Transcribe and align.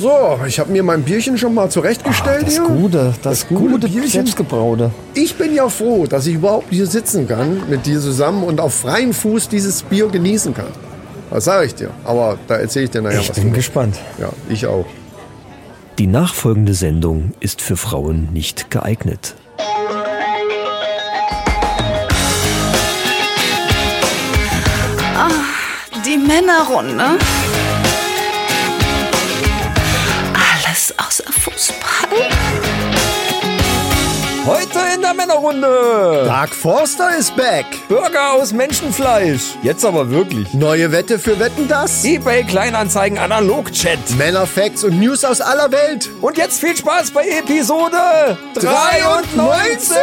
So, 0.00 0.38
ich 0.46 0.60
habe 0.60 0.70
mir 0.70 0.84
mein 0.84 1.02
Bierchen 1.02 1.36
schon 1.36 1.54
mal 1.54 1.68
zurechtgestellt 1.70 2.46
Das 2.46 2.52
hier. 2.54 2.62
Gute, 2.62 3.14
das, 3.22 3.40
Das 3.40 3.48
gute 3.48 3.68
gute 3.72 3.88
Bierchen. 3.88 4.10
Selbstgebraute. 4.10 4.92
Ich 5.14 5.34
bin 5.34 5.52
ja 5.54 5.68
froh, 5.68 6.06
dass 6.06 6.26
ich 6.28 6.34
überhaupt 6.36 6.66
hier 6.70 6.86
sitzen 6.86 7.26
kann 7.26 7.68
mit 7.68 7.84
dir 7.84 8.00
zusammen 8.00 8.44
und 8.44 8.60
auf 8.60 8.74
freiem 8.74 9.12
Fuß 9.12 9.48
dieses 9.48 9.82
Bier 9.82 10.06
genießen 10.08 10.54
kann. 10.54 10.68
Was 11.30 11.44
sage 11.46 11.66
ich 11.66 11.74
dir? 11.74 11.90
Aber 12.04 12.38
da 12.46 12.56
erzähle 12.56 12.84
ich 12.84 12.90
dir 12.92 13.02
nachher 13.02 13.20
Ich 13.20 13.28
was. 13.28 13.34
bin 13.34 13.44
drüber. 13.46 13.56
gespannt. 13.56 13.96
Ja, 14.20 14.28
ich 14.48 14.66
auch. 14.66 14.86
Die 15.98 16.06
nachfolgende 16.06 16.74
Sendung 16.74 17.32
ist 17.40 17.60
für 17.60 17.76
Frauen 17.76 18.28
nicht 18.32 18.70
geeignet. 18.70 19.34
Die 26.06 26.16
Männerrunde. 26.16 27.18
Heute 34.48 34.78
in 34.94 35.02
der 35.02 35.12
Männerrunde. 35.12 36.22
Dark 36.24 36.54
Forster 36.54 37.14
ist 37.18 37.36
back. 37.36 37.66
Burger 37.90 38.32
aus 38.32 38.54
Menschenfleisch. 38.54 39.42
Jetzt 39.62 39.84
aber 39.84 40.08
wirklich. 40.08 40.54
Neue 40.54 40.90
Wette 40.90 41.18
für 41.18 41.38
Wetten 41.38 41.68
das? 41.68 42.02
eBay 42.02 42.44
Kleinanzeigen 42.44 43.18
Analog-Chat. 43.18 43.98
Männerfacts 44.16 44.84
und 44.84 44.98
News 44.98 45.22
aus 45.26 45.42
aller 45.42 45.70
Welt. 45.70 46.08
Und 46.22 46.38
jetzt 46.38 46.60
viel 46.60 46.74
Spaß 46.74 47.10
bei 47.10 47.28
Episode 47.28 48.38
93. 48.54 49.36
93. 49.36 49.96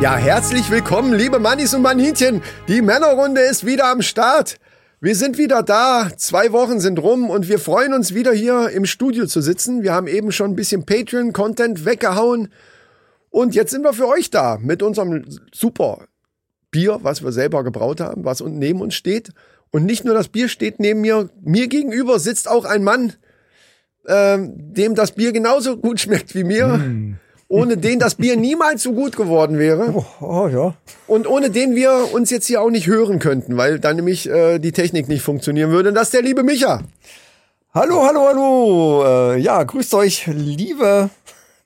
Ja, 0.00 0.16
herzlich 0.16 0.70
willkommen, 0.70 1.12
liebe 1.12 1.38
Mannis 1.38 1.74
und 1.74 1.82
Maninchen. 1.82 2.40
Die 2.66 2.80
Männerrunde 2.80 3.42
ist 3.42 3.66
wieder 3.66 3.90
am 3.90 4.00
Start. 4.00 4.56
Wir 5.04 5.16
sind 5.16 5.36
wieder 5.36 5.64
da. 5.64 6.12
Zwei 6.16 6.52
Wochen 6.52 6.78
sind 6.78 7.00
rum 7.00 7.28
und 7.28 7.48
wir 7.48 7.58
freuen 7.58 7.92
uns 7.92 8.14
wieder 8.14 8.32
hier 8.32 8.70
im 8.70 8.86
Studio 8.86 9.26
zu 9.26 9.40
sitzen. 9.40 9.82
Wir 9.82 9.92
haben 9.92 10.06
eben 10.06 10.30
schon 10.30 10.52
ein 10.52 10.54
bisschen 10.54 10.86
Patreon-Content 10.86 11.84
weggehauen. 11.84 12.52
Und 13.28 13.56
jetzt 13.56 13.72
sind 13.72 13.82
wir 13.82 13.94
für 13.94 14.06
euch 14.06 14.30
da 14.30 14.58
mit 14.62 14.80
unserem 14.80 15.24
super 15.52 16.06
Bier, 16.70 17.00
was 17.02 17.24
wir 17.24 17.32
selber 17.32 17.64
gebraut 17.64 18.00
haben, 18.00 18.24
was 18.24 18.42
neben 18.42 18.80
uns 18.80 18.94
steht. 18.94 19.30
Und 19.72 19.86
nicht 19.86 20.04
nur 20.04 20.14
das 20.14 20.28
Bier 20.28 20.48
steht 20.48 20.78
neben 20.78 21.00
mir, 21.00 21.30
mir 21.42 21.66
gegenüber 21.66 22.20
sitzt 22.20 22.48
auch 22.48 22.64
ein 22.64 22.84
Mann, 22.84 23.14
ähm, 24.06 24.72
dem 24.72 24.94
das 24.94 25.10
Bier 25.10 25.32
genauso 25.32 25.78
gut 25.78 25.98
schmeckt 25.98 26.36
wie 26.36 26.44
mir. 26.44 27.18
Ohne 27.52 27.76
den 27.76 27.98
das 27.98 28.14
Bier 28.14 28.36
niemals 28.36 28.82
so 28.82 28.92
gut 28.94 29.14
geworden 29.14 29.58
wäre. 29.58 29.92
Oh, 29.94 30.04
oh 30.24 30.48
ja. 30.48 30.74
Und 31.06 31.26
ohne 31.26 31.50
den 31.50 31.74
wir 31.74 32.08
uns 32.14 32.30
jetzt 32.30 32.46
hier 32.46 32.62
auch 32.62 32.70
nicht 32.70 32.86
hören 32.86 33.18
könnten, 33.18 33.58
weil 33.58 33.78
dann 33.78 33.96
nämlich 33.96 34.26
äh, 34.26 34.58
die 34.58 34.72
Technik 34.72 35.06
nicht 35.06 35.20
funktionieren 35.20 35.70
würde. 35.70 35.90
Und 35.90 35.94
das 35.94 36.04
ist 36.04 36.14
der 36.14 36.22
liebe 36.22 36.42
Micha. 36.44 36.80
Hallo, 37.74 38.06
hallo, 38.06 38.20
hallo. 38.26 39.04
Äh, 39.34 39.38
ja, 39.40 39.62
grüßt 39.62 39.92
euch, 39.92 40.26
liebe 40.28 41.10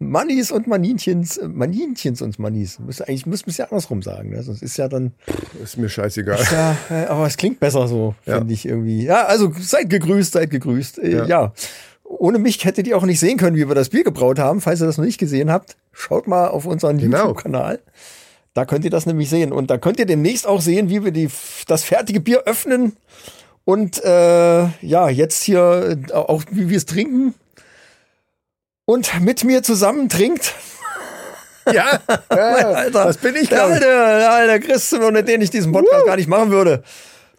Mannis 0.01 0.51
und 0.51 0.67
Maninchens. 0.67 1.37
äh, 1.37 1.47
Maninchens 1.47 2.21
und 2.21 2.39
Mannis. 2.41 2.79
Eigentlich 3.03 3.27
müssen 3.27 3.47
wir 3.47 3.51
es 3.53 3.59
ja 3.59 3.67
andersrum 3.67 4.03
sagen. 4.03 4.31
Ne? 4.31 4.43
Sonst 4.43 4.63
ist 4.63 4.77
ja 4.79 4.89
dann. 4.89 5.13
Ist 5.63 5.79
mir 5.79 5.89
scheißegal. 5.89 6.41
Ja, 6.51 6.77
äh, 6.91 7.07
aber 7.07 7.27
es 7.29 7.37
klingt 7.37 7.61
besser 7.61 7.87
so, 7.87 8.17
Ja. 8.27 8.39
finde 8.39 8.55
ich 8.55 8.67
irgendwie. 8.67 9.05
Ja, 9.05 9.27
also 9.27 9.53
seid 9.61 9.89
gegrüßt, 9.89 10.33
seid 10.33 10.51
gegrüßt. 10.51 10.99
Äh, 10.99 11.11
Ja. 11.17 11.27
ja. 11.27 11.53
Ohne 12.09 12.39
mich 12.39 12.65
hättet 12.65 12.87
ihr 12.87 12.97
auch 12.97 13.03
nicht 13.05 13.21
sehen 13.21 13.37
können, 13.37 13.57
wie 13.57 13.69
wir 13.69 13.75
das 13.75 13.89
Bier 13.91 14.05
gebraut 14.05 14.39
haben. 14.39 14.61
Falls 14.61 14.81
ihr 14.81 14.87
das 14.87 14.97
noch 14.99 15.05
nicht 15.05 15.19
gesehen 15.19 15.51
habt, 15.51 15.77
schaut 15.93 16.27
mal 16.27 16.49
auf 16.49 16.65
unseren 16.67 16.99
Genau. 16.99 17.19
YouTube-Kanal. 17.29 17.81
Da 18.55 18.65
könnt 18.65 18.85
ihr 18.85 18.91
das 18.91 19.07
nämlich 19.07 19.29
sehen. 19.29 19.53
Und 19.53 19.71
da 19.71 19.77
könnt 19.79 19.99
ihr 19.99 20.07
demnächst 20.07 20.47
auch 20.47 20.61
sehen, 20.63 20.89
wie 20.89 21.05
wir 21.05 21.11
die, 21.11 21.29
das 21.67 21.83
fertige 21.85 22.21
Bier 22.21 22.43
öffnen. 22.47 22.97
Und 23.65 24.03
äh, 24.05 24.67
ja, 24.81 25.09
jetzt 25.09 25.43
hier 25.43 25.99
äh, 26.09 26.13
auch, 26.13 26.45
wie 26.51 26.69
wir 26.71 26.77
es 26.77 26.87
trinken. 26.87 27.35
Und 28.85 29.21
mit 29.21 29.45
mir 29.45 29.63
zusammen 29.63 30.09
trinkt. 30.09 30.55
Ja, 31.73 31.99
ja 32.31 32.37
Alter, 32.37 33.07
das 33.07 33.17
bin 33.17 33.35
ich, 33.35 33.49
der 33.49 33.59
glaube 33.59 33.71
ich. 33.73 33.83
alte, 33.83 33.87
der 33.89 34.33
alte 34.33 34.61
Christen, 34.61 35.03
ohne 35.03 35.25
den 35.25 35.41
ich 35.43 35.51
diesen 35.51 35.73
Podcast 35.73 36.07
gar 36.07 36.15
nicht 36.15 36.29
machen 36.29 36.53
würde. 36.53 36.85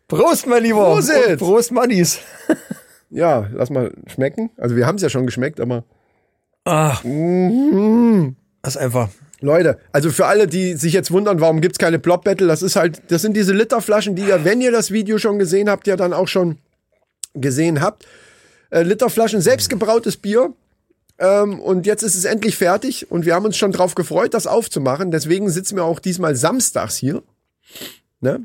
Prost, 0.09 0.47
mein 0.47 0.63
Lieber. 0.63 0.83
Prost. 0.83 1.11
Und 1.29 1.37
Prost, 1.37 1.71
Mannis. 1.71 2.19
Ja, 3.09 3.47
lass 3.53 3.69
mal 3.69 3.91
schmecken. 4.07 4.49
Also 4.57 4.75
wir 4.75 4.85
haben 4.85 4.95
es 4.95 5.01
ja 5.01 5.09
schon 5.09 5.25
geschmeckt, 5.25 5.59
aber 5.59 5.83
Ach. 6.65 7.01
Das 8.61 8.75
ist 8.75 8.81
einfach. 8.81 9.09
Leute, 9.39 9.77
also 9.91 10.09
für 10.09 10.25
alle, 10.25 10.47
die 10.47 10.73
sich 10.73 10.93
jetzt 10.93 11.11
wundern, 11.11 11.39
warum 11.39 11.61
gibt's 11.61 11.77
keine 11.77 11.99
Plop 11.99 12.23
Battle, 12.23 12.47
das 12.47 12.63
ist 12.63 12.75
halt, 12.75 13.03
das 13.09 13.21
sind 13.21 13.37
diese 13.37 13.53
Literflaschen, 13.53 14.15
die 14.15 14.23
ihr, 14.23 14.43
wenn 14.43 14.61
ihr 14.61 14.71
das 14.71 14.91
Video 14.91 15.19
schon 15.19 15.37
gesehen 15.37 15.69
habt, 15.69 15.85
ja 15.87 15.95
dann 15.95 16.11
auch 16.11 16.27
schon 16.27 16.57
gesehen 17.35 17.79
habt. 17.81 18.05
Äh, 18.71 18.81
Literflaschen, 18.81 19.39
selbstgebrautes 19.41 20.17
Bier. 20.17 20.53
Ähm, 21.19 21.59
und 21.59 21.85
jetzt 21.85 22.01
ist 22.03 22.15
es 22.15 22.25
endlich 22.25 22.57
fertig 22.57 23.09
und 23.11 23.25
wir 23.25 23.35
haben 23.35 23.45
uns 23.45 23.57
schon 23.57 23.71
drauf 23.71 23.93
gefreut, 23.95 24.33
das 24.33 24.47
aufzumachen. 24.47 25.11
Deswegen 25.11 25.49
sitzen 25.49 25.75
wir 25.75 25.83
auch 25.83 25.99
diesmal 25.99 26.35
samstags 26.35 26.97
hier. 26.97 27.21
Ne? 28.19 28.41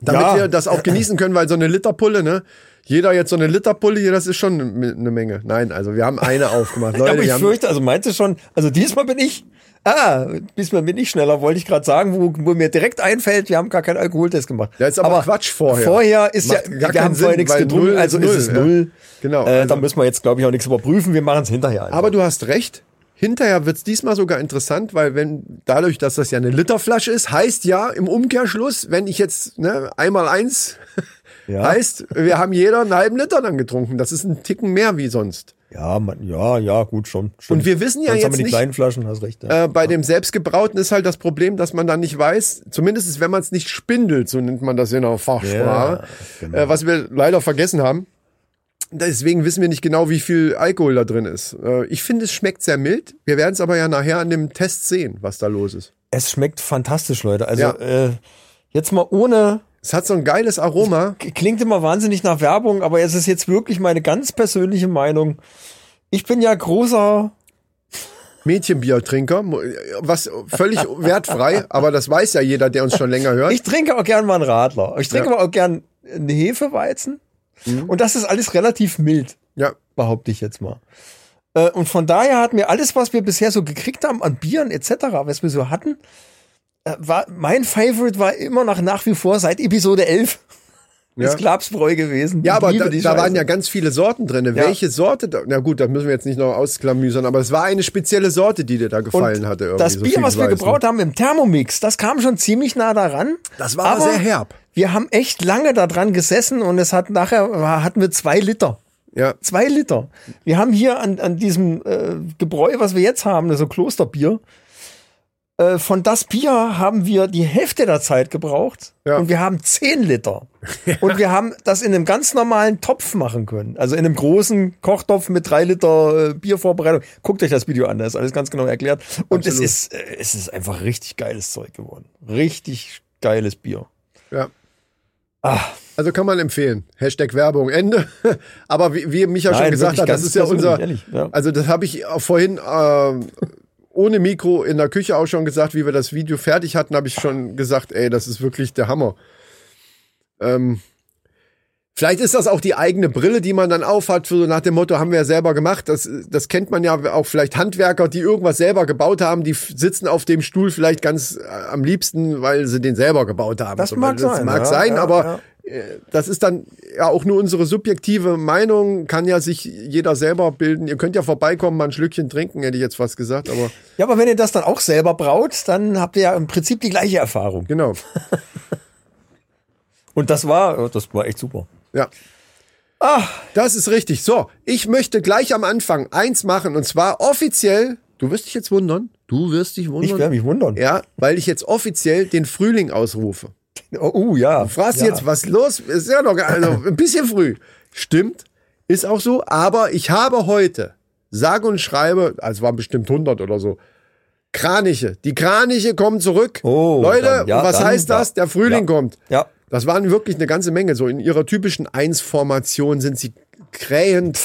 Damit 0.00 0.22
Ja. 0.22 0.36
wir 0.36 0.48
das 0.48 0.66
auch 0.68 0.82
genießen 0.82 1.16
können, 1.16 1.34
weil 1.34 1.48
so 1.48 1.54
eine 1.54 1.68
Literpulle, 1.68 2.22
ne? 2.22 2.42
Jeder 2.90 3.12
jetzt 3.12 3.30
so 3.30 3.36
eine 3.36 3.46
Literpulle 3.46 4.00
hier, 4.00 4.10
das 4.10 4.26
ist 4.26 4.36
schon 4.36 4.60
eine 4.60 5.10
Menge. 5.12 5.40
Nein, 5.44 5.70
also 5.70 5.94
wir 5.94 6.04
haben 6.04 6.18
eine 6.18 6.50
aufgemacht. 6.50 6.98
Leute, 6.98 7.12
aber 7.12 7.22
ich 7.22 7.32
fürchte, 7.34 7.68
also 7.68 7.80
meinst 7.80 8.08
du 8.08 8.12
schon, 8.12 8.34
also 8.56 8.68
diesmal 8.68 9.04
bin 9.04 9.20
ich, 9.20 9.44
ah, 9.84 10.26
diesmal 10.56 10.82
bin 10.82 10.96
ich 10.96 11.08
schneller, 11.08 11.40
wollte 11.40 11.58
ich 11.58 11.66
gerade 11.66 11.86
sagen, 11.86 12.14
wo, 12.20 12.34
wo 12.36 12.54
mir 12.54 12.68
direkt 12.68 13.00
einfällt, 13.00 13.48
wir 13.48 13.58
haben 13.58 13.68
gar 13.68 13.82
keinen 13.82 13.98
Alkoholtest 13.98 14.48
gemacht. 14.48 14.70
Ja, 14.80 14.88
ist 14.88 14.98
aber 14.98 15.22
Quatsch 15.22 15.50
vorher. 15.52 15.84
Vorher 15.86 16.34
ist 16.34 16.48
Macht 16.48 16.66
ja, 16.68 16.78
gar 16.78 16.92
wir 16.94 17.04
haben 17.04 17.14
vorher 17.14 17.36
nichts 17.36 17.56
getrunken, 17.56 17.86
null 17.86 17.96
also 17.96 18.18
ist 18.18 18.24
ist 18.24 18.36
es 18.36 18.48
null, 18.48 18.56
ja. 18.56 18.64
null. 18.64 18.90
Genau, 19.22 19.46
Äh, 19.46 19.50
also- 19.50 19.68
da 19.68 19.80
müssen 19.80 19.96
wir 19.96 20.04
jetzt, 20.06 20.24
glaube 20.24 20.40
ich, 20.40 20.46
auch 20.48 20.50
nichts 20.50 20.66
überprüfen, 20.66 21.14
wir 21.14 21.22
machen 21.22 21.44
es 21.44 21.48
hinterher. 21.48 21.84
einfach. 21.84 21.96
Aber 21.96 22.10
du 22.10 22.20
hast 22.22 22.48
recht. 22.48 22.82
Hinterher 23.14 23.66
wird's 23.66 23.84
diesmal 23.84 24.16
sogar 24.16 24.40
interessant, 24.40 24.94
weil 24.94 25.14
wenn 25.14 25.44
dadurch, 25.64 25.98
dass 25.98 26.16
das 26.16 26.32
ja 26.32 26.38
eine 26.38 26.50
Literflasche 26.50 27.12
ist, 27.12 27.30
heißt 27.30 27.66
ja 27.66 27.90
im 27.90 28.08
Umkehrschluss, 28.08 28.90
wenn 28.90 29.06
ich 29.06 29.18
jetzt 29.18 29.58
ne, 29.58 29.90
einmal 29.96 30.26
eins 30.26 30.76
Ja. 31.50 31.68
heißt, 31.68 32.06
wir 32.14 32.38
haben 32.38 32.52
jeder 32.52 32.80
einen 32.82 32.94
halben 32.94 33.16
Liter 33.16 33.42
dann 33.42 33.58
getrunken. 33.58 33.98
Das 33.98 34.12
ist 34.12 34.24
ein 34.24 34.42
Ticken 34.42 34.72
mehr 34.72 34.96
wie 34.96 35.08
sonst. 35.08 35.54
ja, 35.70 35.98
man, 36.00 36.26
ja, 36.26 36.58
ja, 36.58 36.82
gut, 36.84 37.08
schon. 37.08 37.30
schon. 37.38 37.58
Und 37.58 37.64
wir 37.64 37.78
wissen 37.80 38.02
ja 38.02 38.08
Sonst 38.08 38.16
jetzt 38.16 38.24
haben 38.24 38.32
wir 38.32 38.36
die 38.38 38.42
nicht- 38.44 38.52
kleinen 38.52 38.72
Flaschen, 38.72 39.06
hast 39.06 39.22
recht. 39.22 39.42
Ja. 39.44 39.64
Äh, 39.64 39.68
bei 39.68 39.86
dem 39.86 40.02
selbstgebrauten 40.02 40.78
ist 40.80 40.90
halt 40.92 41.06
das 41.06 41.16
Problem, 41.16 41.56
dass 41.56 41.72
man 41.72 41.86
dann 41.86 42.00
nicht 42.00 42.16
weiß, 42.18 42.62
zumindest 42.70 43.20
wenn 43.20 43.30
man 43.30 43.40
es 43.40 43.52
nicht 43.52 43.68
spindelt, 43.68 44.28
so 44.28 44.40
nennt 44.40 44.62
man 44.62 44.76
das 44.76 44.92
in 44.92 45.02
der 45.02 45.16
Fachsprache, 45.18 46.02
Ja, 46.02 46.04
genau. 46.40 46.58
äh, 46.58 46.68
was 46.68 46.86
wir 46.86 47.08
leider 47.10 47.40
vergessen 47.40 47.82
haben. 47.82 48.06
Deswegen 48.92 49.44
wissen 49.44 49.60
wir 49.60 49.68
nicht 49.68 49.82
genau, 49.82 50.10
wie 50.10 50.18
viel 50.18 50.56
Alkohol 50.56 50.96
da 50.96 51.04
drin 51.04 51.24
ist. 51.24 51.56
Äh, 51.62 51.84
ich 51.86 52.02
finde, 52.02 52.24
es 52.24 52.32
schmeckt 52.32 52.62
sehr 52.62 52.76
mild. 52.76 53.14
Wir 53.24 53.36
werden 53.36 53.52
es 53.52 53.60
aber 53.60 53.76
ja 53.76 53.86
nachher 53.86 54.18
an 54.18 54.30
dem 54.30 54.52
Test 54.52 54.88
sehen, 54.88 55.18
was 55.20 55.38
da 55.38 55.46
los 55.46 55.74
ist. 55.74 55.92
es 56.10 56.28
schmeckt 56.32 56.58
fantastisch, 56.60 57.22
Leute. 57.22 57.46
Also 57.46 57.62
Ja. 57.62 57.72
äh, 57.76 58.10
jetzt 58.70 58.90
mal 58.92 59.06
ohne 59.10 59.60
Es 59.82 59.94
hat 59.94 60.06
so 60.06 60.14
ein 60.14 60.24
geiles 60.24 60.58
Aroma. 60.58 61.16
klingt 61.34 61.60
immer 61.62 61.82
wahnsinnig 61.82 62.22
nach 62.22 62.40
Werbung, 62.40 62.82
aber 62.82 63.00
es 63.00 63.14
ist 63.14 63.26
jetzt 63.26 63.48
wirklich 63.48 63.80
meine 63.80 64.02
ganz 64.02 64.30
persönliche 64.32 64.88
Meinung. 64.88 65.38
Ich 66.10 66.24
bin 66.24 66.42
ja 66.42 66.54
großer, 66.54 67.32
Mädchenbiertrinker, 68.44 69.42
was 70.00 70.30
völlig 70.48 70.78
wertfrei, 70.98 71.64
aber 71.68 71.90
das 71.90 72.08
weiß 72.08 72.32
ja 72.34 72.40
jeder, 72.40 72.70
der 72.70 72.82
uns 72.84 72.96
schon 72.96 73.10
länger 73.10 73.32
hört. 73.32 73.52
ich 73.52 73.62
trinke 73.62 73.96
auch 73.98 74.04
gern 74.04 74.24
mal 74.26 74.36
einen 74.36 74.44
Radler. 74.44 74.96
Ich 74.98 75.08
trinke 75.08 75.28
Ja. 75.28 75.34
aber 75.36 75.44
auch 75.44 75.50
gern 75.50 75.82
einen 76.12 76.28
Hefeweizen. 76.28 77.20
Und 77.86 78.00
das 78.00 78.16
ist 78.16 78.24
alles 78.24 78.54
relativ 78.54 78.98
mild, 78.98 79.36
ja, 79.54 79.72
behaupte 79.94 80.30
ich 80.30 80.40
jetzt 80.40 80.62
mal. 80.62 80.80
Äh, 81.52 81.68
Und 81.70 81.88
von 81.90 82.06
daher 82.06 82.38
hat 82.40 82.54
mir 82.54 82.70
alles, 82.70 82.96
was 82.96 83.12
wir 83.12 83.20
bisher 83.22 83.50
so 83.50 83.62
gekriegt 83.62 84.04
haben 84.06 84.22
an 84.22 84.36
Bieren 84.36 84.70
etc., 84.70 84.94
was 85.24 85.42
wir 85.42 85.50
so 85.50 85.68
hatten, 85.68 85.90
äh, 85.90 85.96
war 86.98 87.26
mein 87.34 87.64
Favorite 87.64 88.18
war 88.18 88.34
immer 88.34 88.64
noch 88.64 88.80
nach 88.80 89.06
wie 89.06 89.14
vor 89.14 89.38
seit 89.38 89.60
Episode 89.60 90.06
11 90.06 90.38
Ja. 91.16 91.28
ist 91.28 91.38
Klapsbräu 91.38 91.96
gewesen. 91.96 92.42
Ja, 92.44 92.54
aber 92.56 92.72
da, 92.72 92.88
da 92.88 93.16
waren 93.16 93.34
ja 93.34 93.42
ganz 93.42 93.68
viele 93.68 93.90
Sorten 93.90 94.26
drin. 94.26 94.46
Ja. 94.46 94.54
Welche 94.54 94.88
Sorte? 94.88 95.28
Da, 95.28 95.42
na 95.46 95.58
gut, 95.58 95.80
da 95.80 95.88
müssen 95.88 96.06
wir 96.06 96.12
jetzt 96.12 96.24
nicht 96.26 96.38
noch 96.38 96.54
ausklamüsern, 96.54 97.26
aber 97.26 97.40
es 97.40 97.50
war 97.50 97.64
eine 97.64 97.82
spezielle 97.82 98.30
Sorte, 98.30 98.64
die 98.64 98.78
dir 98.78 98.88
da 98.88 99.00
gefallen 99.00 99.46
hatte. 99.46 99.64
Irgendwie, 99.64 99.82
das 99.82 99.92
so 99.94 100.00
Bier, 100.00 100.12
viel 100.12 100.22
was 100.22 100.36
wir 100.36 100.44
weiß, 100.44 100.50
gebraut 100.50 100.82
ne? 100.82 100.88
haben 100.88 101.00
im 101.00 101.14
Thermomix, 101.14 101.80
das 101.80 101.98
kam 101.98 102.20
schon 102.20 102.36
ziemlich 102.38 102.76
nah 102.76 102.94
daran. 102.94 103.36
Das 103.58 103.76
war 103.76 103.86
aber 103.96 104.02
sehr 104.02 104.18
herb. 104.18 104.54
Wir 104.72 104.92
haben 104.92 105.08
echt 105.10 105.44
lange 105.44 105.74
da 105.74 105.86
dran 105.86 106.12
gesessen 106.12 106.62
und 106.62 106.78
es 106.78 106.92
hat 106.92 107.10
nachher 107.10 107.50
hatten 107.82 108.00
wir 108.00 108.10
zwei 108.10 108.38
Liter. 108.38 108.78
Ja, 109.12 109.34
Zwei 109.40 109.66
Liter. 109.66 110.08
Wir 110.44 110.56
haben 110.56 110.72
hier 110.72 111.00
an, 111.00 111.18
an 111.18 111.36
diesem 111.36 111.82
äh, 111.84 112.14
Gebräu, 112.38 112.74
was 112.78 112.94
wir 112.94 113.02
jetzt 113.02 113.24
haben, 113.24 113.54
so 113.56 113.66
Klosterbier, 113.66 114.38
äh, 115.60 115.78
von 115.78 116.02
das 116.02 116.24
Bier 116.24 116.78
haben 116.78 117.04
wir 117.06 117.26
die 117.26 117.42
Hälfte 117.44 117.84
der 117.86 118.00
Zeit 118.00 118.30
gebraucht 118.30 118.92
Ja. 119.06 119.18
und 119.18 119.28
wir 119.28 119.40
haben 119.40 119.62
zehn 119.62 120.02
Liter. 120.02 120.46
Und 121.00 121.18
wir 121.18 121.30
haben 121.30 121.54
das 121.64 121.82
in 121.82 121.94
einem 121.94 122.04
ganz 122.04 122.34
normalen 122.34 122.80
Topf 122.80 123.14
machen 123.14 123.46
können. 123.46 123.76
Also 123.78 123.94
in 123.96 124.04
einem 124.04 124.14
großen 124.14 124.80
Kochtopf 124.80 125.28
mit 125.28 125.48
drei 125.48 125.64
Liter 125.64 126.30
äh, 126.30 126.34
Biervorbereitung. 126.34 127.02
Guckt 127.22 127.42
euch 127.42 127.50
das 127.50 127.66
Video 127.68 127.86
an, 127.86 127.98
da 127.98 128.06
ist 128.06 128.16
alles 128.16 128.32
ganz 128.32 128.50
genau 128.50 128.66
erklärt. 128.66 129.02
Und 129.28 129.46
es 129.46 129.58
ist, 129.60 129.92
äh, 129.94 130.16
es 130.18 130.34
ist 130.34 130.52
einfach 130.52 130.80
richtig 130.82 131.16
geiles 131.16 131.50
Zeug 131.50 131.72
geworden. 131.74 132.06
Richtig 132.28 133.02
geiles 133.20 133.56
Bier. 133.56 133.86
Ja. 134.30 134.48
Ah, 135.42 135.60
Also 135.96 136.12
kann 136.12 136.26
man 136.26 136.38
empfehlen. 136.38 136.84
Hashtag 136.96 137.32
Werbung, 137.34 137.70
Ende. 137.70 138.08
Aber 138.68 138.94
wie, 138.94 139.10
wie 139.10 139.26
Micha 139.26 139.52
schon 139.54 139.62
Nein, 139.62 139.70
gesagt 139.72 139.92
wirklich 139.96 140.00
hat, 140.02 140.08
das 140.10 140.22
ist 140.22 140.34
ja 140.34 140.44
unser. 140.44 140.78
ehrlich, 140.78 141.04
ja. 141.12 141.28
Also 141.32 141.50
das 141.50 141.66
habe 141.66 141.84
ich 141.86 142.04
vorhin 142.18 142.60
ähm, 142.66 143.26
ohne 143.90 144.18
Mikro 144.18 144.62
in 144.62 144.76
der 144.76 144.88
Küche 144.88 145.16
auch 145.16 145.26
schon 145.26 145.44
gesagt, 145.44 145.74
wie 145.74 145.84
wir 145.84 145.92
das 145.92 146.12
Video 146.12 146.36
fertig 146.36 146.76
hatten, 146.76 146.96
habe 146.96 147.08
ich 147.08 147.14
schon 147.14 147.56
gesagt, 147.56 147.92
ey, 147.92 148.08
das 148.08 148.26
ist 148.28 148.40
wirklich 148.40 148.72
der 148.72 148.88
Hammer. 148.88 149.16
Ähm, 150.40 150.80
Vielleicht 152.00 152.20
ist 152.20 152.32
das 152.32 152.46
auch 152.46 152.62
die 152.62 152.74
eigene 152.74 153.10
Brille, 153.10 153.42
die 153.42 153.52
man 153.52 153.68
dann 153.68 153.82
aufhat, 153.82 154.26
so 154.26 154.46
nach 154.46 154.62
dem 154.62 154.72
Motto, 154.72 154.98
haben 154.98 155.10
wir 155.10 155.18
ja 155.18 155.24
selber 155.26 155.52
gemacht. 155.52 155.86
Das, 155.86 156.08
das 156.30 156.48
kennt 156.48 156.70
man 156.70 156.82
ja 156.82 156.94
auch 157.12 157.26
vielleicht 157.26 157.58
Handwerker, 157.58 158.08
die 158.08 158.20
irgendwas 158.20 158.56
selber 158.56 158.86
gebaut 158.86 159.20
haben, 159.20 159.44
die 159.44 159.52
sitzen 159.52 160.08
auf 160.08 160.24
dem 160.24 160.40
Stuhl 160.40 160.70
vielleicht 160.70 161.02
ganz 161.02 161.36
äh, 161.36 161.42
am 161.70 161.84
liebsten, 161.84 162.40
weil 162.40 162.66
sie 162.66 162.80
den 162.80 162.96
selber 162.96 163.26
gebaut 163.26 163.60
haben. 163.60 163.76
Das 163.76 163.90
So, 163.90 163.96
mag 163.96 164.16
das 164.16 164.36
sein, 164.36 164.46
mag 164.46 164.60
ja, 164.60 164.64
sein, 164.64 164.94
ja, 164.94 165.02
aber 165.02 165.34
äh, 165.34 165.38
das 166.10 166.28
ist 166.28 166.42
dann 166.42 166.66
ja 166.96 167.08
auch 167.08 167.24
nur 167.24 167.38
unsere 167.38 167.66
subjektive 167.66 168.36
Meinung, 168.36 169.06
kann 169.06 169.26
ja 169.26 169.40
sich 169.40 169.64
jeder 169.64 170.16
selber 170.16 170.52
bilden. 170.52 170.88
Ihr 170.88 170.96
könnt 170.96 171.16
ja 171.16 171.22
vorbeikommen, 171.22 171.76
mal 171.76 171.84
ein 171.84 171.92
Schlückchen 171.92 172.28
trinken, 172.28 172.62
hätte 172.62 172.76
ich 172.76 172.82
jetzt 172.82 172.96
fast 172.96 173.16
gesagt, 173.16 173.48
aber 173.48 173.70
ja, 173.96 174.06
aber 174.06 174.18
wenn 174.18 174.28
ihr 174.28 174.36
das 174.36 174.52
dann 174.52 174.64
auch 174.64 174.80
selber 174.80 175.14
braut, 175.14 175.54
dann 175.66 176.00
habt 176.00 176.16
ihr 176.16 176.22
ja 176.22 176.34
im 176.34 176.46
Prinzip 176.46 176.80
die 176.80 176.90
gleiche 176.90 177.18
Erfahrung. 177.18 177.66
genau. 177.66 177.94
Und 180.14 180.28
das 180.28 180.46
war, 180.46 180.88
das 180.88 181.12
war 181.14 181.26
echt 181.26 181.38
super. 181.38 181.66
Ja. 181.92 182.08
Das 183.54 183.74
ist 183.74 183.88
richtig. 183.88 184.22
So, 184.22 184.50
ich 184.64 184.86
möchte 184.86 185.22
gleich 185.22 185.54
am 185.54 185.64
Anfang 185.64 186.12
eins 186.12 186.44
machen 186.44 186.76
und 186.76 186.84
zwar 186.84 187.20
offiziell. 187.20 187.96
Du 188.18 188.30
wirst 188.30 188.46
dich 188.46 188.54
jetzt 188.54 188.70
wundern. 188.70 189.08
Du 189.26 189.50
wirst 189.50 189.78
dich 189.78 189.90
wundern. 189.90 190.10
Ich 190.10 190.18
werde 190.18 190.34
mich 190.34 190.44
wundern. 190.44 190.76
Ja, 190.76 191.02
weil 191.16 191.38
ich 191.38 191.46
jetzt 191.46 191.64
offiziell 191.64 192.26
den 192.26 192.44
Frühling 192.44 192.90
ausrufe. 192.90 193.48
Oh, 193.98 194.10
uh, 194.14 194.36
ja. 194.36 194.62
Du 194.64 194.68
fragst 194.68 195.00
ja. 195.00 195.06
jetzt, 195.06 195.26
was 195.26 195.46
los 195.46 195.80
ist? 195.80 196.08
Ja 196.08 196.22
noch 196.22 196.36
also 196.36 196.82
ein 196.86 196.96
bisschen 196.96 197.26
früh. 197.26 197.56
Stimmt, 197.92 198.44
ist 198.88 199.04
auch 199.04 199.20
so. 199.20 199.42
Aber 199.46 199.92
ich 199.92 200.10
habe 200.10 200.46
heute, 200.46 200.94
sage 201.30 201.66
und 201.66 201.80
schreibe, 201.80 202.34
also 202.38 202.62
waren 202.62 202.76
bestimmt 202.76 203.10
100 203.10 203.40
oder 203.40 203.58
so, 203.58 203.78
Kraniche. 204.52 205.16
Die 205.24 205.34
Kraniche 205.34 205.94
kommen 205.94 206.20
zurück. 206.20 206.60
Oh, 206.62 207.00
Leute, 207.02 207.22
dann, 207.22 207.46
ja, 207.46 207.62
was 207.62 207.78
dann, 207.78 207.86
heißt 207.86 208.10
das? 208.10 208.34
Der 208.34 208.48
Frühling 208.48 208.80
Ja. 208.88 208.94
kommt. 208.94 209.18
Ja. 209.28 209.46
Das 209.70 209.86
waren 209.86 210.10
wirklich 210.10 210.36
eine 210.36 210.46
ganze 210.46 210.72
Menge. 210.72 210.96
So 210.96 211.06
in 211.06 211.20
ihrer 211.20 211.46
typischen 211.46 211.86
Eins-Formation 211.86 213.00
sind 213.00 213.18
sie. 213.18 213.32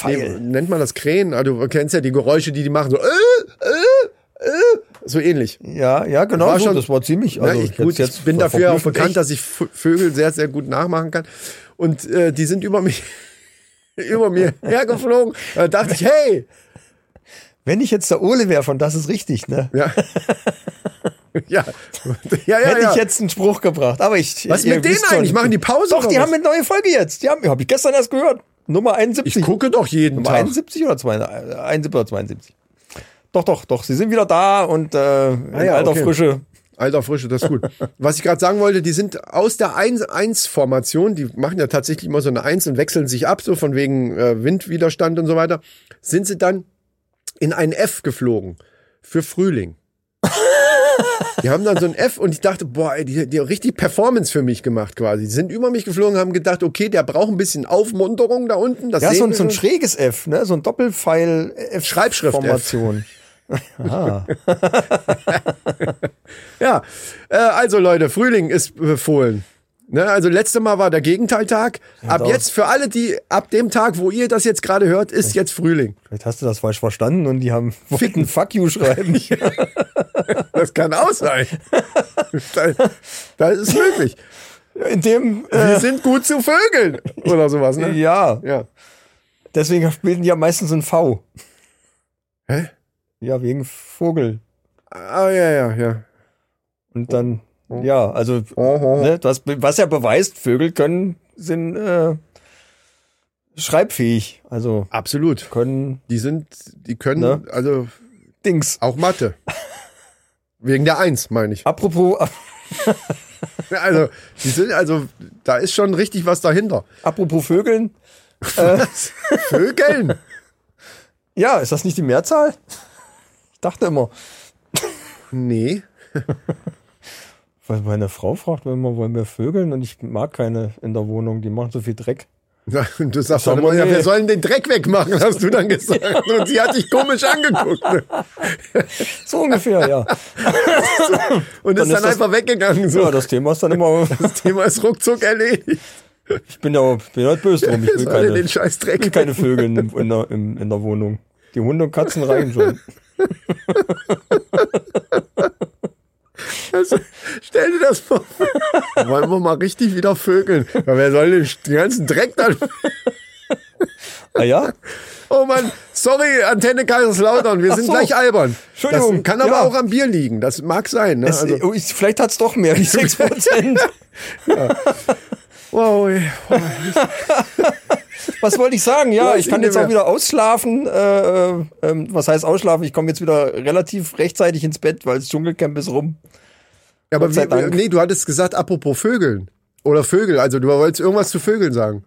Nee, 0.06 0.38
nennt 0.38 0.68
man 0.68 0.78
das 0.78 0.94
Krähen? 0.94 1.34
Also, 1.34 1.58
du 1.58 1.68
kennst 1.68 1.94
ja 1.94 2.00
die 2.00 2.12
Geräusche, 2.12 2.52
die 2.52 2.62
die 2.62 2.70
machen. 2.70 2.92
So, 2.92 2.98
äh, 2.98 3.00
äh, 3.00 3.85
so 5.06 5.18
ähnlich. 5.20 5.58
Ja, 5.62 6.04
ja, 6.04 6.24
genau 6.24 6.46
War 6.48 6.58
so. 6.58 6.66
schon- 6.66 6.76
das 6.76 6.88
war 6.88 7.00
ziemlich. 7.02 7.40
Also 7.40 7.58
Na, 7.58 7.64
ich, 7.64 7.76
gut, 7.76 7.98
jetzt- 7.98 8.18
ich 8.18 8.24
bin 8.24 8.38
dafür 8.38 8.72
auch 8.72 8.80
bekannt, 8.80 9.08
echt. 9.08 9.16
dass 9.16 9.30
ich 9.30 9.40
Vögel 9.40 10.12
sehr, 10.14 10.32
sehr 10.32 10.48
gut 10.48 10.68
nachmachen 10.68 11.10
kann. 11.10 11.26
Und 11.76 12.04
äh, 12.10 12.32
die 12.32 12.44
sind 12.46 12.64
über 12.64 12.80
mich, 12.82 13.02
über 13.96 14.30
mir 14.30 14.54
hergeflogen. 14.62 15.34
Da 15.54 15.68
dachte 15.68 15.94
ich, 15.94 16.04
hey, 16.04 16.46
Wenn 17.64 17.80
ich 17.80 17.90
jetzt 17.90 18.10
der 18.10 18.22
Ole 18.22 18.48
wäre 18.48 18.62
von 18.62 18.78
Das 18.78 18.94
ist 18.94 19.08
richtig, 19.08 19.48
ne? 19.48 19.70
ja. 19.74 19.92
ja, 21.48 21.64
ja, 22.46 22.58
ja. 22.60 22.68
Hätte 22.68 22.80
ja. 22.82 22.90
ich 22.90 22.96
jetzt 22.96 23.20
einen 23.20 23.28
Spruch 23.30 23.60
gebracht. 23.60 24.00
Aber 24.00 24.16
ich. 24.18 24.48
Was 24.48 24.64
mit 24.64 24.84
denen 24.84 24.98
eigentlich? 25.10 25.32
Machen 25.32 25.50
die 25.50 25.58
Pause 25.58 25.90
Doch, 25.90 26.06
die 26.06 26.14
was? 26.16 26.22
haben 26.22 26.32
eine 26.32 26.42
neue 26.42 26.64
Folge 26.64 26.88
jetzt. 26.90 27.22
Die 27.22 27.28
haben, 27.28 27.46
habe 27.48 27.62
ich 27.62 27.68
gestern 27.68 27.94
erst 27.94 28.10
gehört. 28.10 28.40
Nummer 28.68 28.94
71. 28.94 29.36
ich 29.36 29.42
gucke 29.44 29.70
doch 29.70 29.86
jeden 29.86 30.16
Nummer 30.16 30.30
Tag. 30.30 30.38
71 30.40 30.84
oder 30.84 30.96
72? 30.96 31.56
71 31.58 31.94
oder 31.94 32.06
72. 32.06 32.54
Doch, 33.36 33.44
doch, 33.44 33.64
doch. 33.66 33.84
Sie 33.84 33.92
sind 33.94 34.10
wieder 34.10 34.24
da 34.24 34.64
und 34.64 34.94
äh, 34.94 34.98
Ah 34.98 35.62
ja, 35.62 35.74
alter 35.74 35.90
okay. 35.90 36.04
Frische. 36.04 36.40
Alter 36.78 37.02
Frische, 37.02 37.28
das 37.28 37.42
ist 37.42 37.48
gut. 37.50 37.60
Was 37.98 38.16
ich 38.16 38.22
gerade 38.22 38.40
sagen 38.40 38.60
wollte, 38.60 38.80
die 38.80 38.92
sind 38.92 39.28
aus 39.30 39.58
der 39.58 39.76
1-1-Formation, 39.76 41.14
die 41.14 41.26
machen 41.36 41.58
ja 41.58 41.66
tatsächlich 41.66 42.08
immer 42.08 42.22
so 42.22 42.30
eine 42.30 42.44
1 42.44 42.66
und 42.66 42.78
wechseln 42.78 43.08
sich 43.08 43.26
ab, 43.28 43.42
so 43.42 43.54
von 43.54 43.74
wegen 43.74 44.16
äh, 44.16 44.42
Windwiderstand 44.42 45.18
und 45.18 45.26
so 45.26 45.36
weiter, 45.36 45.60
sind 46.00 46.26
sie 46.26 46.38
dann 46.38 46.64
in 47.38 47.52
ein 47.52 47.72
F 47.72 48.02
geflogen 48.02 48.56
für 49.02 49.22
Frühling. 49.22 49.76
Die 51.42 51.50
haben 51.50 51.64
dann 51.64 51.76
so 51.76 51.84
ein 51.84 51.94
F 51.94 52.16
und 52.16 52.32
ich 52.32 52.40
dachte, 52.40 52.64
boah, 52.64 52.94
ey, 52.94 53.04
die, 53.04 53.26
die 53.28 53.38
haben 53.40 53.46
richtig 53.46 53.76
Performance 53.76 54.32
für 54.32 54.42
mich 54.42 54.62
gemacht 54.62 54.96
quasi. 54.96 55.24
Die 55.24 55.30
sind 55.30 55.52
über 55.52 55.70
mich 55.70 55.84
geflogen, 55.84 56.16
haben 56.18 56.32
gedacht, 56.32 56.62
okay, 56.62 56.88
der 56.88 57.02
braucht 57.02 57.28
ein 57.28 57.36
bisschen 57.36 57.66
Aufmunterung 57.66 58.48
da 58.48 58.54
unten. 58.54 58.90
Das 58.90 59.02
Ja, 59.02 59.12
so, 59.12 59.24
ein- 59.24 59.34
so 59.34 59.42
ein 59.44 59.50
schräges 59.50 59.94
F, 59.96 60.26
ne? 60.26 60.46
So 60.46 60.54
ein 60.54 60.62
Doppelpfeil 60.62 61.52
F. 61.72 61.84
Schreibschrift 61.84 62.42
F. 62.42 62.74
Formation. 63.76 64.26
Ja, 66.58 66.82
äh, 67.28 67.36
also 67.36 67.78
Leute, 67.78 68.08
Frühling 68.08 68.50
ist 68.50 68.76
befohlen. 68.76 69.44
Ne, 69.88 70.04
also 70.04 70.28
letzte 70.28 70.58
Mal 70.58 70.78
war 70.78 70.90
der 70.90 71.00
Gegenteiltag. 71.00 71.78
ab 72.08 72.18
doch. 72.18 72.28
jetzt 72.28 72.50
für 72.50 72.66
alle, 72.66 72.88
die 72.88 73.16
ab 73.28 73.50
dem 73.50 73.70
Tag, 73.70 73.98
wo 73.98 74.10
ihr 74.10 74.26
das 74.26 74.42
jetzt 74.42 74.62
gerade 74.62 74.86
hört, 74.88 75.12
ist 75.12 75.36
jetzt 75.36 75.52
Frühling. 75.52 75.94
Vielleicht 76.08 76.26
hast 76.26 76.42
du 76.42 76.46
das 76.46 76.58
falsch 76.58 76.80
verstanden 76.80 77.26
und 77.28 77.38
die 77.38 77.52
haben 77.52 77.72
wollten 77.88 78.26
Fuck 78.26 78.54
you 78.54 78.68
schreiben. 78.68 79.14
Das 80.52 80.74
kann 80.74 80.92
auch 80.92 81.12
sein. 81.12 81.46
das, 82.54 82.74
das 83.36 83.58
ist 83.58 83.74
möglich. 83.74 84.16
In 84.90 85.00
dem, 85.00 85.46
Wir 85.50 85.76
äh, 85.76 85.78
sind 85.80 86.02
gut 86.02 86.26
zu 86.26 86.40
Vögeln 86.42 87.00
oder 87.24 87.48
sowas. 87.48 87.76
Ne? 87.76 87.90
ja, 87.92 88.40
Ja. 88.42 88.64
deswegen 89.54 89.92
bilden 90.02 90.22
die 90.22 90.28
ja 90.28 90.34
meistens 90.36 90.72
ein 90.72 90.82
V. 90.82 91.22
Hä? 92.48 92.70
Ja, 93.26 93.42
wegen 93.42 93.64
Vogel. 93.64 94.38
Ah 94.88 95.28
ja 95.30 95.50
ja 95.50 95.74
ja. 95.74 96.04
Und 96.94 97.12
dann, 97.12 97.40
ja, 97.82 98.08
also, 98.12 98.42
ne, 98.56 99.18
das, 99.18 99.42
was 99.44 99.78
ja 99.78 99.86
beweist, 99.86 100.38
Vögel 100.38 100.70
können, 100.70 101.16
sind 101.34 101.74
äh, 101.74 102.14
schreibfähig. 103.56 104.42
Also 104.48 104.86
Absolut. 104.90 105.50
können 105.50 106.00
Die 106.08 106.18
sind, 106.18 106.46
die 106.86 106.94
können 106.94 107.20
Ne? 107.20 107.42
also 107.50 107.88
Dings. 108.44 108.78
auch 108.80 108.94
Mathe. 108.94 109.34
Wegen 110.60 110.84
der 110.84 110.98
Eins, 111.00 111.28
meine 111.30 111.52
ich. 111.52 111.66
Apropos, 111.66 112.16
Also, 113.70 114.08
die 114.44 114.50
sind, 114.50 114.70
also, 114.70 115.06
da 115.42 115.56
ist 115.56 115.74
schon 115.74 115.94
richtig 115.94 116.26
was 116.26 116.40
dahinter. 116.40 116.84
apropos 117.02 117.44
Vögeln. 117.46 117.92
Vögeln? 118.40 120.14
Ja, 121.38 121.58
ist 121.58 121.70
das 121.70 121.84
nicht 121.84 121.98
die 121.98 122.02
Mehrzahl? 122.02 122.54
Ich 123.66 123.72
dachte 123.72 123.86
immer. 123.86 124.10
Nee. 125.32 125.82
Weil 127.66 127.80
meine 127.80 128.08
Frau 128.08 128.36
fragt 128.36 128.64
immer, 128.64 128.94
wollen 128.94 129.12
wir 129.12 129.24
Vögeln? 129.24 129.72
Und 129.72 129.82
ich 129.82 130.00
mag 130.02 130.34
keine 130.34 130.70
in 130.82 130.94
der 130.94 131.08
Wohnung, 131.08 131.42
die 131.42 131.50
machen 131.50 131.72
so 131.72 131.80
viel 131.80 131.96
Dreck. 131.96 132.28
Und 133.00 133.16
du 133.16 133.22
sagst 133.22 133.46
Sag 133.46 133.56
dann 133.56 133.64
immer, 133.64 133.74
ja, 133.74 133.88
wir 133.88 134.04
sollen 134.04 134.28
den 134.28 134.40
Dreck 134.40 134.68
wegmachen, 134.68 135.20
hast 135.20 135.42
du 135.42 135.50
dann 135.50 135.68
gesagt. 135.68 136.04
Und 136.30 136.46
sie 136.46 136.60
hat 136.60 136.76
dich 136.76 136.88
komisch 136.88 137.24
angeguckt? 137.24 137.82
So 139.26 139.38
ungefähr, 139.38 139.88
ja. 139.88 139.98
und 141.64 141.76
Dann 141.76 141.88
ist 141.88 141.92
ist 141.92 142.02
dann 142.02 142.10
einfach 142.12 142.30
weggegangen. 142.30 142.88
So. 142.88 143.00
Ja, 143.00 143.10
das 143.10 143.26
Thema 143.26 143.50
ist 143.50 143.64
dann 143.64 143.72
immer, 143.72 144.06
das 144.20 144.34
Thema 144.34 144.62
ist 144.64 144.80
ruckzuck 144.84 145.24
erledigt. 145.24 145.80
ich 146.48 146.60
bin 146.60 146.74
ja 146.74 146.96
bin 147.14 147.26
halt 147.26 147.42
böse 147.42 147.66
drum, 147.66 147.82
ich 147.82 147.98
will 147.98 148.04
keine, 148.04 148.32
den 148.32 148.46
scheiß 148.46 148.80
will 148.82 148.98
Dreck 148.98 149.12
keine 149.12 149.34
Vögel 149.34 149.64
in, 149.64 149.76
in, 149.76 150.08
der, 150.08 150.30
in, 150.30 150.56
in 150.56 150.70
der 150.70 150.80
Wohnung. 150.82 151.18
Die 151.56 151.60
Hunde 151.60 151.86
und 151.86 151.90
Katzen 151.90 152.22
reichen 152.22 152.52
schon. 152.52 152.78
Also, 156.72 156.98
stell 157.42 157.72
dir 157.72 157.80
das 157.80 158.00
vor. 158.00 158.24
Wollen 158.96 159.30
wir 159.30 159.40
mal 159.40 159.54
richtig 159.54 159.96
wieder 159.96 160.14
vögeln. 160.14 160.68
Ja, 160.74 160.82
wer 160.86 161.10
soll 161.10 161.30
den, 161.30 161.48
den 161.66 161.74
ganzen 161.74 162.06
Dreck 162.06 162.36
dann... 162.36 162.56
Ah 164.34 164.42
ja? 164.42 164.72
Oh 165.28 165.44
Mann, 165.44 165.72
sorry, 165.92 166.42
Antenne 166.42 166.86
Kaiserslautern, 166.86 167.62
wir 167.62 167.74
sind 167.74 167.86
so. 167.86 167.92
gleich 167.92 168.14
albern. 168.14 168.54
Das 168.74 168.84
Entschuldigung, 168.84 169.22
kann 169.22 169.40
aber 169.40 169.52
ja. 169.52 169.62
auch 169.62 169.74
am 169.74 169.88
Bier 169.88 170.06
liegen, 170.06 170.40
das 170.40 170.62
mag 170.62 170.88
sein. 170.88 171.20
Ne? 171.20 171.28
Es, 171.28 171.42
Also, 171.42 171.58
oh, 171.62 171.72
ich, 171.72 171.84
vielleicht 171.94 172.20
hat's 172.20 172.38
doch 172.38 172.54
mehr 172.54 172.76
wie 172.76 172.82
6%. 172.82 173.80
wow, 175.72 176.08
ey. 176.08 176.30
Was 178.40 178.58
wollte 178.58 178.76
ich 178.76 178.82
sagen? 178.82 179.12
Ja, 179.12 179.36
ich 179.36 179.48
kann 179.48 179.62
jetzt 179.62 179.76
auch 179.76 179.88
wieder 179.88 180.06
ausschlafen. 180.06 180.86
Äh, 180.86 181.50
äh, 181.50 181.64
ähm, 181.82 182.08
was 182.10 182.28
heißt 182.28 182.44
ausschlafen? 182.44 182.84
Ich 182.84 182.92
komme 182.92 183.08
jetzt 183.08 183.20
wieder 183.20 183.52
relativ 183.54 184.18
rechtzeitig 184.18 184.64
ins 184.64 184.78
Bett, 184.78 185.06
weil 185.06 185.18
das 185.18 185.28
Dschungelcamp 185.28 185.76
ist 185.78 185.88
rum. 185.88 186.16
Aber 187.10 187.26
Gott 187.26 187.34
sei 187.34 187.46
wie, 187.48 187.76
nee, 187.76 187.88
du 187.88 188.00
hattest 188.00 188.26
gesagt, 188.26 188.54
apropos 188.54 188.98
Vögeln. 188.98 189.50
Oder 189.84 190.02
Vögel, 190.02 190.40
also 190.40 190.58
du 190.58 190.68
wolltest 190.68 191.00
irgendwas 191.00 191.30
zu 191.30 191.38
Vögeln 191.38 191.72
sagen. 191.72 192.04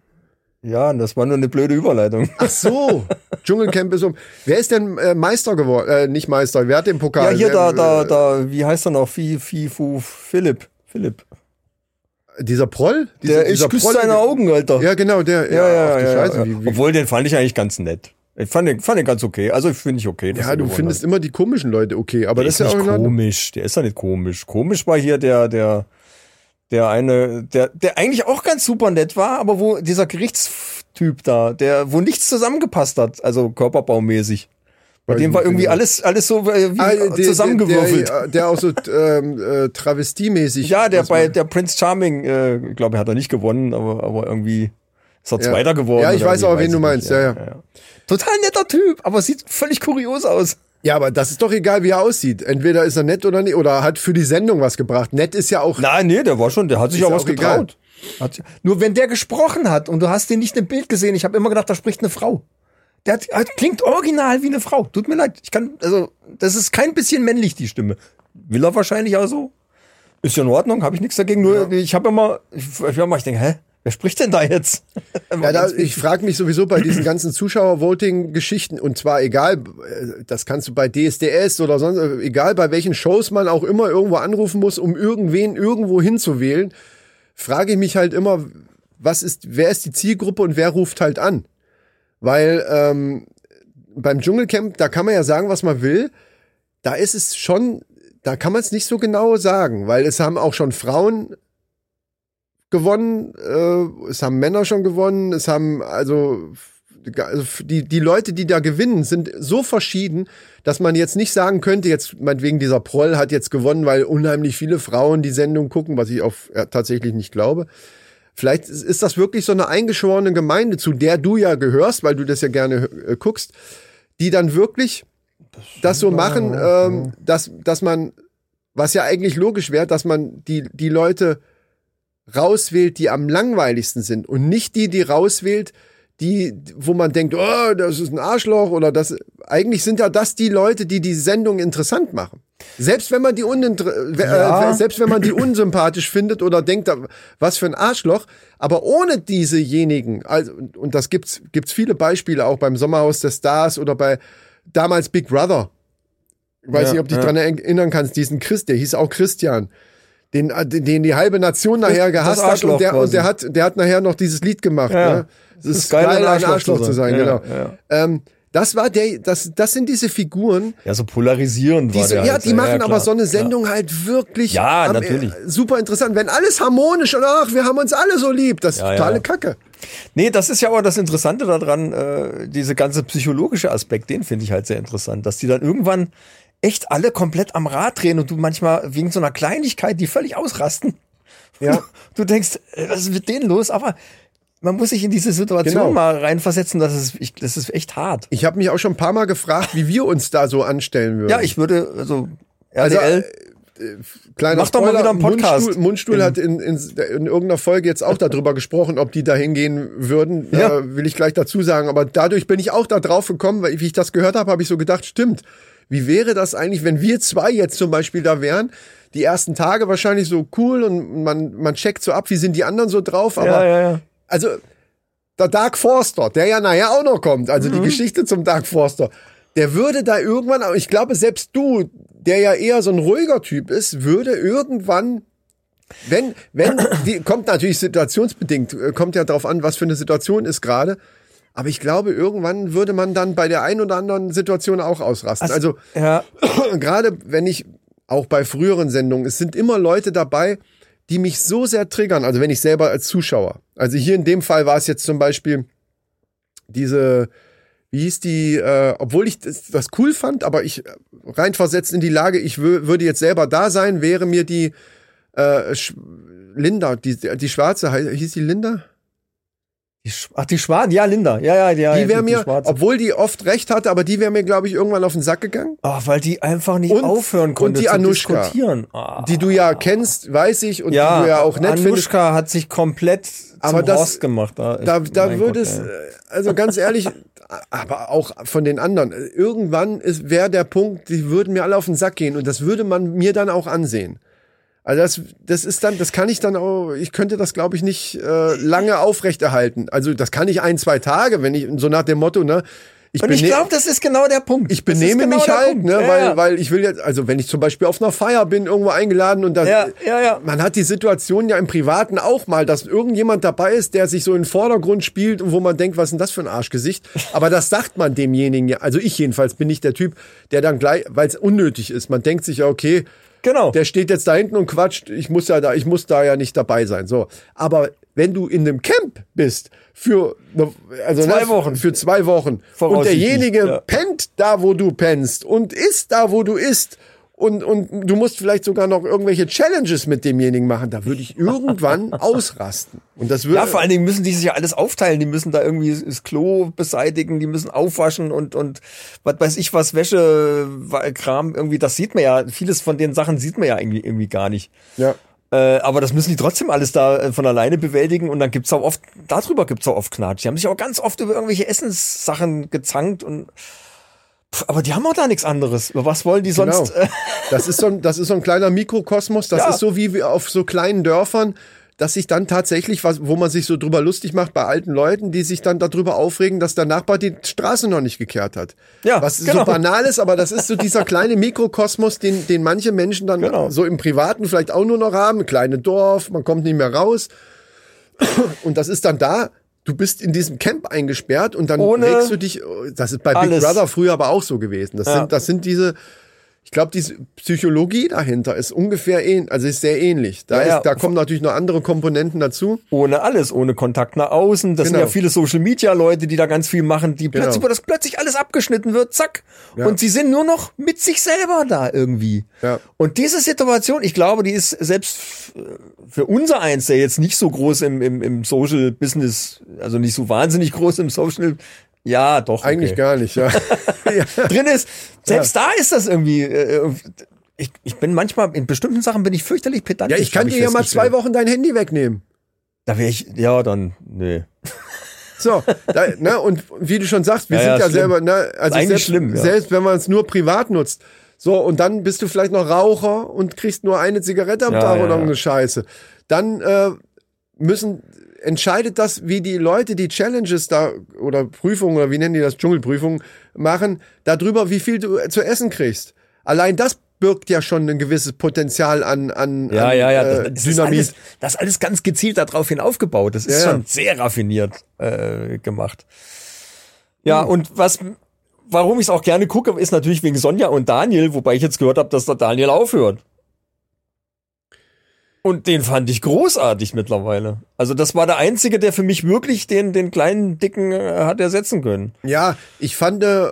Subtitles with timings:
[0.61, 2.29] Ja, und das war nur eine blöde Überleitung.
[2.37, 3.05] Ach so,
[3.45, 4.15] Dschungelcamp ist um.
[4.45, 5.87] Wer ist denn äh, Meister geworden?
[5.87, 7.35] Äh, nicht Meister, wer hat den Ja, Pokal?
[7.37, 9.07] hier Wer, da, da, äh, da, wie heißt er noch?
[9.07, 10.67] Fi, Fi, Fu, Philipp.
[10.85, 11.23] Philipp.
[12.39, 13.07] Dieser Proll?
[13.21, 14.81] Dieser, Der, ich dieser küsse seine Augen, Alter.
[14.81, 15.51] Ja, genau, der.
[15.51, 16.45] ja, ja, ach du ja, Scheiße, ja.
[16.45, 18.11] Wie, wie, Obwohl, den fand ich eigentlich ganz nett.
[18.35, 19.51] Ich fand den, fand den ganz okay.
[19.51, 20.33] Also, finde ich okay.
[20.33, 21.07] dass ja, du findest hat.
[21.07, 23.51] immer die komischen Leute okay, aber Der das ist ja auch nicht komisch.
[23.51, 24.45] Der ist ja nicht komisch.
[24.45, 25.85] Komisch war hier der, der,
[26.71, 31.51] Der eine, der, der eigentlich auch ganz super nett war, aber wo dieser Gerichtstyp da,
[31.53, 34.47] der, wo nichts zusammengepasst hat, also körperbaumäßig.
[35.09, 38.07] Bei dem war irgendwie alles, alles so äh, wie Ah, der- zusammengewürfelt.
[38.09, 40.69] Der, der, der auch so ähm, äh, travestiemäßig.
[40.69, 44.03] ja, der bei der Prince Charming, äh, ich glaube, er hat er nicht gewonnen, aber,
[44.03, 44.71] aber irgendwie
[45.23, 45.49] ist er Ja.
[45.51, 46.03] Zweiter geworden.
[46.03, 47.35] Ja, ich weiß auch, wen ich du meinst, ja, ja.
[48.07, 50.57] Total netter Typ, aber sieht völlig kurios aus.
[50.81, 52.41] Ja, aber das ist doch egal, wie er aussieht.
[52.41, 55.11] Entweder ist er nett oder nicht, oder hat für die Sendung was gebracht.
[55.11, 55.79] Nett ist ja auch.
[55.79, 57.77] Nein, nee, der war schon, der hat sich auch ja was auch getraut.
[58.21, 61.25] Hat, nur wenn der gesprochen hat und du hast den nicht im Bild gesehen, ich
[61.25, 62.43] habe immer gedacht, da spricht eine Frau.
[63.05, 64.85] Der hat, hat, klingt original wie eine Frau.
[64.85, 65.39] Tut mir leid.
[65.43, 67.97] Ich kann, also, das ist kein bisschen männlich, die Stimme.
[68.33, 69.51] Will er wahrscheinlich auch so.
[70.21, 71.41] Ist ja in Ordnung, habe ich nichts dagegen.
[71.41, 73.55] Nur, ich habe immer, ich, immer, ich denke, hä?
[73.83, 74.83] Wer spricht denn da jetzt?
[75.41, 79.63] Ja, da, ich frage mich sowieso bei diesen ganzen Zuschauer-Voting-Geschichten und zwar egal,
[80.25, 84.15] das kannst du bei DSDS oder sonst, egal bei welchen Shows man auch immer irgendwo
[84.15, 86.73] anrufen muss, um irgendwen irgendwo hinzuwählen,
[87.35, 88.43] frage ich mich halt immer,
[88.97, 91.45] was ist, wer ist die Zielgruppe und wer ruft halt an?
[92.19, 93.27] Weil ähm,
[93.95, 96.11] beim Dschungelcamp, da kann man ja sagen, was man will,
[96.81, 97.81] da ist es schon,
[98.23, 101.35] da kann man es nicht so genau sagen, weil es haben auch schon Frauen
[102.69, 106.53] gewonnen, äh, es haben Männer schon gewonnen, es haben also,
[107.17, 110.27] also die, die Leute, die da gewinnen, sind so verschieden,
[110.63, 114.55] dass man jetzt nicht sagen könnte, jetzt meinetwegen dieser Proll hat jetzt gewonnen, weil unheimlich
[114.55, 117.65] viele Frauen die Sendung gucken, was ich auf ja, tatsächlich nicht glaube.
[118.39, 122.23] Vielleicht ist das wirklich so eine eingeschworene Gemeinde, zu der du ja gehörst, weil du
[122.23, 123.51] das ja gerne äh, guckst,
[124.21, 125.03] die dann wirklich
[125.81, 128.13] das so machen, ähm, dass, dass man,
[128.73, 131.41] was ja eigentlich logisch wäre, dass man die, die Leute
[132.33, 135.73] rauswählt, die am langweiligsten sind und nicht die, die rauswählt,
[136.19, 139.15] die, wo man denkt, oh, das ist ein Arschloch oder das.
[139.47, 142.41] Eigentlich sind ja das die Leute, die die Sendung interessant machen.
[142.77, 143.85] Selbst wenn man die uninter
[144.17, 144.71] Ja.
[144.71, 146.91] äh, selbst wenn man die unsympathisch findet oder denkt,
[147.39, 148.25] was für ein Arschloch,
[148.57, 153.31] aber ohne diesejenigen, also und, und das gibt's gibt's viele Beispiele auch beim Sommerhaus der
[153.31, 154.19] Stars oder bei
[154.65, 155.71] damals Big Brother.
[156.63, 157.31] Ich weiß Ja, nicht, ob du dich ja.
[157.31, 159.69] dran erinnern kannst, diesen Chris, der hieß auch Christian
[160.33, 163.23] den, äh, den die halbe Nation nachher Das gehasst hat Arschloch und der, und der
[163.23, 164.91] hat, der hat nachher noch dieses Lied gemacht.
[164.93, 165.13] Ja.
[165.15, 165.27] Ne?
[165.59, 167.41] Es ist, geil, ein Arschloch, zu sein, Ja, genau.
[167.49, 167.73] ja.
[167.89, 168.21] Ähm,
[168.51, 172.33] das war der, das, das sind diese Figuren, Ja, so polarisierend die war der ja,
[172.33, 172.45] halt.
[172.45, 173.27] die machen klar, aber so eine.
[173.27, 175.31] Sendung halt wirklich Ja, am- natürlich.
[175.31, 176.15] äh, super interessant.
[176.15, 179.15] Wenn alles harmonisch und ach, wir haben uns alle so lieb, das ist Ja, totale
[179.17, 179.19] ja.
[179.21, 179.55] Kacke.
[180.15, 184.45] Nee, das ist ja aber das Interessante daran, äh, diese ganze psychologische Aspekt, den finde
[184.45, 186.09] ich halt sehr interessant, dass die dann irgendwann
[186.61, 190.35] echt alle komplett am Rad drehen und du manchmal wegen so einer Kleinigkeit, die völlig
[190.35, 190.95] ausrasten.
[191.59, 191.83] Ja.
[192.15, 193.69] Du denkst, äh, was ist mit denen los?
[193.71, 193.95] Aber
[194.61, 195.91] man muss sich in diese Situation Genau.
[195.91, 198.27] mal reinversetzen, das ist, ich, das ist echt hart.
[198.29, 201.19] Ich habe mich auch schon ein paar Mal gefragt, wie wir uns da so anstellen
[201.19, 201.29] würden.
[201.29, 202.27] Ja, ich würde, also,
[202.73, 203.23] Also, RTL,
[204.35, 205.65] Kleiner Mach doch mal Spoiler, wieder einen Podcast.
[205.77, 209.35] Mundstuhl, Mundstuhl hat in, in, in irgendeiner Folge jetzt auch darüber gesprochen, ob die da
[209.35, 210.47] hingehen würden.
[210.51, 210.79] Ja.
[210.79, 211.87] Äh, will ich gleich dazu sagen.
[211.87, 214.61] Aber dadurch bin ich auch da drauf gekommen, weil wie ich das gehört habe, habe
[214.61, 215.43] ich so gedacht, stimmt.
[215.89, 218.71] Wie wäre das eigentlich, wenn wir zwei jetzt zum Beispiel da wären?
[219.15, 222.63] Die ersten Tage wahrscheinlich so cool und man, man checkt so ab, wie sind die
[222.63, 223.39] anderen so drauf.
[223.39, 223.99] Aber ja, ja, ja.
[224.27, 224.49] also
[225.39, 227.73] der Dark Forster, der ja nachher auch noch kommt, also Mhm.
[227.73, 229.09] die Geschichte zum Dark Forster,
[229.55, 233.41] der würde da irgendwann, aber ich glaube, selbst du, der ja eher so ein ruhiger
[233.41, 235.23] Typ ist, würde irgendwann,
[236.07, 240.45] wenn, wenn, die, kommt natürlich situationsbedingt, äh, kommt ja drauf an, was für eine Situation
[240.45, 240.97] ist gerade.
[241.53, 245.51] Aber ich glaube, irgendwann würde man dann bei der einen oder anderen Situation auch ausrasten.
[245.51, 246.23] Also, ja.
[246.79, 247.65] gerade wenn ich
[248.07, 250.57] auch bei früheren Sendungen, es sind immer Leute dabei,
[251.09, 253.61] die mich so sehr triggern, also wenn ich selber als Zuschauer.
[253.75, 255.65] Also hier in dem Fall war es jetzt zum Beispiel
[256.67, 257.29] diese,
[257.91, 260.91] wie hieß die, äh, obwohl ich das, das cool fand, aber ich äh,
[261.25, 264.73] rein versetzt in die Lage, ich würde jetzt selber da sein, wäre mir die
[265.33, 265.93] äh, Sch
[266.55, 268.83] Linda, die, die Schwarze, hieß die Linda?
[270.05, 271.95] Die Ach, die Schwarzen, ja, Linda, ja, ja, ja.
[271.97, 272.69] Die wäre mir, Schwarze.
[272.69, 275.41] obwohl die oft recht hatte, aber die wäre mir, glaube ich, irgendwann auf den Sack
[275.41, 275.77] gegangen.
[275.81, 278.41] Ach, weil die einfach nicht Und- aufhören konnte und die zu Anushka.
[278.43, 278.87] diskutieren.
[278.93, 279.25] Ah.
[279.27, 282.07] Die du ja kennst, weiß ich, und ja, die du ja auch nett findest.
[282.07, 283.27] Anushka hat sich komplett
[283.59, 284.53] Aber zum das- Horst gemacht.
[284.57, 285.83] Da, Da, da würde es, äh,
[286.29, 287.09] also ganz ehrlich,
[287.69, 291.85] aber auch von den anderen, äh, irgendwann wäre der Punkt, die würden mir alle auf
[291.85, 294.19] den Sack gehen und das würde man mir dann auch ansehen.
[294.89, 297.83] Also das, das ist dann, das kann ich dann auch, ich könnte das glaube ich
[297.83, 299.85] nicht äh, lange aufrechterhalten.
[299.91, 302.63] Also das kann ich ein, zwei Tage, wenn ich so nach dem Motto, ne,
[303.11, 304.71] ich Und ich glaube, das ist genau der Punkt.
[304.71, 305.85] ich Das benehme genau mich halt, Punkt.
[305.85, 306.37] ne, Ja, weil, ja.
[306.37, 309.45] weil ich will jetzt, also wenn ich zum Beispiel auf einer Feier bin, irgendwo eingeladen
[309.45, 310.41] und da, Ja, ja, ja.
[310.43, 314.23] man hat die Situation ja im Privaten auch mal, dass irgendjemand dabei ist, der sich
[314.23, 316.47] so in den Vordergrund spielt und wo man denkt, was ist denn das für ein
[316.47, 317.07] Arschgesicht?
[317.33, 320.15] Aber das sagt man demjenigen ja, also ich jedenfalls bin nicht der Typ,
[320.49, 323.05] der dann gleich, weil es unnötig ist, man denkt sich ja, okay,
[323.41, 323.71] Genau.
[323.71, 325.09] Der steht jetzt da hinten und quatscht.
[325.09, 327.07] Ich muss ja da, ich muss da ja nicht dabei sein.
[327.07, 327.27] So.
[327.55, 330.35] Aber wenn du in einem Camp bist für
[331.05, 331.75] also Zwei ne, Wochen.
[331.75, 333.81] für zwei Wochen und derjenige ja.
[333.81, 336.97] pennt da, wo du pennst und isst da, wo du isst
[337.39, 341.37] und, und du musst vielleicht sogar noch irgendwelche Challenges mit demjenigen machen, da würde ich
[341.37, 342.99] irgendwann ausrasten.
[343.15, 345.21] Und das würde Ja, vor allen Dingen müssen die sich ja alles aufteilen.
[345.21, 348.81] Die müssen da irgendwie das Klo beseitigen, die müssen aufwaschen und, und
[349.23, 350.67] was weiß ich was, Wäsche,
[351.13, 354.27] Kram, irgendwie, das sieht man ja, vieles von den Sachen sieht man ja irgendwie, irgendwie
[354.27, 354.69] gar nicht.
[354.97, 355.15] ja.
[355.51, 358.71] Äh, aber das müssen die trotzdem alles da äh, von alleine bewältigen und dann gibt's
[358.71, 360.43] auch oft, darüber gibt's auch oft Knatsch.
[360.43, 363.47] Die haben sich auch ganz oft über irgendwelche Essenssachen gezankt und
[364.67, 365.91] aber die haben auch da nichts anderes.
[365.93, 366.93] Was wollen die sonst?
[366.93, 367.05] Genau.
[367.05, 367.07] Äh,
[367.51, 369.47] Das ist so ein, das ist so ein kleiner Mikrokosmos.
[369.47, 369.69] Das Ja.
[369.69, 371.55] ist so wie auf so kleinen Dörfern,
[371.97, 375.31] dass sich dann tatsächlich was, wo man sich so drüber lustig macht bei alten Leuten,
[375.31, 378.75] die sich dann darüber aufregen, dass der Nachbar die Straße noch nicht gekehrt hat.
[379.03, 379.59] Ja, was genau.
[379.59, 383.41] so banal ist, aber das ist so dieser kleine Mikrokosmos, den, den manche Menschen dann
[383.41, 383.69] Genau.
[383.69, 385.45] so im Privaten vielleicht auch nur noch haben.
[385.45, 387.27] Kleine Dorf, man kommt nicht mehr raus.
[388.63, 389.49] Und das ist dann da.
[389.89, 392.61] Du bist in diesem Camp eingesperrt und dann Ohne regst du dich.
[392.95, 393.63] Das ist bei Big alles.
[393.63, 394.97] Brother früher aber auch so gewesen.
[394.97, 395.17] Das Ja.
[395.17, 395.95] sind, das sind diese,
[396.63, 400.45] ich glaube, diese Psychologie dahinter ist ungefähr ähnlich, also ist sehr ähnlich.
[400.45, 400.77] Da, Ja, ja.
[400.77, 402.79] ist, da kommen natürlich noch andere Komponenten dazu.
[402.91, 404.75] ohne alles, ohne Kontakt nach außen.
[404.75, 405.05] Das sind Genau.
[405.05, 407.45] ja viele Social Media Leute, die da ganz viel machen, die Genau.
[407.45, 409.43] plötzlich, wo das plötzlich alles abgeschnitten wird, zack.
[409.77, 409.87] Ja.
[409.87, 412.45] Und sie sind nur noch mit sich selber da irgendwie.
[412.61, 412.79] Ja.
[412.97, 415.17] Und diese Situation, ich glaube, die ist selbst
[416.07, 420.13] für unser eins, der jetzt nicht so groß im, im, im Social Business, also nicht
[420.13, 421.57] so wahnsinnig groß im Social,
[422.03, 422.63] ja, doch.
[422.63, 422.97] Eigentlich okay.
[422.97, 423.49] gar nicht, ja.
[424.05, 424.25] ja.
[424.47, 424.87] drin ist.
[425.23, 426.41] Selbst da ist das irgendwie.
[426.43, 426.91] Äh,
[427.57, 430.19] ich, ich bin manchmal in bestimmten Sachen bin ich fürchterlich Ja, pedantisch.
[430.19, 431.11] ich kann dir ja mal zwei.
[431.11, 432.21] Wochen dein Handy wegnehmen.
[432.85, 434.45] Da wäre ich, ja, dann, nee.
[435.37, 438.51] So, da, ne, und wie du schon sagst, wir Ja, sind ja, ja, selber, ne,
[438.57, 439.41] also eigentlich selbst, schlimm, ja.
[439.41, 441.01] selbst wenn man es nur privat nutzt.
[441.37, 444.79] So, und dann bist du vielleicht noch Raucher und kriegst nur eine Zigarette am Ja,
[444.81, 445.15] Tag ja, oder ja.
[445.15, 445.85] irgendeine Scheiße.
[446.27, 446.91] Dann äh,
[447.57, 448.03] müssen,
[448.41, 452.57] entscheidet das, wie die Leute die Challenges da oder Prüfungen oder wie nennen die das,
[452.57, 453.23] Dschungelprüfungen
[453.55, 456.13] machen, darüber, wie viel du äh, zu essen kriegst.
[456.43, 460.23] Allein das birgt ja schon ein gewisses Potenzial an, an, Ja, an ja, ja.
[460.23, 463.35] äh, Das, ist alles, das ist alles ganz gezielt darauf hin aufgebaut.
[463.35, 466.05] Das ist Ja, schon sehr raffiniert äh, gemacht.
[467.23, 467.99] Ja, und was,
[468.69, 471.77] warum ich es auch gerne gucke, ist natürlich wegen Sonja und Daniel, wobei ich jetzt
[471.79, 473.19] gehört habe, dass der Daniel aufhört.
[475.41, 477.61] Und den fand ich großartig mittlerweile.
[477.77, 481.39] Also das war der einzige, der für mich wirklich den, den kleinen Dicken äh, hat
[481.39, 482.13] ersetzen können.
[482.23, 483.47] Ja, ich fand äh,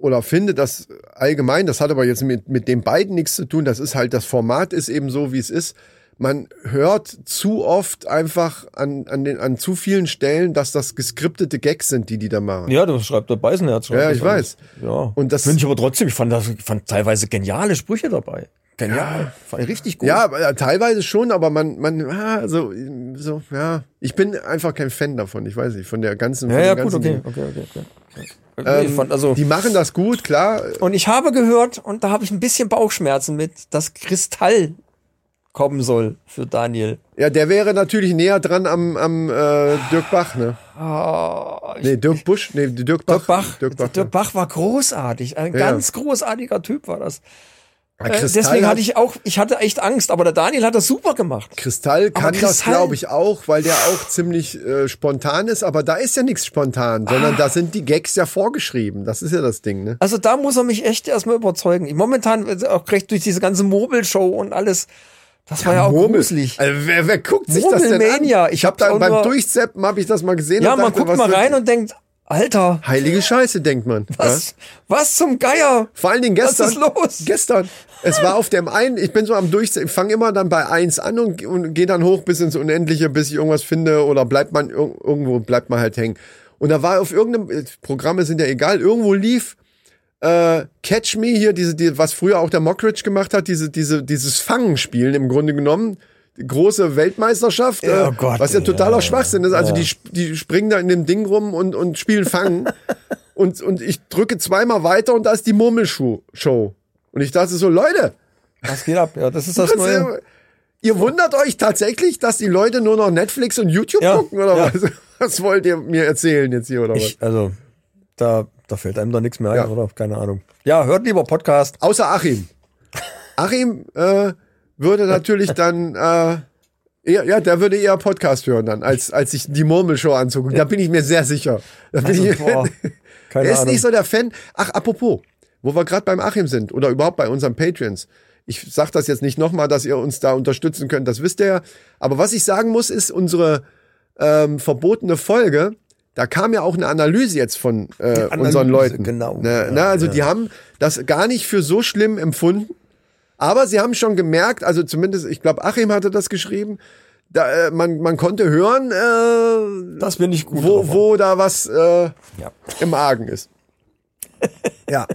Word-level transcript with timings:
oder 0.00 0.22
finde 0.22 0.54
das 0.54 0.88
allgemein, 1.14 1.66
das 1.66 1.80
hat 1.80 1.90
aber 1.90 2.04
jetzt 2.04 2.22
mit, 2.22 2.48
mit 2.48 2.66
den 2.68 2.82
beiden 2.82 3.14
nichts 3.14 3.36
zu 3.36 3.44
tun. 3.44 3.64
Das 3.64 3.78
ist 3.78 3.94
halt, 3.94 4.14
das 4.14 4.24
Format 4.24 4.72
ist 4.72 4.88
eben 4.88 5.10
so, 5.10 5.32
wie 5.32 5.38
es 5.38 5.50
ist. 5.50 5.76
Man 6.20 6.48
hört 6.64 7.06
zu 7.26 7.64
oft 7.64 8.08
einfach 8.08 8.66
an, 8.72 9.06
an, 9.08 9.24
den, 9.24 9.38
an 9.38 9.56
zu 9.56 9.76
vielen 9.76 10.08
Stellen, 10.08 10.52
dass 10.52 10.72
das 10.72 10.96
geskriptete 10.96 11.60
Gags 11.60 11.86
sind, 11.88 12.10
die 12.10 12.18
die 12.18 12.28
da 12.28 12.40
machen. 12.40 12.72
Ja, 12.72 12.84
das 12.86 13.06
schreibt 13.06 13.30
der 13.30 13.36
Beißenherz. 13.36 13.88
Ja, 13.90 14.10
ich 14.10 14.20
weiß. 14.20 14.56
Ja. 14.82 15.12
Und 15.14 15.30
das- 15.32 15.44
finde 15.44 15.58
ich 15.58 15.64
aber 15.64 15.76
trotzdem, 15.76 16.08
ich 16.08 16.14
fand 16.14 16.32
das, 16.32 16.48
ich 16.48 16.62
fand 16.62 16.86
teilweise 16.86 17.28
geniale 17.28 17.76
Sprüche 17.76 18.08
dabei. 18.08 18.48
Genial. 18.78 19.32
Ich 19.58 19.68
richtig 19.68 19.98
gut. 19.98 20.08
Ja, 20.08 20.30
ja, 20.40 20.52
teilweise 20.54 21.02
schon, 21.02 21.32
aber 21.32 21.50
man, 21.50 21.78
man, 21.78 22.08
ah, 22.10 22.46
so, 22.48 22.72
so, 23.14 23.42
ja, 23.50 23.82
ich 24.00 24.14
bin 24.14 24.36
einfach 24.38 24.72
kein 24.72 24.88
Fan 24.88 25.16
davon. 25.16 25.44
Ich 25.46 25.56
weiß 25.56 25.74
nicht, 25.74 25.88
von 25.88 26.00
der 26.00 26.16
ganzen. 26.16 26.48
Ja, 26.48 26.56
von 26.56 26.64
ja, 26.64 26.74
dem 26.74 26.84
gut, 26.84 26.94
okay, 26.94 27.02
Ding. 27.02 27.20
okay, 27.24 27.42
okay, 27.50 27.64
okay. 27.70 27.84
Ähm, 28.64 28.94
fand 28.94 29.12
also, 29.12 29.34
die 29.34 29.44
machen 29.44 29.72
das 29.74 29.92
gut, 29.92 30.24
klar. 30.24 30.62
und 30.80 30.94
ich 30.94 31.06
habe 31.06 31.30
gehört, 31.32 31.78
und 31.78 32.02
da 32.02 32.10
habe 32.10 32.24
ich 32.24 32.30
ein 32.30 32.40
bisschen 32.40 32.68
Bauchschmerzen 32.68 33.36
mit, 33.36 33.52
dass 33.70 33.94
Kristall 33.94 34.74
kommen 35.52 35.82
soll 35.82 36.16
für 36.26 36.46
Daniel. 36.46 36.98
Ja, 37.16 37.30
der 37.30 37.48
wäre 37.48 37.74
natürlich 37.74 38.14
näher 38.14 38.38
dran 38.38 38.66
am, 38.66 38.96
am 38.96 39.28
äh, 39.28 39.76
Dirk 39.90 40.10
Bach, 40.10 40.34
ne? 40.36 40.56
Ah, 40.76 41.74
ich, 41.78 41.84
Nee, 41.84 41.96
Dirk 41.96 42.24
Busch, 42.24 42.50
nee, 42.54 42.68
Dirk 42.68 43.06
Bach. 43.06 43.16
Dirk 43.18 43.26
Bach. 43.26 43.58
Dirk 43.58 43.76
Bach, 43.76 43.88
Dirk 43.88 44.10
Bach 44.10 44.34
war 44.34 44.46
großartig. 44.46 45.36
Ein 45.36 45.52
Ja. 45.54 45.58
ganz 45.70 45.92
großartiger 45.92 46.62
Typ 46.62 46.86
war 46.86 46.98
das. 47.00 47.22
Ja. 48.00 48.06
Äh, 48.06 48.20
deswegen 48.20 48.46
hat- 48.48 48.70
hatte 48.72 48.80
ich 48.80 48.96
auch, 48.96 49.16
ich 49.24 49.38
hatte 49.38 49.58
echt 49.58 49.80
Angst, 49.82 50.10
aber 50.10 50.24
der 50.24 50.32
Daniel 50.32 50.64
hat 50.64 50.74
das 50.74 50.86
super 50.86 51.14
gemacht. 51.14 51.56
Kristall 51.56 52.10
kann 52.10 52.32
das, 52.32 52.40
Kristall- 52.42 52.74
glaube 52.74 52.94
ich, 52.94 53.08
auch, 53.08 53.42
weil 53.48 53.62
der 53.62 53.74
auch 53.74 54.08
ziemlich 54.08 54.54
äh, 54.64 54.88
spontan 54.88 55.48
ist, 55.48 55.64
aber 55.64 55.82
da 55.82 55.94
ist 55.96 56.14
ja 56.16 56.22
nichts 56.22 56.46
spontan, 56.46 57.06
sondern 57.08 57.34
Ah. 57.34 57.38
da 57.38 57.48
sind 57.48 57.74
die 57.74 57.84
Gags 57.84 58.14
ja 58.14 58.26
vorgeschrieben. 58.26 59.04
Das 59.04 59.22
ist 59.22 59.32
ja 59.32 59.40
das 59.40 59.62
Ding, 59.62 59.82
ne? 59.84 59.96
Also 60.00 60.18
da 60.18 60.36
muss 60.36 60.56
er 60.56 60.64
mich 60.64 60.84
echt 60.84 61.08
erstmal 61.08 61.36
überzeugen. 61.36 61.94
Momentan 61.96 62.64
auch 62.66 62.88
recht 62.92 63.10
durch 63.10 63.22
diese 63.22 63.40
ganze 63.40 63.64
Mobile-Show 63.64 64.26
und 64.28 64.52
alles. 64.52 64.86
Das 65.48 65.64
war 65.64 65.72
ja 65.74 65.86
auch 65.86 65.92
Murmel. 65.92 66.16
gruselig. 66.20 66.60
Also 66.60 66.72
wer, 66.86 67.06
wer 67.06 67.18
guckt 67.18 67.50
sich 67.50 67.64
das 67.68 67.80
denn 67.82 67.94
an? 68.02 68.22
Ich 68.52 68.64
hab 68.64 68.80
hab's 68.80 68.92
da 68.92 68.94
beim 68.98 69.22
Durchzeppen 69.22 69.84
habe 69.86 69.98
ich 69.98 70.06
das 70.06 70.22
mal 70.22 70.36
gesehen. 70.36 70.62
Ja, 70.62 70.76
man 70.76 70.92
guckt 70.92 71.16
mal 71.16 71.32
rein 71.32 71.54
und 71.54 71.66
denkt, 71.66 71.94
Alter, 72.30 72.80
Heilige 72.86 73.22
Scheiße, 73.22 73.60
denkt 73.62 73.86
man. 73.86 74.06
Ja? 74.10 74.16
was, 74.18 74.54
was 74.86 75.16
zum 75.16 75.38
Geier? 75.38 75.88
Vor 75.94 76.10
allen 76.10 76.20
Dingen 76.22 76.36
Was 76.36 76.58
gestern. 76.58 76.68
ist 76.68 76.74
los? 76.76 77.22
Gestern. 77.24 77.68
Es 78.02 78.22
war 78.22 78.36
auf 78.36 78.48
dem 78.50 78.68
einen, 78.68 78.96
ich 78.98 79.12
bin 79.12 79.24
so 79.26 79.34
am 79.34 79.50
Durchsetzen, 79.50 79.86
ich 79.86 79.92
fange 79.92 80.12
immer 80.12 80.30
dann 80.32 80.48
bei 80.48 80.66
eins 80.68 80.98
an 80.98 81.18
und, 81.18 81.44
und 81.44 81.72
gehe 81.74 81.86
dann 81.86 82.04
hoch 82.04 82.22
bis 82.22 82.40
ins 82.40 82.54
Unendliche, 82.54 83.08
bis 83.08 83.28
ich 83.28 83.34
irgendwas 83.34 83.62
finde 83.62 84.04
oder 84.04 84.24
bleibt 84.24 84.52
man 84.52 84.68
ir- 84.70 84.94
irgendwo, 85.02 85.40
bleibt 85.40 85.70
man 85.70 85.80
halt 85.80 85.96
hängen. 85.96 86.16
Und 86.58 86.68
da 86.68 86.82
war 86.82 87.00
auf 87.00 87.12
irgendeinem, 87.12 87.50
äh, 87.50 87.64
Programme 87.82 88.24
sind 88.24 88.40
ja 88.40 88.46
egal, 88.46 88.80
irgendwo 88.80 89.14
lief 89.14 89.56
äh, 90.20 90.66
Catch 90.82 91.16
Me 91.16 91.28
hier, 91.28 91.52
diese, 91.52 91.74
die, 91.74 91.96
was 91.96 92.12
früher 92.12 92.40
auch 92.40 92.50
der 92.50 92.60
Mockridge 92.60 93.02
gemacht 93.04 93.32
hat, 93.32 93.48
diese, 93.48 93.70
diese, 93.70 94.02
dieses 94.02 94.38
Fangenspielen 94.40 95.14
im 95.14 95.28
Grunde 95.28 95.54
genommen. 95.54 95.96
Große 96.46 96.96
Weltmeisterschaft, 96.96 97.82
Ja, 97.82 98.06
äh, 98.06 98.08
oh 98.08 98.12
Gott, 98.16 98.38
was 98.40 98.52
ja 98.52 98.60
ja, 98.60 98.64
totaler 98.64 99.00
Schwachsinn 99.02 99.44
ist. 99.44 99.52
Also 99.52 99.74
ja. 99.74 99.80
die, 99.82 99.88
die 100.12 100.36
springen 100.36 100.70
da 100.70 100.78
in 100.78 100.88
dem 100.88 101.06
Ding 101.06 101.26
rum 101.26 101.54
und, 101.54 101.74
und 101.74 101.98
spielen 101.98 102.24
Fangen. 102.24 102.68
und, 103.34 103.60
und 103.62 103.80
ich 103.80 104.00
drücke 104.08 104.38
zweimal 104.38 104.82
weiter 104.84 105.14
und 105.14 105.24
da 105.26 105.32
ist 105.32 105.46
die 105.46 105.52
Murmelshow. 105.52 106.22
Und 107.12 107.20
ich 107.20 107.30
dachte 107.32 107.54
so, 107.54 107.68
Leute, 107.68 108.12
Was 108.62 108.84
geht 108.84 108.96
ab? 108.96 109.10
Ja, 109.16 109.30
das 109.30 109.48
ist 109.48 109.58
das 109.58 109.70
was, 109.70 109.76
neue. 109.76 110.16
äh, 110.16 110.20
ihr 110.82 110.98
wundert 110.98 111.34
euch 111.34 111.56
tatsächlich, 111.56 112.18
dass 112.18 112.38
die 112.38 112.46
Leute 112.46 112.80
nur 112.80 112.96
noch 112.96 113.10
Netflix 113.10 113.58
und 113.58 113.68
YouTube 113.68 114.02
Ja, 114.02 114.16
gucken 114.16 114.38
oder 114.38 114.56
ja. 114.56 114.70
was? 114.74 114.90
Was 115.20 115.42
wollt 115.42 115.66
ihr 115.66 115.76
mir 115.76 116.04
erzählen 116.04 116.52
jetzt 116.52 116.68
hier 116.68 116.80
oder 116.82 116.94
was? 116.94 117.02
Ich, 117.02 117.16
also, 117.20 117.50
da, 118.14 118.46
da 118.68 118.76
fällt 118.76 119.00
einem 119.00 119.10
da 119.10 119.20
nichts 119.20 119.40
mehr 119.40 119.50
ein, 119.50 119.56
Ja. 119.56 119.66
oder? 119.66 119.88
Keine 119.92 120.16
Ahnung. 120.16 120.42
Ja, 120.62 120.84
hört 120.84 121.04
lieber 121.04 121.24
Podcast. 121.24 121.74
Außer 121.80 122.06
Achim. 122.08 122.46
Achim 123.34 123.84
äh, 123.94 124.32
würde 124.78 125.06
natürlich 125.06 125.52
dann, 125.52 125.94
äh, 125.94 126.38
eher, 127.02 127.24
ja, 127.24 127.40
der 127.40 127.60
würde 127.60 127.76
eher 127.76 127.96
Podcast 127.96 128.46
hören 128.46 128.66
dann, 128.66 128.82
als, 128.82 129.10
als 129.12 129.32
sich 129.32 129.46
die 129.48 129.64
Murmelshow 129.64 130.12
anzugucken. 130.14 130.56
Da 130.56 130.64
bin 130.64 130.78
ich 130.80 130.88
mir 130.88 131.02
sehr 131.02 131.24
sicher. 131.24 131.60
Da 131.92 132.00
bin 132.00 132.10
Also, 132.10 132.24
ich, 132.24 132.38
boah, 132.38 132.68
keine 133.30 133.46
er 133.48 133.52
ist 133.52 133.58
Ahnung. 133.60 133.72
nicht 133.72 133.80
so 133.82 133.90
der 133.90 134.04
Fan. 134.04 134.32
Ach, 134.54 134.70
apropos, 134.70 135.20
wo 135.62 135.74
wir 135.74 135.84
gerade 135.84 136.04
beim 136.04 136.20
Achim 136.20 136.46
sind 136.46 136.72
oder 136.72 136.88
überhaupt 136.88 137.16
bei 137.16 137.28
unseren 137.28 137.54
Patreons. 137.54 138.08
Ich 138.46 138.72
sage 138.72 138.90
das 138.92 139.06
jetzt 139.08 139.20
nicht 139.20 139.36
nochmal, 139.36 139.68
dass 139.68 139.84
ihr 139.84 139.98
uns 139.98 140.20
da 140.20 140.32
unterstützen 140.32 140.88
könnt, 140.88 141.06
das 141.06 141.22
wisst 141.22 141.40
ihr 141.40 141.46
ja. 141.46 141.60
Aber 141.98 142.16
was 142.16 142.32
ich 142.32 142.44
sagen 142.44 142.70
muss, 142.70 142.88
ist 142.88 143.10
unsere 143.10 143.62
ähm, 144.18 144.58
verbotene 144.58 145.16
Folge. 145.16 145.72
Da 146.14 146.26
kam 146.26 146.52
ja 146.52 146.62
auch 146.62 146.74
eine 146.74 146.86
Analyse 146.88 147.36
jetzt 147.38 147.58
von 147.58 147.88
äh, 147.98 148.04
Analyse, 148.04 148.38
unseren 148.40 148.68
Leuten. 148.68 149.04
genau. 149.04 149.38
Ne, 149.40 149.66
Ja, 149.66 149.70
ne, 149.70 149.84
also 149.84 150.06
ja. 150.06 150.12
die 150.12 150.22
haben 150.22 150.50
das 150.78 151.04
gar 151.06 151.28
nicht 151.28 151.46
für 151.46 151.62
so 151.62 151.82
schlimm 151.82 152.16
empfunden. 152.18 152.74
Aber 153.38 153.66
sie 153.66 153.80
haben 153.80 153.94
schon 153.94 154.16
gemerkt, 154.16 154.64
also 154.64 154.82
zumindest, 154.82 155.26
ich 155.26 155.40
glaube, 155.40 155.64
Achim 155.64 155.90
hatte 155.92 156.10
das 156.10 156.28
geschrieben, 156.28 156.78
da, 157.30 157.68
äh, 157.68 157.70
man, 157.70 157.98
man 157.98 158.16
konnte 158.16 158.48
hören, 158.48 158.90
äh, 158.90 159.98
Das 160.00 160.16
bin 160.16 160.32
ich 160.32 160.46
gut. 160.46 160.62
wo, 160.62 160.88
wo 160.88 161.16
da 161.16 161.38
was 161.38 161.66
äh, 161.66 162.04
Ja. 162.38 162.52
im 162.80 162.94
Argen 162.94 163.28
ist. 163.28 163.48
ja, 164.90 165.06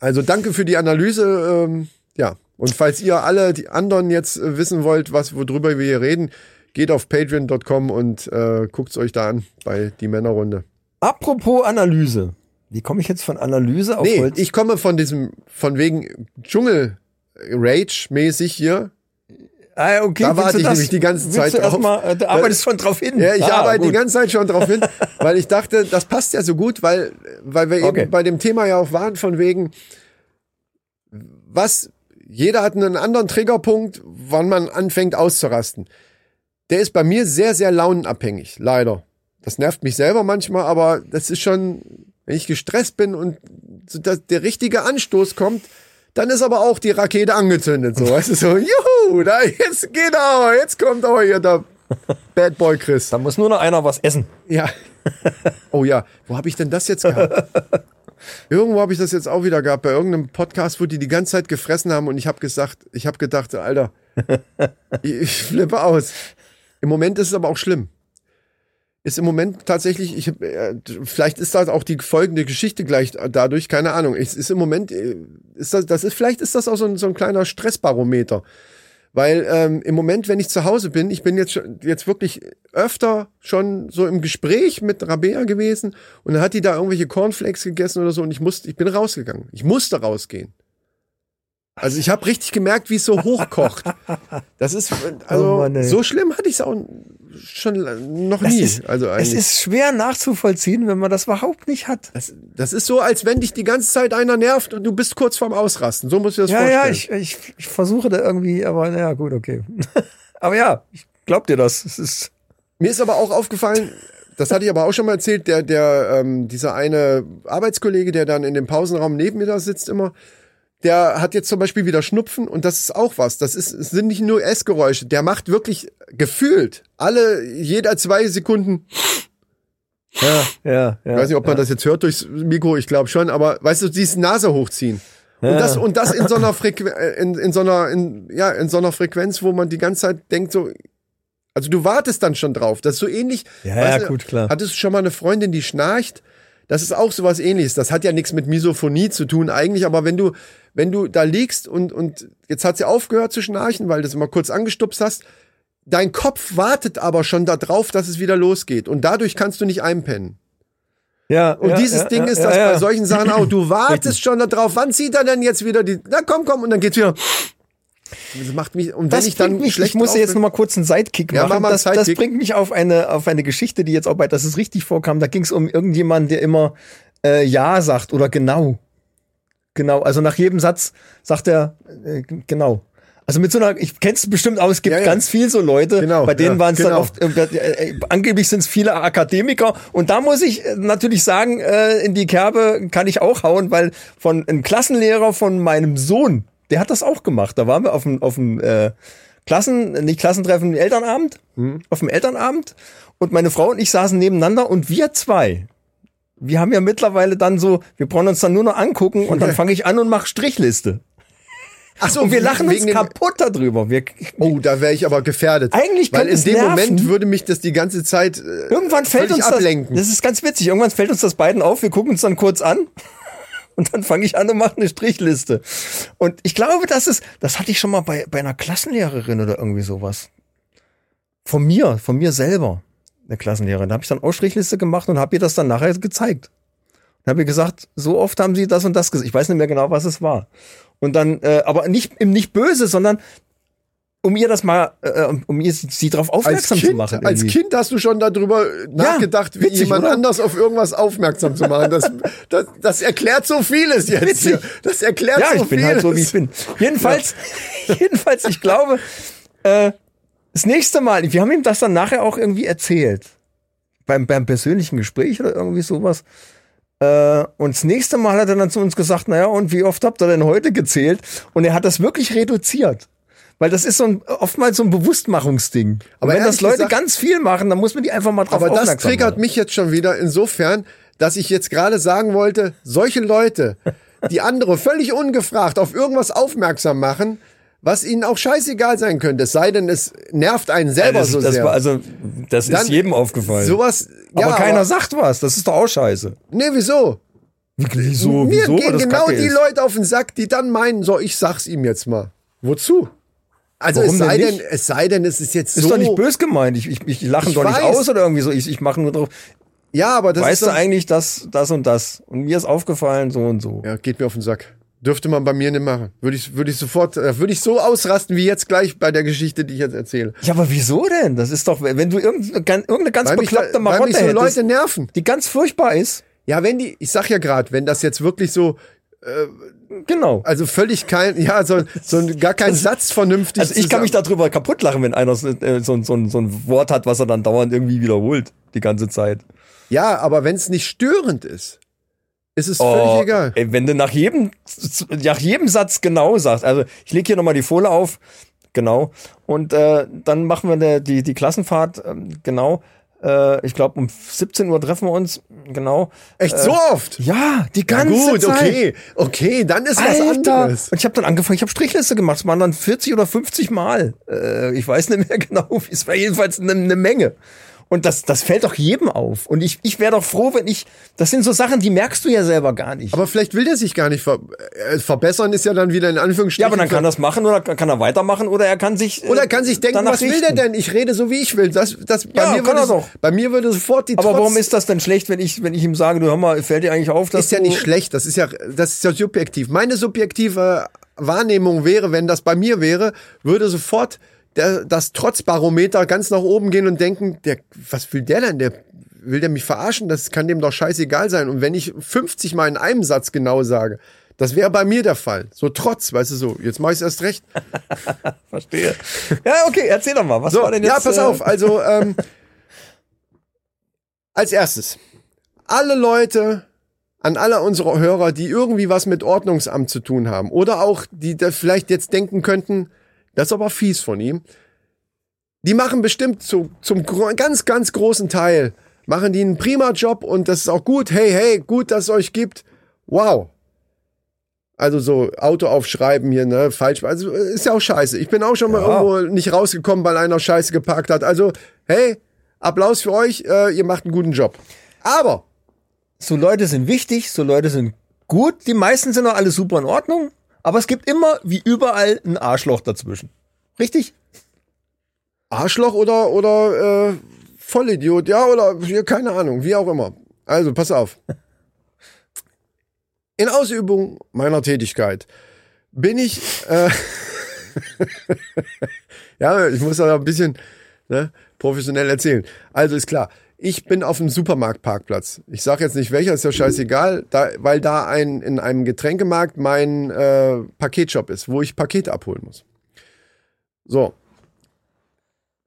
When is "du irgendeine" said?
322.08-322.80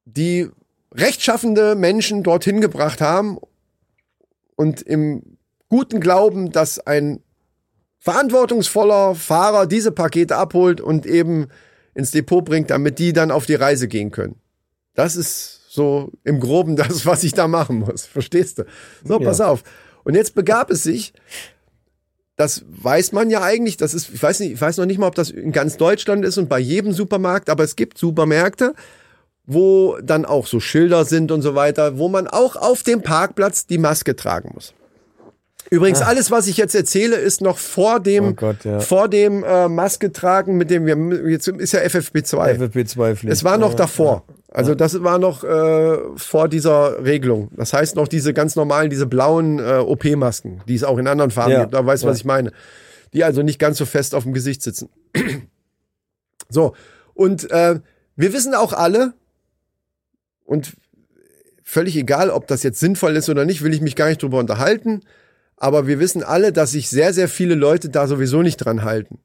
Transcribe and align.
die 0.04 0.50
rechtschaffende 0.94 1.76
Menschen 1.76 2.22
dorthin 2.22 2.60
gebracht 2.60 3.00
haben 3.00 3.38
und 4.58 4.82
im 4.82 5.38
guten 5.70 6.02
Glauben, 6.02 6.52
dass 6.52 6.80
ein 6.80 7.22
verantwortungsvoller 8.00 9.16
Fahrer 9.16 9.68
diese 9.68 9.94
Pakete 9.94 10.36
abholt 10.36 10.82
und 10.82 11.06
eben 11.06 11.48
ins 11.94 12.12
Depot 12.12 12.44
bringt, 12.44 12.72
damit 12.72 13.00
die 13.00 13.14
dann 13.14 13.32
auf 13.32 13.46
die 13.46 13.56
Reise 13.56 13.88
gehen 13.88 14.12
können. 14.12 14.36
Das 14.96 15.16
ist 15.16 15.55
so 15.76 16.12
im 16.24 16.40
Groben 16.40 16.76
das, 16.76 17.06
was 17.06 17.24
ich 17.24 17.34
da 17.34 17.48
machen 17.48 17.80
muss. 17.80 18.06
Verstehst 18.06 18.60
du? 18.60 18.64
So, 19.04 19.20
Ja. 19.20 19.28
pass 19.28 19.42
auf. 19.42 19.64
Und 20.04 20.16
jetzt 20.16 20.34
begab 20.36 20.72
es 20.72 20.84
sich, 20.84 21.14
das 22.38 22.66
weiß 22.68 23.12
man 23.12 23.30
ja 23.30 23.42
eigentlich, 23.42 23.78
das 23.78 23.94
ist, 23.94 24.10
ich 24.14 24.22
weiß 24.22 24.40
nicht, 24.42 24.52
ich 24.54 24.62
weiß 24.62 24.78
noch 24.78 24.86
nicht 24.86 24.98
mal, 24.98 25.08
ob 25.08 25.16
das 25.16 25.30
in 25.30 25.52
ganz 25.52 25.78
Deutschland 25.78 26.26
ist 26.26 26.38
und 26.38 26.50
bei 26.50 26.60
jedem 26.60 26.92
Supermarkt, 26.92 27.50
aber 27.50 27.64
es 27.64 27.76
gibt 27.76 27.98
Supermärkte, 27.98 28.74
wo 29.46 29.98
dann 30.04 30.26
auch 30.26 30.48
so 30.48 30.60
Schilder 30.60 31.06
sind 31.06 31.32
und 31.32 31.42
so 31.42 31.56
weiter, 31.56 31.98
wo 31.98 32.10
man 32.10 32.28
auch 32.28 32.56
auf 32.56 32.84
dem 32.84 33.02
Parkplatz 33.04 33.68
die 33.68 33.78
Maske 33.78 34.16
tragen 34.16 34.52
muss. 34.54 34.74
Übrigens, 35.72 36.02
alles, 36.02 36.30
was 36.32 36.48
ich 36.48 36.58
jetzt 36.58 36.76
erzähle, 36.76 37.16
ist 37.16 37.42
noch 37.42 37.58
vor 37.58 38.00
dem, 38.00 38.24
Ah. 38.26 38.30
Oh 38.30 38.34
Gott, 38.34 38.66
ja. 38.66 38.80
vor 38.80 39.08
dem 39.08 39.44
äh, 39.44 39.68
Maske 39.68 40.12
tragen, 40.12 40.58
mit 40.58 40.70
dem 40.70 40.86
wir, 40.86 41.30
jetzt 41.30 41.48
ist 41.48 41.72
ja 41.74 41.80
FFP2. 41.82 42.60
FFP2-Pflicht. 42.60 43.34
Es 43.34 43.44
war 43.44 43.58
noch 43.58 43.74
davor. 43.74 44.24
Also 44.52 44.74
das 44.74 45.04
war 45.04 45.20
noch 45.20 45.44
äh, 45.44 45.98
vor 46.16 46.48
dieser 46.48 47.04
Regelung. 47.04 47.50
Das 47.58 47.74
heißt 47.74 47.96
noch 47.96 48.08
diese 48.08 48.34
ganz 48.34 48.56
normalen, 48.56 48.90
diese 48.90 49.06
blauen 49.06 49.60
äh, 49.60 49.80
OP-Masken, 49.80 50.62
die 50.68 50.76
es 50.76 50.84
auch 50.84 50.98
in 50.98 51.08
anderen 51.08 51.32
Farben 51.32 51.52
Ja, 51.52 51.62
gibt. 51.62 51.74
Da 51.74 51.86
weißt 51.86 52.04
du, 52.04 52.08
was 52.08 52.18
ja. 52.18 52.22
ich 52.22 52.26
meine. 52.26 52.52
Die 53.14 53.24
also 53.24 53.42
nicht 53.42 53.60
ganz 53.60 53.78
so 53.78 53.86
fest 53.86 54.16
auf 54.16 54.24
dem 54.24 54.34
Gesicht 54.34 54.62
sitzen. 54.62 54.90
so, 56.50 56.74
und 57.14 57.50
äh, 57.52 57.80
wir 58.16 58.34
wissen 58.34 58.54
auch 58.54 58.72
alle, 58.72 59.14
und 60.46 60.74
völlig 61.64 61.98
egal, 61.98 62.30
ob 62.30 62.48
das 62.48 62.64
jetzt 62.64 62.80
sinnvoll 62.80 63.16
ist 63.16 63.30
oder 63.30 63.44
nicht, 63.44 63.64
will 63.64 63.74
ich 63.74 63.82
mich 63.82 63.96
gar 63.96 64.08
nicht 64.08 64.22
drüber 64.22 64.40
unterhalten. 64.40 65.02
Aber 65.58 65.88
wir 65.88 66.00
wissen 66.00 66.24
alle, 66.24 66.52
dass 66.52 66.72
sich 66.72 66.90
sehr, 66.90 67.14
sehr 67.14 67.28
viele 67.28 67.56
Leute 67.56 67.90
da 67.90 68.08
sowieso 68.08 68.42
nicht 68.42 68.58
dran 68.58 68.84
halten. 68.84 69.20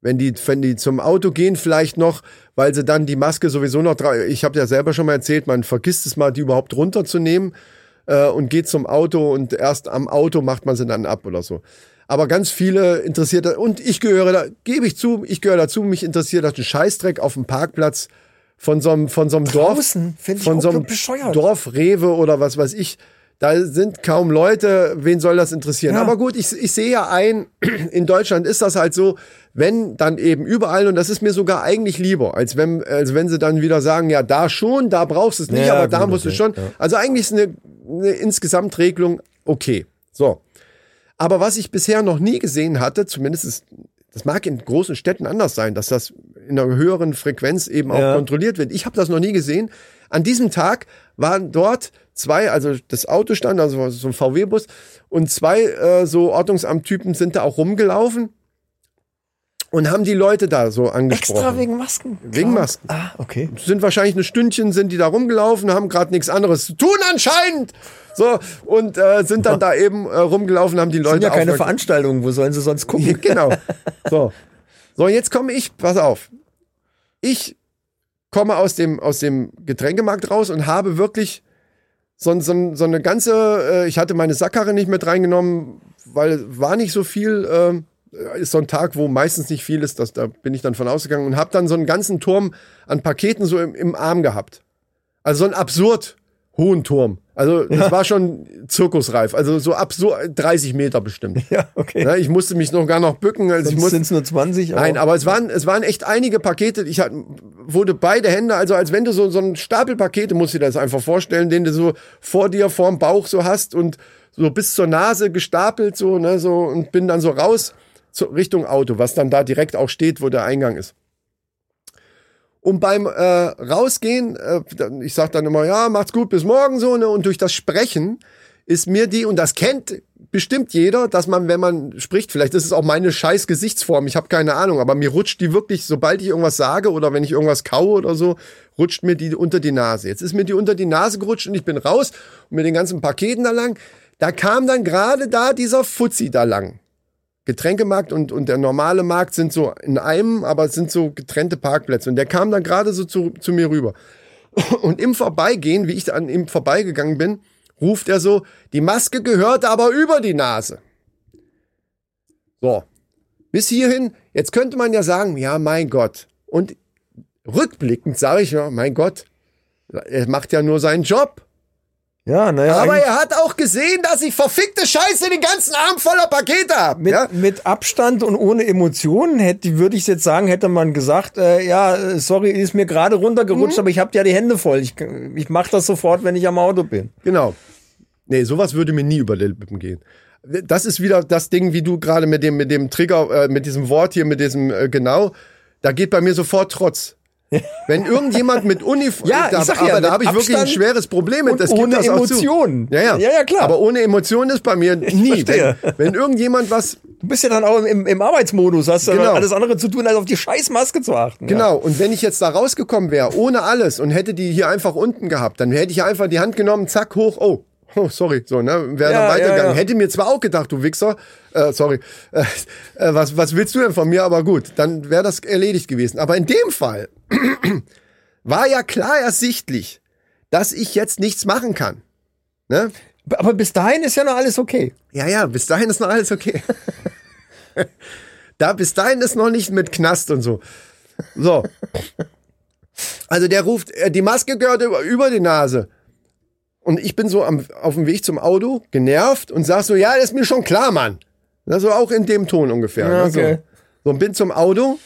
Wenn 0.00 0.18
die, 0.18 0.34
wenn 0.46 0.62
die 0.62 0.76
zum 0.76 1.00
Auto 1.00 1.30
gehen, 1.30 1.56
vielleicht 1.56 1.96
noch, 1.96 2.22
weil 2.54 2.74
sie 2.74 2.84
dann 2.84 3.06
die 3.06 3.16
Maske 3.16 3.50
sowieso 3.50 3.82
noch 3.82 3.94
dra 3.94 4.16
Ich 4.24 4.44
habe 4.44 4.58
ja 4.58 4.66
selber 4.66 4.92
schon 4.92 5.06
mal 5.06 5.12
erzählt, 5.12 5.46
man 5.46 5.64
vergisst 5.64 6.06
es 6.06 6.16
mal, 6.16 6.30
die 6.30 6.42
überhaupt 6.42 6.74
runterzunehmen. 6.74 7.52
äh, 8.06 8.28
und 8.28 8.48
geht 8.48 8.68
zum 8.68 8.86
Auto 8.86 9.32
und 9.32 9.52
erst 9.52 9.88
am 9.88 10.08
Auto 10.08 10.42
macht 10.42 10.66
man 10.66 10.76
sie 10.76 10.86
dann 10.86 11.06
ab 11.06 11.26
oder 11.26 11.42
so. 11.42 11.62
Aber 12.08 12.28
ganz 12.28 12.50
viele 12.50 12.98
interessiert 12.98 13.46
das, 13.46 13.56
und 13.56 13.80
ich 13.80 14.00
gehöre 14.00 14.32
da, 14.32 14.44
gebe 14.64 14.86
ich 14.86 14.96
zu, 14.96 15.24
ich 15.26 15.40
gehöre 15.40 15.56
dazu, 15.56 15.82
mich 15.82 16.04
interessiert 16.04 16.44
das 16.44 16.56
ein 16.56 16.62
Scheißdreck 16.64 17.18
auf 17.18 17.34
dem 17.34 17.46
Parkplatz 17.46 18.08
von 18.56 18.80
so 18.80 18.90
einem, 18.90 19.08
von 19.08 19.28
so 19.28 19.38
einem 19.38 19.46
Dorf, 19.46 19.74
Draußen 19.74 20.16
ich 20.24 20.42
von 20.42 20.60
so 20.60 20.70
einem 20.70 20.84
bescheuert. 20.84 21.34
Dorf 21.34 21.72
Rewe 21.74 22.14
oder 22.14 22.38
was 22.40 22.56
weiß 22.56 22.74
ich. 22.74 22.98
Da 23.38 23.64
sind 23.66 24.02
kaum 24.02 24.30
Leute, 24.30 24.94
wen 24.98 25.20
soll 25.20 25.36
das 25.36 25.52
interessieren? 25.52 25.94
Ja. 25.94 26.00
Aber 26.00 26.16
gut, 26.16 26.36
ich, 26.36 26.52
ich 26.52 26.72
sehe 26.72 26.90
ja 26.90 27.08
ein, 27.10 27.46
in 27.90 28.06
Deutschland 28.06 28.46
ist 28.46 28.62
das 28.62 28.76
halt 28.76 28.94
so, 28.94 29.18
wenn 29.52 29.96
dann 29.98 30.16
eben 30.16 30.46
überall, 30.46 30.86
und 30.86 30.94
das 30.94 31.10
ist 31.10 31.20
mir 31.20 31.32
sogar 31.34 31.62
eigentlich 31.62 31.98
lieber, 31.98 32.34
als 32.34 32.56
wenn, 32.56 32.82
als 32.84 33.12
wenn 33.12 33.28
sie 33.28 33.38
dann 33.38 33.60
wieder 33.60 33.82
sagen, 33.82 34.08
ja, 34.08 34.22
da 34.22 34.48
schon, 34.48 34.88
da 34.88 35.04
brauchst 35.04 35.38
du 35.38 35.42
es 35.42 35.50
nicht, 35.50 35.66
Ja, 35.66 35.74
aber 35.74 35.88
da 35.88 36.06
musst 36.06 36.24
du 36.24 36.30
schon. 36.30 36.54
ja. 36.54 36.62
Also 36.78 36.96
eigentlich 36.96 37.26
ist 37.26 37.32
eine, 37.32 37.54
eine 37.88 38.10
Insgesamtregelung 38.12 39.20
okay. 39.44 39.84
So. 40.12 40.40
Aber 41.18 41.38
was 41.40 41.56
ich 41.58 41.70
bisher 41.70 42.02
noch 42.02 42.18
nie 42.18 42.38
gesehen 42.38 42.80
hatte, 42.80 43.04
zumindest 43.06 43.44
ist, 43.44 43.64
das 44.12 44.24
mag 44.24 44.46
in 44.46 44.58
großen 44.58 44.96
Städten 44.96 45.26
anders 45.26 45.54
sein, 45.54 45.74
dass 45.74 45.88
das 45.88 46.12
in 46.48 46.58
einer 46.58 46.74
höheren 46.74 47.12
Frequenz 47.12 47.66
eben 47.66 47.90
auch 47.90 48.14
kontrolliert 48.14 48.56
wird. 48.56 48.72
Ich 48.72 48.86
habe 48.86 48.96
das 48.96 49.08
noch 49.10 49.18
nie 49.20 49.32
gesehen. 49.32 49.70
An 50.08 50.22
diesem 50.22 50.50
Tag 50.50 50.86
waren 51.16 51.52
dort 51.52 51.92
zwei, 52.14 52.50
also 52.50 52.74
das 52.88 53.06
Auto 53.06 53.34
stand, 53.34 53.60
also 53.60 53.88
so 53.90 54.08
ein 54.08 54.12
VW-Bus, 54.12 54.66
und 55.08 55.30
zwei 55.30 55.62
äh, 55.62 56.06
so 56.06 56.32
Ordnungsamttypen 56.32 57.14
sind 57.14 57.36
da 57.36 57.42
auch 57.42 57.58
rumgelaufen 57.58 58.30
und 59.70 59.90
haben 59.90 60.04
die 60.04 60.14
Leute 60.14 60.48
da 60.48 60.70
so 60.70 60.88
angesprochen. 60.88 61.36
Extra 61.38 61.58
wegen 61.58 61.76
Masken. 61.76 62.18
Wegen 62.22 62.54
Masken. 62.54 62.88
Ah, 62.88 63.10
okay. 63.18 63.50
sind 63.64 63.82
wahrscheinlich 63.82 64.16
ein 64.16 64.24
Stündchen, 64.24 64.72
sind 64.72 64.90
die 64.90 64.96
da 64.96 65.06
rumgelaufen, 65.06 65.70
haben 65.70 65.88
gerade 65.88 66.12
nichts 66.12 66.28
anderes 66.28 66.66
zu 66.66 66.74
tun 66.74 66.96
anscheinend. 67.10 67.72
So, 68.14 68.38
und 68.64 68.96
äh, 68.96 69.24
sind 69.24 69.44
dann 69.44 69.60
da 69.60 69.74
eben 69.74 70.06
äh, 70.06 70.16
rumgelaufen, 70.16 70.80
haben 70.80 70.90
die 70.90 70.98
Leute 70.98 71.16
Sind 71.16 71.22
ja 71.24 71.30
keine 71.30 71.54
Veranstaltungen, 71.54 72.22
wo 72.22 72.30
sollen 72.30 72.52
sie 72.52 72.62
sonst 72.62 72.86
gucken? 72.86 73.20
genau. 73.22 73.50
So. 74.08 74.32
So, 74.98 75.08
jetzt 75.08 75.30
komme 75.30 75.52
ich, 75.52 75.76
pass 75.76 75.98
auf. 75.98 76.30
Ich 77.20 77.54
komme 78.36 78.56
aus 78.58 78.74
dem, 78.74 79.00
aus 79.00 79.20
dem 79.20 79.50
Getränkemarkt 79.64 80.30
raus 80.30 80.50
und 80.50 80.66
habe 80.66 80.98
wirklich 80.98 81.42
so, 82.16 82.38
so, 82.38 82.74
so 82.74 82.84
eine 82.84 83.00
ganze, 83.00 83.32
äh, 83.32 83.88
ich 83.88 83.96
hatte 83.98 84.12
meine 84.12 84.34
Sackkarre 84.34 84.74
nicht 84.74 84.88
mit 84.88 85.06
reingenommen, 85.06 85.80
weil 86.04 86.44
war 86.46 86.76
nicht 86.76 86.92
so 86.92 87.02
viel, 87.02 87.48
ähm, 87.50 87.84
ist 88.34 88.50
so 88.50 88.58
ein 88.58 88.66
Tag, 88.66 88.94
wo 88.94 89.08
meistens 89.08 89.48
nicht 89.48 89.64
viel 89.64 89.82
ist, 89.82 90.00
das, 90.00 90.12
da 90.12 90.26
bin 90.26 90.52
ich 90.52 90.60
dann 90.60 90.74
von 90.74 90.86
ausgegangen 90.86 91.24
und 91.24 91.34
habe 91.34 91.48
dann 91.50 91.66
so 91.66 91.72
einen 91.72 91.86
ganzen 91.86 92.20
Turm 92.20 92.52
an 92.86 93.00
Paketen 93.00 93.46
so 93.46 93.58
im, 93.58 93.74
im 93.74 93.94
Arm 93.94 94.22
gehabt. 94.22 94.60
Also 95.22 95.46
so 95.46 95.50
ein 95.50 95.54
absurd 95.54 96.18
hohen 96.58 96.84
Turm. 96.84 97.16
Also 97.36 97.64
das 97.64 97.92
war 97.92 98.02
schon 98.04 98.46
zirkusreif, 98.66 99.34
also 99.34 99.58
so 99.58 99.74
absurd 99.74 100.30
30 100.34 100.72
Meter 100.72 101.02
bestimmt. 101.02 101.42
Ja, 101.50 101.68
okay. 101.74 102.02
Ne, 102.02 102.16
ich 102.16 102.30
musste 102.30 102.54
mich 102.54 102.72
noch 102.72 102.86
gar 102.86 102.98
noch 102.98 103.16
bücken. 103.16 103.52
Also 103.52 103.70
Sonst 103.70 103.90
sind 103.90 104.02
es 104.02 104.10
nur 104.10 104.24
20. 104.24 104.70
Nein, 104.70 104.96
aber 104.96 105.14
es 105.14 105.26
waren, 105.26 105.50
es 105.50 105.66
waren 105.66 105.82
echt 105.82 106.04
einige 106.04 106.40
Pakete. 106.40 106.82
Ich 106.84 106.98
hatte, 106.98 107.24
wurde 107.66 107.92
beide 107.92 108.30
Hände, 108.30 108.54
also 108.54 108.74
als 108.74 108.90
wenn 108.90 109.04
du 109.04 109.12
so, 109.12 109.28
so 109.28 109.38
einen 109.38 109.54
Stapel 109.54 109.96
Pakete, 109.96 110.34
musst 110.34 110.54
du 110.54 110.58
dir 110.58 110.64
das 110.64 110.78
einfach 110.78 111.02
vorstellen, 111.02 111.50
den 111.50 111.64
du 111.64 111.72
so 111.74 111.92
vor 112.20 112.48
dir, 112.48 112.70
vorm 112.70 112.98
Bauch 112.98 113.26
so 113.26 113.44
hast 113.44 113.74
und 113.74 113.98
so 114.32 114.50
bis 114.50 114.74
zur 114.74 114.86
Nase 114.86 115.30
gestapelt, 115.30 115.96
so, 115.96 116.18
ne, 116.18 116.38
so, 116.38 116.60
und 116.60 116.90
bin 116.90 117.06
dann 117.06 117.20
so 117.20 117.30
raus 117.30 117.74
zur 118.12 118.34
Richtung 118.34 118.64
Auto, 118.64 118.96
was 118.96 119.12
dann 119.12 119.28
da 119.28 119.44
direkt 119.44 119.76
auch 119.76 119.90
steht, 119.90 120.22
wo 120.22 120.30
der 120.30 120.44
Eingang 120.44 120.76
ist. 120.78 120.94
Und 122.66 122.80
beim 122.80 123.06
äh, 123.06 123.10
Rausgehen, 123.12 124.34
äh, 124.34 124.60
ich 125.00 125.14
sag 125.14 125.30
dann 125.30 125.46
immer, 125.46 125.64
ja, 125.64 125.88
macht's 125.88 126.12
gut, 126.12 126.30
bis 126.30 126.42
morgen 126.42 126.80
so, 126.80 126.96
ne? 126.96 127.06
Und 127.06 127.24
durch 127.24 127.38
das 127.38 127.52
Sprechen 127.52 128.18
ist 128.66 128.88
mir 128.88 129.06
die, 129.06 129.24
und 129.24 129.36
das 129.36 129.54
kennt 129.54 130.02
bestimmt 130.32 130.74
jeder, 130.74 131.06
dass 131.06 131.28
man, 131.28 131.46
wenn 131.46 131.60
man 131.60 132.00
spricht, 132.00 132.32
vielleicht 132.32 132.54
ist 132.54 132.64
es 132.64 132.72
auch 132.72 132.82
meine 132.82 133.12
scheiß 133.12 133.46
Gesichtsform, 133.46 134.08
ich 134.08 134.16
habe 134.16 134.26
keine 134.26 134.54
Ahnung, 134.54 134.80
aber 134.80 134.96
mir 134.96 135.10
rutscht 135.10 135.40
die 135.40 135.52
wirklich, 135.52 135.84
sobald 135.84 136.20
ich 136.20 136.26
irgendwas 136.26 136.56
sage 136.56 136.90
oder 136.90 137.12
wenn 137.12 137.22
ich 137.22 137.30
irgendwas 137.30 137.62
kaue 137.62 137.92
oder 137.92 138.16
so, 138.16 138.34
rutscht 138.76 139.04
mir 139.04 139.14
die 139.14 139.36
unter 139.36 139.60
die 139.60 139.70
Nase. 139.70 140.08
Jetzt 140.08 140.22
ist 140.22 140.32
mir 140.32 140.44
die 140.44 140.52
unter 140.52 140.74
die 140.74 140.86
Nase 140.86 141.20
gerutscht 141.20 141.46
und 141.46 141.54
ich 141.54 141.64
bin 141.64 141.76
raus 141.76 142.10
und 142.50 142.56
mit 142.56 142.66
den 142.66 142.74
ganzen 142.74 143.00
Paketen 143.00 143.44
da 143.44 143.52
lang. 143.52 143.78
Da 144.18 144.32
kam 144.32 144.66
dann 144.66 144.82
gerade 144.82 145.28
da 145.28 145.52
dieser 145.52 145.84
Fuzzi 145.84 146.32
da 146.32 146.42
lang. 146.42 146.80
Getränkemarkt 147.46 148.12
und, 148.12 148.32
und 148.32 148.48
der 148.48 148.58
normale 148.58 149.04
Markt 149.04 149.32
sind 149.32 149.52
so 149.52 149.72
in 149.82 149.98
einem, 149.98 150.44
aber 150.44 150.64
es 150.64 150.72
sind 150.72 150.90
so 150.90 151.12
getrennte 151.12 151.56
Parkplätze. 151.56 152.10
Und 152.10 152.16
der 152.16 152.26
kam 152.26 152.50
dann 152.50 152.64
gerade 152.64 152.92
so 152.92 153.04
zu, 153.04 153.30
zu 153.30 153.52
mir 153.52 153.70
rüber. 153.70 153.94
Und 154.82 155.00
im 155.00 155.14
Vorbeigehen, 155.14 155.86
wie 155.86 155.92
ich 155.92 156.12
an 156.12 156.28
ihm 156.28 156.48
vorbeigegangen 156.48 157.18
bin, 157.18 157.40
ruft 157.80 158.08
er 158.08 158.20
so, 158.20 158.44
die 158.72 158.80
Maske 158.80 159.22
gehört 159.22 159.64
aber 159.64 159.90
über 159.90 160.20
die 160.20 160.34
Nase. 160.34 160.80
So. 162.60 162.82
Bis 163.52 163.68
hierhin, 163.68 164.12
jetzt 164.34 164.52
könnte 164.52 164.76
man 164.76 164.92
ja 164.92 165.02
sagen, 165.02 165.36
ja, 165.36 165.58
mein 165.58 165.88
Gott. 165.88 166.26
Und 166.46 166.76
rückblickend 167.46 168.18
sage 168.18 168.42
ich 168.42 168.50
ja, 168.50 168.70
mein 168.70 168.92
Gott, 168.92 169.24
er 169.88 170.28
macht 170.28 170.52
ja 170.52 170.62
nur 170.62 170.80
seinen 170.80 171.04
Job. 171.04 171.45
Ja, 172.28 172.50
naja. 172.50 172.78
Aber 172.78 172.98
er 172.98 173.14
hat 173.20 173.34
auch 173.34 173.56
gesehen, 173.56 174.00
dass 174.02 174.20
ich 174.20 174.34
verfickte 174.34 174.84
Scheiße 174.84 175.30
den 175.30 175.40
ganzen 175.40 175.74
Arm 175.74 175.98
voller 175.98 176.26
Pakete 176.26 176.74
habe. 176.74 177.00
mit, 177.00 177.12
Ja? 177.12 177.28
mit 177.30 177.64
Abstand 177.64 178.24
und 178.24 178.34
ohne 178.34 178.66
Emotionen 178.66 179.38
hätte, 179.38 179.78
würde 179.78 179.96
ich 179.96 180.08
jetzt 180.08 180.24
sagen, 180.24 180.48
hätte 180.48 180.68
man 180.68 180.92
gesagt, 180.92 181.38
äh, 181.38 181.62
ja, 181.62 182.18
sorry, 182.18 182.50
ist 182.50 182.74
mir 182.74 182.84
gerade 182.84 183.14
runtergerutscht, 183.14 183.78
aber 183.78 183.90
ich 183.90 184.00
habe 184.00 184.10
ja 184.14 184.24
die 184.24 184.34
Hände 184.34 184.58
voll. 184.58 184.80
Ich, 184.80 184.94
ich 185.36 185.48
mache 185.50 185.70
das 185.70 185.86
sofort, 185.86 186.24
wenn 186.24 186.34
ich 186.34 186.48
am 186.48 186.58
Auto 186.58 186.82
bin. 186.82 187.10
Genau. 187.22 187.54
Nee, 188.26 188.42
sowas 188.42 188.74
würde 188.74 188.92
mir 188.92 189.04
nie 189.04 189.18
über 189.18 189.36
die 189.36 189.46
Lippen 189.46 189.78
gehen. 189.78 190.00
Das 190.42 190.84
ist 190.84 191.00
wieder 191.00 191.22
das 191.22 191.48
Ding, 191.48 191.72
wie 191.72 191.82
du 191.82 192.00
gerade 192.00 192.26
mit 192.26 192.42
dem, 192.42 192.56
mit 192.56 192.72
dem 192.72 192.90
Trigger, 192.90 193.44
äh, 193.44 193.48
mit 193.48 193.66
diesem 193.66 193.88
Wort 193.88 194.14
hier, 194.14 194.24
mit 194.24 194.40
diesem 194.40 194.72
äh, 194.72 194.88
genau, 194.88 195.32
da 195.80 195.92
geht 195.92 196.10
bei 196.10 196.20
mir 196.20 196.34
sofort 196.34 196.72
Trotz. 196.72 197.15
Wenn 197.86 198.06
irgendjemand 198.06 198.64
mit 198.64 198.82
Uniform, 198.82 199.30
Ja, 199.30 199.48
da, 199.50 199.60
ich 199.60 199.64
sag 199.64 199.78
aber 199.80 199.88
ja, 199.88 200.00
da 200.00 200.10
habe 200.10 200.24
ich 200.24 200.30
wirklich 200.32 200.56
ein 200.56 200.62
Abstand 200.62 200.70
schweres 200.70 201.06
Problem 201.06 201.44
mit. 201.44 201.60
Das 201.60 201.70
ohne 201.70 201.96
das 201.96 202.06
Emotionen. 202.06 202.88
Ja, 202.90 203.02
ja. 203.02 203.16
Ja, 203.18 203.30
ja, 203.32 203.44
klar. 203.44 203.62
Aber 203.62 203.78
ohne 203.78 204.02
Emotionen 204.02 204.50
ist 204.50 204.62
bei 204.62 204.74
mir 204.74 204.96
nie. 204.96 205.46
Wenn, 205.46 205.76
wenn 205.96 206.14
irgendjemand 206.14 206.70
was, 206.70 206.98
Du 207.20 207.28
bist 207.28 207.42
ja 207.42 207.48
dann 207.48 207.64
auch 207.64 207.82
im, 207.82 208.06
im 208.06 208.20
Arbeitsmodus, 208.20 208.88
hast 208.88 209.06
Genau. 209.06 209.32
alles 209.32 209.52
andere 209.52 209.76
zu 209.78 209.88
tun, 209.88 210.06
als 210.06 210.16
auf 210.16 210.26
die 210.26 210.36
scheiß 210.36 210.68
Maske 210.70 211.00
zu 211.00 211.14
achten. 211.14 211.46
Genau, 211.46 211.76
und 211.76 211.98
wenn 211.98 212.12
ich 212.12 212.20
jetzt 212.20 212.42
da 212.42 212.50
rausgekommen 212.50 213.10
wäre, 213.10 213.34
ohne 213.36 213.62
alles 213.62 214.00
und 214.00 214.10
hätte 214.10 214.34
die 214.34 214.52
hier 214.52 214.68
einfach 214.68 214.94
unten 214.94 215.28
gehabt, 215.28 215.58
dann 215.60 215.72
hätte 215.72 215.92
ich 215.92 216.02
einfach 216.02 216.28
die 216.28 216.40
Hand 216.40 216.56
genommen, 216.56 216.88
zack, 216.88 217.16
hoch, 217.16 217.38
oh, 217.38 217.64
oh 217.94 218.08
sorry, 218.08 218.42
so, 218.46 218.62
ne, 218.62 218.98
wäre 218.98 219.12
Ja, 219.12 219.20
dann 219.20 219.28
weitergegangen. 219.30 219.64
ja, 219.64 219.70
ja. 219.70 219.74
Hätte 219.74 219.94
mir 219.94 220.08
zwar 220.08 220.28
auch 220.28 220.40
gedacht, 220.40 220.72
du 220.72 220.82
Wichser, 220.82 221.16
äh, 221.54 221.72
sorry, 221.72 222.00
äh, 222.32 222.42
äh, 222.96 223.14
was, 223.14 223.36
was 223.36 223.54
willst 223.54 223.74
du 223.74 223.80
denn 223.80 223.92
von 223.92 224.08
mir, 224.08 224.24
aber 224.24 224.44
gut, 224.44 224.72
dann 224.76 225.08
wäre 225.10 225.22
das 225.22 225.40
erledigt 225.40 225.88
gewesen. 225.88 226.18
Aber 226.18 226.36
in 226.36 226.46
dem 226.46 226.70
Fall 226.70 227.08
war 228.44 228.66
ja 228.66 228.82
klar 228.82 229.18
ersichtlich, 229.18 230.00
dass 230.50 230.72
ich 230.72 230.94
jetzt 230.94 231.20
nichts 231.20 231.44
machen 231.44 231.74
kann. 231.74 232.02
Ne? 232.68 232.90
Aber 233.38 233.54
bis 233.54 233.72
dahin 233.72 234.02
ist 234.02 234.16
ja 234.16 234.24
noch 234.24 234.36
alles 234.36 234.58
okay. 234.58 234.94
Ja, 235.12 235.26
ja, 235.26 235.46
bis 235.46 235.66
dahin 235.66 235.90
ist 235.90 236.00
noch 236.00 236.08
alles 236.08 236.30
okay. 236.30 236.62
da, 238.58 238.72
bis 238.72 238.94
dahin 238.94 239.20
ist 239.20 239.36
noch 239.36 239.50
nicht 239.50 239.70
mit 239.70 239.92
Knast 239.92 240.30
und 240.30 240.42
so. 240.42 240.60
So. 241.34 241.64
Also 243.28 243.48
der 243.48 243.62
ruft, 243.62 243.90
äh, 243.92 244.10
die 244.10 244.22
Maske 244.22 244.56
gehört 244.58 244.82
über, 244.82 245.00
über 245.00 245.30
die 245.30 245.40
Nase. 245.40 245.88
Und 246.86 247.00
ich 247.00 247.16
bin 247.16 247.28
so 247.28 247.42
am, 247.42 247.64
auf 247.82 247.94
dem 247.94 248.06
Weg 248.06 248.24
zum 248.24 248.38
Auto, 248.38 248.80
genervt 248.92 249.50
und 249.50 249.64
sag 249.64 249.82
so, 249.82 249.96
ja, 249.96 250.14
das 250.14 250.26
ist 250.26 250.34
mir 250.34 250.44
schon 250.44 250.62
klar, 250.62 250.92
Mann. 250.92 251.18
Also 251.66 251.90
auch 251.90 252.12
in 252.12 252.26
dem 252.26 252.46
Ton 252.46 252.70
ungefähr. 252.70 253.08
Ja, 253.08 253.24
ne? 253.24 253.30
so. 253.32 253.40
okay. 253.40 253.58
so, 254.04 254.10
und 254.10 254.20
bin 254.20 254.34
zum 254.34 254.52
Auto, 254.52 254.96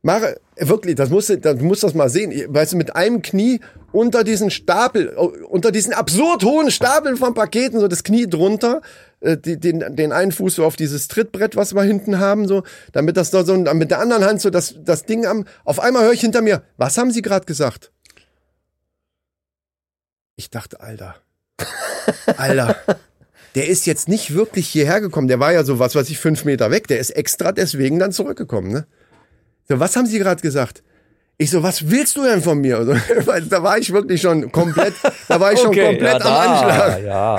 mache, 0.00 0.40
wirklich, 0.56 0.94
das 0.94 1.10
musst 1.10 1.28
du, 1.28 1.36
das, 1.36 1.58
du 1.58 1.64
musst 1.66 1.82
das 1.82 1.92
mal 1.92 2.08
sehen. 2.08 2.32
Weißt 2.48 2.72
du, 2.72 2.78
mit 2.78 2.96
einem 2.96 3.20
Knie 3.20 3.60
unter 3.92 4.24
diesen 4.24 4.50
Stapel, 4.50 5.08
unter 5.10 5.70
diesen 5.72 5.92
absurd 5.92 6.42
hohen 6.42 6.70
Stapeln 6.70 7.18
von 7.18 7.34
Paketen, 7.34 7.78
so 7.80 7.86
das 7.86 8.02
Knie 8.02 8.26
drunter, 8.26 8.80
äh, 9.20 9.36
den, 9.36 9.94
den 9.94 10.12
einen 10.12 10.32
Fuß 10.32 10.54
so 10.54 10.64
auf 10.64 10.76
dieses 10.76 11.08
Trittbrett, 11.08 11.54
was 11.54 11.74
wir 11.74 11.82
hinten 11.82 12.18
haben, 12.18 12.48
so, 12.48 12.62
damit 12.92 13.18
das 13.18 13.30
da 13.30 13.44
so, 13.44 13.52
und 13.52 13.66
dann 13.66 13.76
mit 13.76 13.90
der 13.90 13.98
anderen 13.98 14.24
Hand 14.24 14.40
so 14.40 14.48
das, 14.48 14.74
das 14.82 15.04
Ding 15.04 15.26
am, 15.26 15.44
auf 15.66 15.80
einmal 15.80 16.04
höre 16.04 16.14
ich 16.14 16.22
hinter 16.22 16.40
mir, 16.40 16.62
was 16.78 16.96
haben 16.96 17.10
Sie 17.10 17.20
gerade 17.20 17.44
gesagt? 17.44 17.92
Ich 20.40 20.48
dachte, 20.48 20.80
Alter, 20.80 21.16
Alter, 22.38 22.74
der 23.54 23.68
ist 23.68 23.84
jetzt 23.84 24.08
nicht 24.08 24.32
wirklich 24.32 24.66
hierher 24.68 25.02
gekommen, 25.02 25.28
der 25.28 25.38
war 25.38 25.52
ja 25.52 25.64
so, 25.64 25.78
was 25.78 25.94
weiß 25.94 26.08
ich, 26.08 26.18
fünf 26.18 26.46
Meter 26.46 26.70
weg, 26.70 26.88
der 26.88 26.98
ist 26.98 27.10
extra 27.10 27.52
deswegen 27.52 27.98
dann 27.98 28.10
zurückgekommen, 28.10 28.72
ne? 28.72 28.86
So, 29.68 29.78
was 29.80 29.96
haben 29.96 30.06
Sie 30.06 30.18
gerade 30.18 30.40
gesagt? 30.40 30.82
Ich 31.36 31.50
so, 31.50 31.62
was 31.62 31.90
willst 31.90 32.16
du 32.16 32.24
denn 32.24 32.40
von 32.40 32.58
mir? 32.58 32.78
Also, 32.78 32.94
da 33.50 33.62
war 33.62 33.76
ich 33.76 33.92
wirklich 33.92 34.22
schon 34.22 34.50
komplett, 34.50 34.94
da 35.28 35.38
war 35.38 35.52
ich 35.52 35.58
schon 35.58 35.76
komplett 35.76 36.22
am 36.22 36.32
Anschlag. 36.32 37.02
Ja, 37.04 37.38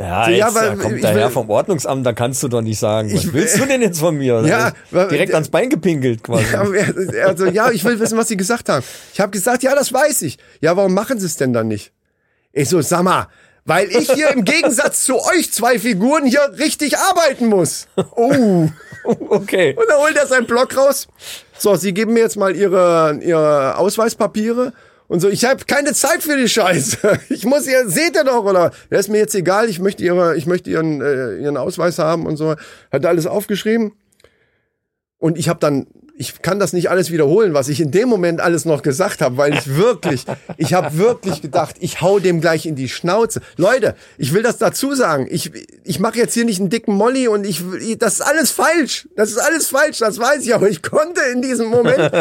ja. 0.00 0.24
So, 0.24 0.30
ja, 0.30 0.46
jetzt, 0.46 0.54
weil 0.54 0.68
da 0.76 0.82
kommt 0.82 1.04
daher 1.04 1.26
will- 1.26 1.30
vom 1.30 1.50
Ordnungsamt, 1.50 2.04
da 2.06 2.12
kannst 2.12 2.42
du 2.42 2.48
doch 2.48 2.62
nicht 2.62 2.78
sagen, 2.78 3.12
was 3.14 3.24
Ich- 3.24 3.32
willst 3.32 3.58
du 3.58 3.66
denn 3.66 3.82
jetzt 3.82 4.00
von 4.00 4.16
mir? 4.16 4.42
Ja, 4.46 4.72
weil- 4.90 5.08
Direkt 5.08 5.34
ans 5.34 5.48
Bein 5.50 5.70
gepinkelt 5.70 6.22
quasi. 6.22 6.54
Aber 6.54 6.74
er- 6.74 7.14
er 7.14 7.36
so, 7.36 7.46
ja, 7.46 7.70
ich 7.70 7.84
will 7.84 8.00
wissen, 8.00 8.16
was 8.18 8.28
Sie 8.28 8.36
gesagt 8.36 8.68
haben. 8.68 8.84
Ich 9.12 9.20
habe 9.20 9.30
gesagt, 9.30 9.62
ja, 9.62 9.74
das 9.74 9.92
weiß 9.92 10.22
ich. 10.22 10.38
Ja, 10.60 10.76
warum 10.76 10.94
machen 10.94 11.20
Sie 11.20 11.26
es 11.26 11.36
denn 11.36 11.52
dann 11.52 11.68
nicht? 11.68 11.92
Ich 12.52 12.68
so, 12.68 12.80
sag 12.82 13.02
mal, 13.02 13.28
Weil 13.66 13.88
ich 13.90 14.10
hier 14.10 14.30
im 14.30 14.44
Gegensatz 14.44 15.04
zu 15.04 15.16
euch 15.22 15.52
zwei 15.52 15.78
Figuren 15.78 16.24
hier 16.24 16.40
richtig 16.58 16.96
arbeiten 16.96 17.46
muss. 17.46 17.86
Oh, 18.16 18.68
okay. 19.04 19.76
Und 19.78 19.84
dann 19.88 19.98
holt 19.98 20.16
er 20.16 20.26
seinen 20.26 20.46
Block 20.46 20.74
raus. 20.76 21.08
So, 21.58 21.76
Sie 21.76 21.92
geben 21.92 22.14
mir 22.14 22.20
jetzt 22.20 22.36
mal 22.38 22.56
Ihre, 22.56 23.18
Ihre 23.22 23.76
Ausweispapiere. 23.76 24.72
Und 25.10 25.18
so, 25.18 25.28
ich 25.28 25.44
habe 25.44 25.64
keine 25.64 25.92
Zeit 25.92 26.22
für 26.22 26.36
die 26.36 26.48
Scheiße. 26.48 27.18
Ich 27.30 27.44
muss 27.44 27.66
ihr, 27.66 27.88
seht 27.88 28.14
ihr 28.14 28.22
doch, 28.22 28.44
oder? 28.44 28.70
Das 28.90 29.00
ist 29.00 29.08
mir 29.08 29.18
jetzt 29.18 29.34
egal, 29.34 29.68
ich 29.68 29.80
möchte 29.80 30.04
ihre, 30.04 30.36
ich 30.36 30.46
möchte 30.46 30.70
ihren, 30.70 31.00
äh, 31.00 31.34
ihren 31.38 31.56
Ausweis 31.56 31.98
haben 31.98 32.26
und 32.26 32.36
so. 32.36 32.54
Hat 32.92 33.04
alles 33.04 33.26
aufgeschrieben. 33.26 33.90
Und 35.18 35.36
ich 35.36 35.48
habe 35.48 35.58
dann, 35.58 35.88
ich 36.20 36.42
kann 36.42 36.58
das 36.58 36.74
nicht 36.74 36.90
alles 36.90 37.10
wiederholen, 37.10 37.54
was 37.54 37.68
ich 37.68 37.80
in 37.80 37.90
dem 37.92 38.10
Moment 38.10 38.42
alles 38.42 38.66
noch 38.66 38.82
gesagt 38.82 39.22
habe, 39.22 39.38
weil 39.38 39.54
ich 39.54 39.66
wirklich, 39.76 40.26
ich 40.58 40.74
habe 40.74 40.98
wirklich 40.98 41.40
gedacht, 41.40 41.76
ich 41.80 42.02
hau 42.02 42.18
dem 42.18 42.42
gleich 42.42 42.66
in 42.66 42.76
die 42.76 42.90
Schnauze. 42.90 43.40
Leute, 43.56 43.94
ich 44.18 44.34
will 44.34 44.42
das 44.42 44.58
dazu 44.58 44.94
sagen. 44.94 45.26
Ich, 45.30 45.50
ich 45.82 45.98
mache 45.98 46.18
jetzt 46.18 46.34
hier 46.34 46.44
nicht 46.44 46.60
einen 46.60 46.68
dicken 46.68 46.94
Molly 46.94 47.26
und 47.26 47.46
ich, 47.46 47.62
das 47.98 48.14
ist 48.14 48.20
alles 48.20 48.50
falsch. 48.50 49.08
Das 49.16 49.30
ist 49.30 49.38
alles 49.38 49.68
falsch, 49.68 49.98
das 49.98 50.18
weiß 50.18 50.44
ich. 50.44 50.54
Aber 50.54 50.68
ich 50.68 50.82
konnte 50.82 51.22
in 51.32 51.40
diesem 51.40 51.68
Moment, 51.68 52.12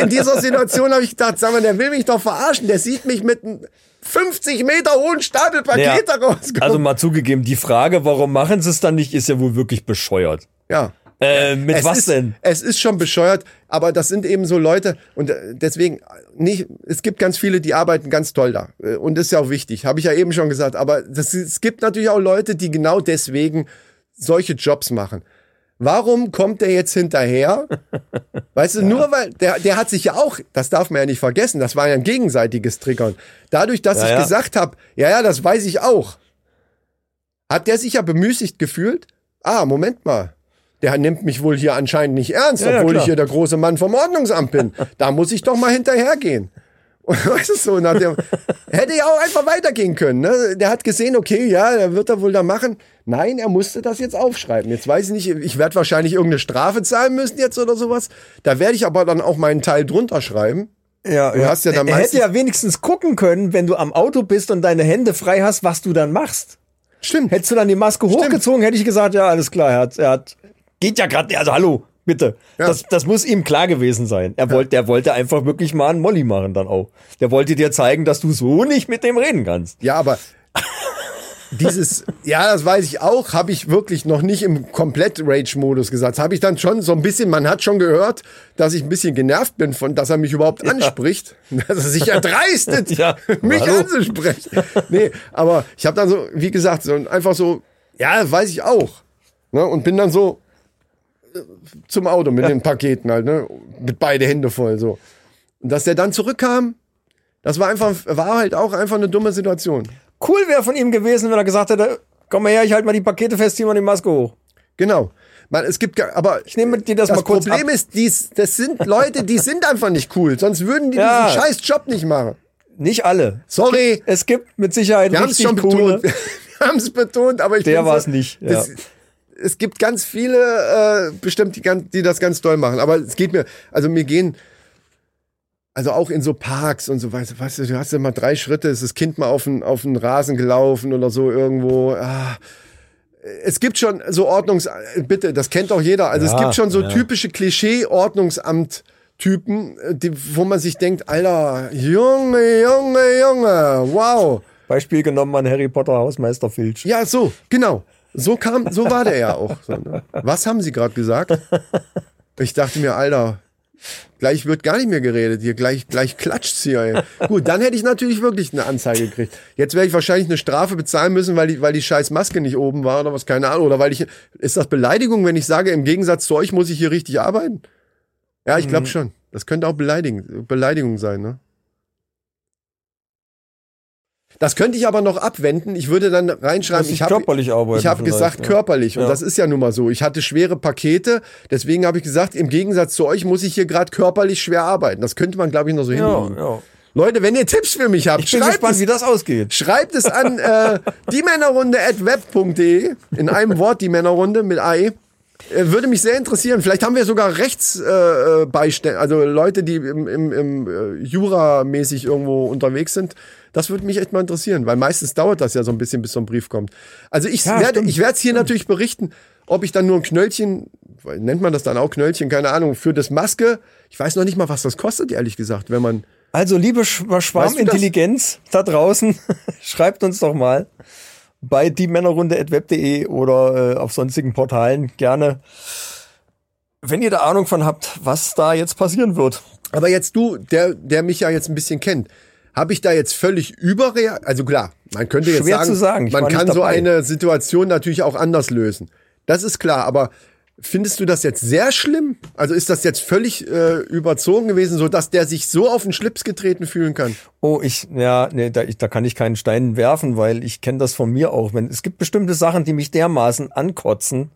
in 0.00 0.08
dieser 0.08 0.40
Situation 0.40 0.92
habe 0.92 1.04
ich 1.04 1.10
gedacht, 1.10 1.38
sag 1.38 1.52
mal, 1.52 1.62
der 1.62 1.78
will 1.78 1.90
mich 1.90 2.06
doch 2.06 2.20
verarschen. 2.20 2.66
Der 2.66 2.80
sieht 2.80 3.04
mich 3.04 3.22
mit 3.22 3.44
einem 3.44 3.60
50 4.02 4.64
Meter 4.64 4.90
hohen 4.94 5.22
Stapel 5.22 5.62
Pakete 5.62 6.04
Ja. 6.08 6.14
rauskommen. 6.16 6.62
Also 6.62 6.80
mal 6.80 6.96
zugegeben, 6.96 7.44
die 7.44 7.54
Frage, 7.54 8.04
warum 8.04 8.32
machen 8.32 8.60
sie 8.60 8.70
es 8.70 8.80
dann 8.80 8.96
nicht, 8.96 9.14
ist 9.14 9.28
ja 9.28 9.38
wohl 9.38 9.54
wirklich 9.54 9.84
bescheuert. 9.86 10.48
ja. 10.68 10.92
Äh, 11.20 11.56
mit 11.56 11.76
es 11.76 11.84
was 11.84 11.98
ist, 11.98 12.08
denn? 12.08 12.34
Es 12.40 12.62
ist 12.62 12.80
schon 12.80 12.96
bescheuert, 12.96 13.44
aber 13.68 13.92
das 13.92 14.08
sind 14.08 14.24
eben 14.24 14.46
so 14.46 14.56
Leute 14.58 14.96
und 15.14 15.28
äh, 15.28 15.54
deswegen 15.54 16.00
nicht. 16.34 16.66
Es 16.86 17.02
gibt 17.02 17.18
ganz 17.18 17.36
viele, 17.36 17.60
die 17.60 17.74
arbeiten 17.74 18.08
ganz 18.08 18.32
toll 18.32 18.52
da 18.52 18.70
Äh, 18.82 18.96
und 18.96 19.16
das 19.16 19.26
ist 19.26 19.32
ja 19.32 19.40
auch 19.40 19.50
wichtig. 19.50 19.84
Habe 19.84 19.98
ich 20.00 20.06
ja 20.06 20.12
eben 20.14 20.32
schon 20.32 20.48
gesagt. 20.48 20.76
Aber 20.76 21.02
das, 21.02 21.34
es 21.34 21.60
gibt 21.60 21.82
natürlich 21.82 22.08
auch 22.08 22.18
Leute, 22.18 22.56
die 22.56 22.70
genau 22.70 23.00
deswegen 23.00 23.66
solche 24.12 24.54
Jobs 24.54 24.90
machen. 24.90 25.22
Warum 25.78 26.30
kommt 26.30 26.60
der 26.60 26.70
jetzt 26.72 26.92
hinterher? 26.92 27.66
Weißt 28.54 28.76
du, 28.76 28.82
nur 28.82 29.10
weil 29.10 29.30
der, 29.30 29.58
der 29.58 29.76
hat 29.76 29.88
sich 29.88 30.04
ja 30.04 30.14
auch, 30.14 30.38
das 30.52 30.68
darf 30.68 30.90
man 30.90 31.00
ja 31.00 31.06
nicht 31.06 31.20
vergessen, 31.20 31.58
das 31.58 31.74
war 31.74 31.88
ja 31.88 31.94
ein 31.94 32.02
gegenseitiges 32.04 32.78
Triggern. 32.80 33.14
Dadurch, 33.48 33.80
dass 33.80 33.98
Ja, 33.98 34.04
ich 34.04 34.10
ja. 34.10 34.22
gesagt 34.22 34.56
habe, 34.56 34.76
ja, 34.96 35.08
ja, 35.08 35.22
das 35.22 35.42
weiß 35.42 35.64
ich 35.64 35.80
auch, 35.80 36.18
hat 37.50 37.66
der 37.66 37.78
sich 37.78 37.94
ja 37.94 38.02
bemüßigt 38.02 38.58
gefühlt. 38.58 39.06
Ah, 39.42 39.64
Moment 39.64 40.04
mal. 40.04 40.34
Der 40.82 40.96
nimmt 40.96 41.24
mich 41.24 41.42
wohl 41.42 41.56
hier 41.56 41.74
anscheinend 41.74 42.14
nicht 42.14 42.34
ernst, 42.34 42.64
Ja, 42.64 42.70
ja, 42.70 42.78
obwohl 42.78 42.92
klar. 42.92 43.02
ich 43.02 43.06
hier 43.06 43.16
der 43.16 43.26
große 43.26 43.56
Mann 43.56 43.76
vom 43.76 43.94
Ordnungsamt 43.94 44.50
bin. 44.50 44.72
Da 44.98 45.10
muss 45.10 45.30
ich 45.32 45.42
doch 45.42 45.56
mal 45.56 45.70
hinterhergehen. 45.72 46.50
Und 47.02 47.26
weißt 47.28 47.48
du 47.50 47.54
so, 47.56 47.80
nach 47.80 47.98
dem, 47.98 48.14
hätte 48.70 48.94
ja 48.94 49.04
auch 49.04 49.20
einfach 49.22 49.44
weitergehen 49.46 49.94
können. 49.94 50.20
Ne? 50.20 50.56
Der 50.56 50.70
hat 50.70 50.84
gesehen, 50.84 51.16
okay, 51.16 51.46
ja, 51.46 51.76
der 51.76 51.94
wird 51.94 52.08
er 52.08 52.20
wohl 52.20 52.32
da 52.32 52.42
machen. 52.42 52.76
Nein, 53.04 53.38
er 53.38 53.48
musste 53.48 53.82
das 53.82 53.98
jetzt 53.98 54.14
aufschreiben. 54.14 54.70
Jetzt 54.70 54.86
weiß 54.86 55.06
ich 55.06 55.12
nicht, 55.12 55.28
ich 55.28 55.58
werde 55.58 55.74
wahrscheinlich 55.74 56.12
irgendeine 56.12 56.38
Strafe 56.38 56.82
zahlen 56.82 57.14
müssen 57.16 57.38
jetzt 57.38 57.58
oder 57.58 57.74
sowas. 57.74 58.08
Da 58.42 58.58
werde 58.58 58.74
ich 58.74 58.86
aber 58.86 59.04
dann 59.04 59.20
auch 59.20 59.36
meinen 59.36 59.62
Teil 59.62 59.84
drunter 59.84 60.20
schreiben. 60.20 60.68
Ja, 61.06 61.32
Du 61.32 61.46
hast 61.48 61.64
ja 61.64 61.72
dann 61.72 61.88
er 61.88 61.96
hätte 61.96 62.18
ja 62.18 62.34
wenigstens 62.34 62.82
gucken 62.82 63.16
können, 63.16 63.54
wenn 63.54 63.66
du 63.66 63.74
am 63.74 63.92
Auto 63.92 64.22
bist 64.22 64.50
und 64.50 64.60
deine 64.62 64.84
Hände 64.84 65.14
frei 65.14 65.40
hast, 65.40 65.64
was 65.64 65.80
du 65.80 65.92
dann 65.94 66.12
machst. 66.12 66.58
Stimmt. 67.00 67.30
Hättest 67.32 67.50
du 67.50 67.54
dann 67.54 67.68
die 67.68 67.74
Maske 67.74 68.06
hochgezogen, 68.06 68.60
hätte 68.62 68.76
ich 68.76 68.84
gesagt, 68.84 69.14
ja, 69.14 69.26
alles 69.26 69.50
klar, 69.50 69.70
er 69.70 69.78
hat, 69.78 69.98
er 69.98 70.10
hat 70.10 70.36
geht 70.80 70.98
ja 70.98 71.06
gerade, 71.06 71.38
also 71.38 71.52
hallo, 71.52 71.84
bitte. 72.04 72.36
Ja. 72.58 72.66
Das, 72.66 72.82
das 72.84 73.06
muss 73.06 73.24
ihm 73.24 73.44
klar 73.44 73.68
gewesen 73.68 74.06
sein. 74.06 74.34
Er 74.36 74.50
wollte, 74.50 74.70
der 74.70 74.88
wollte 74.88 75.12
einfach 75.12 75.44
wirklich 75.44 75.74
mal 75.74 75.90
einen 75.90 76.00
Molly 76.00 76.24
machen 76.24 76.54
dann 76.54 76.66
auch. 76.66 76.88
Der 77.20 77.30
wollte 77.30 77.54
dir 77.54 77.70
zeigen, 77.70 78.04
dass 78.04 78.20
du 78.20 78.32
so 78.32 78.64
nicht 78.64 78.88
mit 78.88 79.04
dem 79.04 79.18
reden 79.18 79.44
kannst. 79.44 79.82
Ja, 79.82 79.94
aber 79.96 80.18
dieses, 81.52 82.04
ja, 82.24 82.52
das 82.52 82.64
weiß 82.64 82.84
ich 82.84 83.00
auch, 83.00 83.32
habe 83.32 83.52
ich 83.52 83.68
wirklich 83.68 84.04
noch 84.04 84.22
nicht 84.22 84.42
im 84.42 84.70
komplett 84.72 85.20
Rage-Modus 85.24 85.90
gesagt. 85.90 86.18
Habe 86.18 86.34
ich 86.34 86.40
dann 86.40 86.56
schon 86.58 86.80
so 86.80 86.92
ein 86.92 87.02
bisschen, 87.02 87.28
man 87.28 87.48
hat 87.48 87.62
schon 87.62 87.78
gehört, 87.78 88.22
dass 88.56 88.72
ich 88.72 88.82
ein 88.82 88.88
bisschen 88.88 89.14
genervt 89.14 89.56
bin 89.56 89.72
von, 89.72 89.94
dass 89.94 90.10
er 90.10 90.16
mich 90.16 90.32
überhaupt 90.32 90.66
anspricht, 90.66 91.36
dass 91.50 91.68
er 91.76 91.90
sich 91.90 92.08
erdreistet, 92.08 92.90
Ja, 92.98 93.16
mich 93.42 93.62
hallo. 93.62 93.80
anzusprechen. 93.80 94.62
Nee, 94.88 95.10
aber 95.32 95.64
ich 95.76 95.86
habe 95.86 95.96
dann 95.96 96.08
so, 96.08 96.28
wie 96.34 96.50
gesagt, 96.50 96.84
so 96.84 96.94
einfach 96.94 97.34
so, 97.34 97.62
ja, 97.98 98.22
das 98.22 98.30
weiß 98.30 98.48
ich 98.48 98.62
auch. 98.62 99.02
Ne, 99.52 99.66
und 99.66 99.82
bin 99.82 99.96
dann 99.96 100.12
so 100.12 100.40
zum 101.88 102.06
Auto 102.06 102.30
mit 102.30 102.48
den 102.48 102.60
Paketen 102.60 103.10
halt, 103.10 103.24
ne, 103.24 103.46
mit 103.80 103.98
beide 103.98 104.26
Hände 104.26 104.50
voll 104.50 104.78
so. 104.78 104.98
Und 105.60 105.70
dass 105.72 105.84
der 105.84 105.94
dann 105.94 106.12
zurückkam, 106.12 106.74
das 107.42 107.58
war 107.58 107.68
einfach, 107.68 107.94
war 108.06 108.38
halt 108.38 108.54
auch 108.54 108.72
einfach 108.72 108.96
eine 108.96 109.08
dumme 109.08 109.32
Situation. 109.32 109.88
Cool 110.26 110.40
wäre 110.48 110.62
von 110.62 110.76
ihm 110.76 110.90
gewesen, 110.90 111.30
wenn 111.30 111.38
er 111.38 111.44
gesagt 111.44 111.70
hätte, 111.70 112.00
komm 112.28 112.42
mal 112.44 112.52
her, 112.52 112.64
ich 112.64 112.72
halte 112.72 112.84
mal 112.86 112.92
die 112.92 113.00
Pakete 113.00 113.36
fest, 113.38 113.56
zieh 113.56 113.64
mal 113.64 113.74
die 113.74 113.80
Maske 113.80 114.10
hoch. 114.10 114.34
Genau. 114.76 115.10
Man, 115.50 115.64
es 115.64 115.78
gibt, 115.78 116.00
aber 116.00 116.46
Ich 116.46 116.56
nehme 116.56 116.78
dir 116.78 116.94
das, 116.94 117.08
das 117.08 117.16
mal 117.18 117.22
kurz 117.24 117.46
Problem 117.46 117.66
ab. 117.68 117.74
ist, 117.74 117.94
dies, 117.94 118.30
das 118.30 118.56
sind 118.56 118.84
Leute, 118.86 119.24
die 119.24 119.38
sind 119.38 119.68
einfach 119.68 119.90
nicht 119.90 120.14
cool. 120.16 120.38
Sonst 120.38 120.64
würden 120.66 120.90
die 120.90 120.98
Ja. 120.98 121.26
diesen 121.26 121.40
scheiß 121.40 121.58
Job 121.62 121.86
nicht 121.86 122.04
machen. 122.04 122.36
Nicht 122.78 123.04
alle. 123.04 123.42
Sorry, 123.46 124.02
Es 124.06 124.24
gibt 124.26 124.58
mit 124.58 124.72
Sicherheit 124.72 125.12
wir 125.12 125.18
haben 125.20 125.24
es 125.30 125.38
richtig 125.38 125.46
schon 125.46 125.56
coole. 125.70 125.98
betont. 125.98 126.14
Wir 126.60 126.66
haben 126.68 126.76
es 126.76 126.90
betont, 126.90 127.40
aber 127.40 127.56
ich 127.56 127.64
Der 127.64 127.76
bin 127.78 127.84
so- 127.86 127.90
war's 127.90 128.06
nicht, 128.06 128.38
ja. 128.42 128.48
Das, 128.50 128.70
es 129.42 129.58
gibt 129.58 129.78
ganz 129.78 130.04
viele, 130.04 130.38
äh, 130.38 131.10
bestimmt, 131.20 131.56
die, 131.56 131.62
ganz- 131.62 131.90
die 131.90 132.02
das 132.02 132.20
ganz 132.20 132.40
doll 132.40 132.56
machen. 132.56 132.78
Aber 132.80 132.96
es 132.96 133.16
geht 133.16 133.32
mir, 133.32 133.44
also 133.72 133.88
mir 133.88 134.04
gehen, 134.04 134.36
also 135.74 135.92
auch 135.92 136.10
in 136.10 136.22
so 136.22 136.34
Parks 136.34 136.88
und 136.88 136.98
so, 136.98 137.12
weißt, 137.12 137.32
du, 137.32 137.38
weißt 137.38 137.58
du, 137.58 137.66
du 137.66 137.78
hast 137.78 137.92
ja 137.92 137.98
mal 137.98 138.10
drei 138.10 138.34
Schritte, 138.36 138.68
ist 138.68 138.82
das 138.82 138.94
Kind 138.94 139.18
mal 139.18 139.28
auf 139.28 139.44
den, 139.44 139.62
auf 139.62 139.82
den 139.82 139.96
Rasen 139.96 140.36
gelaufen 140.36 140.92
oder 140.92 141.10
so 141.10 141.30
irgendwo. 141.30 141.92
Ah. 141.92 142.36
Es 143.44 143.60
gibt 143.60 143.78
schon 143.78 144.02
so 144.08 144.26
Ordnungs, 144.26 144.68
bitte, 145.06 145.32
das 145.32 145.50
kennt 145.50 145.70
auch 145.72 145.80
jeder. 145.82 146.10
Also 146.10 146.26
es 146.26 146.32
Ja, 146.32 146.40
gibt 146.42 146.54
schon 146.54 146.70
so 146.70 146.80
ja. 146.82 146.88
typische 146.88 147.28
Klischee-Ordnungsamt-Typen, 147.28 149.78
äh, 149.78 149.94
die, 149.94 150.10
wo 150.36 150.44
man 150.44 150.58
sich 150.58 150.76
denkt, 150.76 151.08
Alter, 151.08 151.70
Junge, 151.72 152.62
Junge, 152.62 153.20
Junge, 153.20 153.88
wow. 153.92 154.42
Beispiel 154.68 155.02
genommen 155.02 155.34
an 155.34 155.48
Harry 155.48 155.68
Potter 155.68 155.92
Hausmeister 155.94 156.48
Filch. 156.48 156.84
Ja, 156.84 157.04
so, 157.04 157.32
genau. 157.48 157.82
So 158.14 158.36
kam, 158.36 158.72
so 158.72 158.90
war 158.90 159.04
der 159.04 159.18
ja 159.18 159.34
auch. 159.34 159.56
Ne? 159.68 160.02
Was 160.12 160.46
haben 160.46 160.60
Sie 160.60 160.72
gerade 160.72 160.94
gesagt? 160.94 161.38
Ich 162.38 162.54
dachte 162.54 162.78
mir, 162.78 162.96
Alter, 162.96 163.38
gleich 164.18 164.46
wird 164.46 164.62
gar 164.62 164.76
nicht 164.76 164.88
mehr 164.88 165.00
geredet 165.00 165.42
hier, 165.42 165.54
gleich, 165.54 165.88
gleich 165.88 166.16
klatscht's 166.16 166.62
hier. 166.62 166.80
Ey. 166.80 167.28
Gut, 167.28 167.48
dann 167.48 167.60
hätte 167.60 167.76
ich 167.76 167.82
natürlich 167.82 168.22
wirklich 168.22 168.52
eine 168.52 168.66
Anzeige 168.66 169.08
gekriegt. 169.08 169.36
Jetzt 169.56 169.74
werde 169.74 169.88
ich 169.88 169.92
wahrscheinlich 169.92 170.28
eine 170.28 170.38
Strafe 170.38 170.76
bezahlen 170.76 171.12
müssen, 171.12 171.36
weil 171.36 171.48
die, 171.48 171.60
weil 171.60 171.72
die 171.72 171.82
scheiß 171.82 172.10
Maske 172.10 172.40
nicht 172.40 172.56
oben 172.56 172.84
war 172.84 173.00
oder 173.00 173.12
was, 173.12 173.26
keine 173.26 173.48
Ahnung. 173.48 173.66
Oder 173.66 173.78
weil 173.78 173.92
ich, 173.92 174.06
ist 174.38 174.56
das 174.56 174.66
Beleidigung, 174.66 175.24
wenn 175.24 175.36
ich 175.36 175.46
sage, 175.46 175.70
im 175.70 175.84
Gegensatz 175.84 176.26
zu 176.26 176.34
euch 176.34 176.52
muss 176.52 176.70
ich 176.70 176.78
hier 176.78 176.90
richtig 176.90 177.20
arbeiten? 177.20 177.62
Ja, 178.46 178.58
ich 178.58 178.68
glaube 178.68 178.86
schon. 178.86 179.12
Das 179.32 179.46
könnte 179.46 179.66
auch 179.66 179.74
Beleidigung, 179.74 180.46
Beleidigung 180.46 180.98
sein, 180.98 181.20
ne? 181.20 181.38
Das 184.38 184.56
könnte 184.56 184.78
ich 184.78 184.86
aber 184.86 185.02
noch 185.02 185.16
abwenden. 185.18 185.76
Ich 185.76 185.88
würde 185.88 186.08
dann 186.10 186.30
reinschreiben, 186.30 186.88
ich 186.90 187.02
habe 187.02 187.22
vielleicht, 187.26 188.04
gesagt 188.04 188.40
ja. 188.40 188.46
körperlich 188.46 188.96
und 188.96 189.02
Ja. 189.04 189.08
das 189.08 189.20
ist 189.20 189.36
ja 189.36 189.46
nun 189.46 189.60
mal 189.60 189.72
so. 189.72 189.90
Ich 189.90 190.02
hatte 190.02 190.22
schwere 190.22 190.56
Pakete, 190.56 191.20
deswegen 191.50 191.84
habe 191.84 191.98
ich 191.98 192.04
gesagt, 192.04 192.34
im 192.34 192.48
Gegensatz 192.48 192.94
zu 192.94 193.06
euch 193.06 193.24
muss 193.26 193.42
ich 193.42 193.54
hier 193.54 193.66
gerade 193.66 193.90
körperlich 193.90 194.42
schwer 194.42 194.62
arbeiten. 194.62 195.02
Das 195.02 195.14
könnte 195.16 195.36
man, 195.36 195.50
glaube 195.50 195.70
ich, 195.70 195.76
noch 195.76 195.84
so 195.84 195.92
Ja, 195.92 196.16
hinlegen. 196.22 196.38
ja. 196.38 196.62
Leute, 196.94 197.22
wenn 197.22 197.36
ihr 197.36 197.46
Tipps 197.46 197.74
für 197.74 197.88
mich 197.88 198.08
habt, 198.08 198.28
schreibt 198.28 198.46
gespannt, 198.46 198.74
es, 198.74 198.80
wie 198.80 198.86
das 198.86 199.02
ausgeht. 199.04 199.52
schreibt 199.54 199.94
es 199.94 200.06
an 200.06 200.38
äh, 200.38 200.78
die 201.12 201.22
Männerrunde 201.22 201.78
at 201.80 202.04
web.de 202.04 202.94
in 203.16 203.28
einem 203.28 203.58
Wort 203.58 203.80
die 203.80 203.88
Männerrunde 203.88 204.42
mit 204.42 204.58
AE. 204.58 204.92
Äh, 205.48 205.66
Würde 205.66 205.86
mich 205.86 206.02
sehr 206.02 206.16
interessieren. 206.16 206.62
Vielleicht 206.62 206.82
haben 206.82 206.94
wir 206.94 207.04
sogar 207.04 207.38
Rechtsbeistände, 207.38 208.96
äh, 208.98 209.00
also 209.00 209.24
Leute, 209.24 209.62
die 209.62 209.76
im, 209.76 210.06
im, 210.06 210.32
im 210.32 210.66
äh, 210.68 211.02
Jura-mäßig 211.02 212.04
irgendwo 212.04 212.46
unterwegs 212.46 212.94
sind. 212.94 213.14
Das 213.52 213.70
würde 213.70 213.84
mich 213.84 213.96
echt 213.96 214.12
mal 214.12 214.20
interessieren, 214.20 214.66
weil 214.66 214.76
meistens 214.76 215.14
dauert 215.14 215.40
das 215.40 215.54
ja 215.54 215.64
so 215.64 215.72
ein 215.72 215.78
bisschen, 215.78 216.02
bis 216.02 216.12
so 216.12 216.20
ein 216.20 216.26
Brief 216.26 216.48
kommt. 216.48 216.70
Also 217.10 217.28
ich 217.28 217.44
Ja, 217.44 217.58
werde, 217.58 217.78
stimmt. 217.78 217.88
ich 217.88 217.98
werde 217.98 218.12
es 218.12 218.20
hier 218.20 218.32
natürlich 218.32 218.66
berichten, 218.66 219.10
ob 219.46 219.64
ich 219.64 219.72
dann 219.72 219.86
nur 219.86 219.96
ein 219.96 220.02
Knöllchen, 220.02 220.70
nennt 221.18 221.42
man 221.42 221.52
das 221.52 221.64
dann 221.64 221.76
auch 221.76 221.90
Knöllchen, 221.90 222.28
keine 222.28 222.50
Ahnung, 222.50 222.76
für 222.76 222.94
das 222.94 223.10
Maske. 223.10 223.58
Ich 223.88 223.98
weiß 223.98 224.14
noch 224.14 224.24
nicht 224.24 224.36
mal, 224.36 224.48
was 224.48 224.62
das 224.62 224.76
kostet, 224.76 225.10
ehrlich 225.10 225.36
gesagt, 225.36 225.70
wenn 225.70 225.82
man 225.82 226.04
Also, 226.30 226.56
liebe 226.56 226.84
Sch 226.84 227.02
Schwarmintelligenz 227.18 228.38
da 228.52 228.62
draußen, 228.62 229.18
schreibt 229.60 230.04
uns 230.04 230.20
doch 230.20 230.34
mal 230.34 230.68
bei 231.40 231.70
diemännerrunde.web.de 231.70 233.06
oder 233.06 233.74
äh, 233.74 233.76
auf 233.76 233.92
sonstigen 233.92 234.32
Portalen 234.32 234.92
gerne, 234.96 235.40
wenn 236.82 237.02
ihr 237.02 237.10
da 237.10 237.18
Ahnung 237.18 237.46
von 237.46 237.64
habt, 237.64 237.98
was 238.02 238.34
da 238.34 238.52
jetzt 238.52 238.76
passieren 238.76 239.16
wird. 239.16 239.42
Aber 239.72 239.88
jetzt 239.88 240.16
du, 240.16 240.36
der, 240.36 240.74
der 240.74 241.02
mich 241.02 241.20
ja 241.20 241.30
jetzt 241.30 241.48
ein 241.48 241.54
bisschen 241.54 241.80
kennt, 241.80 242.08
habe 242.54 242.72
ich 242.72 242.80
da 242.80 242.92
jetzt 242.92 243.14
völlig 243.14 243.50
überreagiert? 243.58 244.26
Also 244.26 244.44
klar, 244.44 244.72
man 244.92 245.08
könnte 245.08 245.30
jetzt 245.30 245.44
Schwer 245.44 245.58
sagen, 245.58 245.70
zu 245.70 245.76
sagen, 245.76 246.10
man 246.10 246.28
kann 246.28 246.50
so 246.50 246.62
eine 246.62 247.02
Situation 247.02 247.68
natürlich 247.68 248.02
auch 248.02 248.16
anders 248.16 248.50
lösen. 248.50 248.90
Das 249.26 249.42
ist 249.42 249.58
klar, 249.58 249.84
aber 249.84 250.10
Findest 250.62 251.00
du 251.00 251.06
das 251.06 251.22
jetzt 251.22 251.40
sehr 251.40 251.72
schlimm? 251.72 252.16
Also 252.36 252.54
ist 252.54 252.68
das 252.68 252.84
jetzt 252.84 253.00
völlig 253.00 253.46
äh, 253.48 253.78
überzogen 253.78 254.48
gewesen, 254.48 254.76
so 254.76 254.88
dass 254.88 255.08
der 255.08 255.26
sich 255.26 255.46
so 255.46 255.70
auf 255.70 255.84
den 255.84 255.92
Schlips 255.92 256.22
getreten 256.22 256.66
fühlen 256.66 256.92
kann? 256.92 257.16
Oh, 257.40 257.60
ich, 257.62 257.88
ja, 257.94 258.28
nee, 258.32 258.50
da, 258.50 258.62
ich, 258.62 258.76
da 258.76 258.86
kann 258.88 259.04
ich 259.04 259.14
keinen 259.14 259.36
Stein 259.36 259.76
werfen, 259.76 260.16
weil 260.16 260.44
ich 260.44 260.60
kenne 260.60 260.78
das 260.78 260.94
von 260.94 261.10
mir 261.10 261.32
auch. 261.32 261.54
Wenn, 261.54 261.68
es 261.68 261.82
gibt 261.82 261.98
bestimmte 261.98 262.34
Sachen, 262.34 262.64
die 262.64 262.74
mich 262.74 262.90
dermaßen 262.90 263.52
ankotzen, 263.52 264.30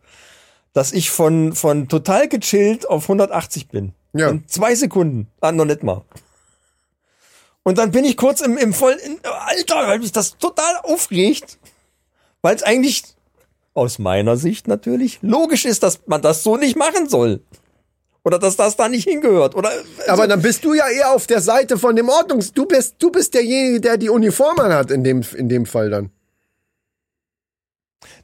dass 0.72 0.92
ich 0.92 1.10
von, 1.10 1.52
von 1.52 1.88
total 1.88 2.28
gechillt 2.28 2.88
auf 2.88 3.04
180 3.04 3.68
bin. 3.68 3.92
Ja. 4.14 4.30
In 4.30 4.46
zwei 4.48 4.74
Sekunden. 4.74 5.28
Ah, 5.40 5.52
noch 5.52 5.66
nicht 5.66 5.82
mal. 5.82 6.02
Und 7.64 7.78
dann 7.78 7.90
bin 7.90 8.04
ich 8.04 8.16
kurz 8.16 8.40
im, 8.40 8.56
im 8.56 8.72
vollen, 8.72 8.98
Alter, 9.22 9.88
weil 9.88 9.98
mich 9.98 10.12
das 10.12 10.38
total 10.38 10.76
aufregt. 10.82 11.58
Weil 12.42 12.56
es 12.56 12.62
eigentlich 12.62 13.02
aus 13.74 13.98
meiner 13.98 14.36
Sicht 14.36 14.68
natürlich 14.68 15.18
logisch 15.22 15.64
ist, 15.64 15.82
dass 15.82 16.00
man 16.06 16.22
das 16.22 16.42
so 16.42 16.56
nicht 16.56 16.76
machen 16.76 17.08
soll. 17.08 17.40
Oder 18.26 18.38
dass 18.38 18.56
das 18.56 18.76
da 18.76 18.88
nicht 18.88 19.06
hingehört. 19.06 19.54
Oder 19.54 19.70
Aber 20.08 20.26
dann 20.26 20.40
bist 20.40 20.64
du 20.64 20.72
ja 20.72 20.88
eher 20.88 21.12
auf 21.12 21.26
der 21.26 21.40
Seite 21.42 21.76
von 21.76 21.94
dem 21.94 22.08
Ordnungs. 22.08 22.52
Du 22.54 22.64
bist, 22.64 22.94
du 22.98 23.10
bist 23.10 23.34
derjenige, 23.34 23.80
der 23.82 23.96
die 23.98 24.08
Uniform 24.08 24.56
hat 24.58 24.90
in 24.90 25.04
dem, 25.04 25.22
in 25.36 25.48
dem 25.50 25.66
Fall 25.66 25.90
dann. 25.90 26.10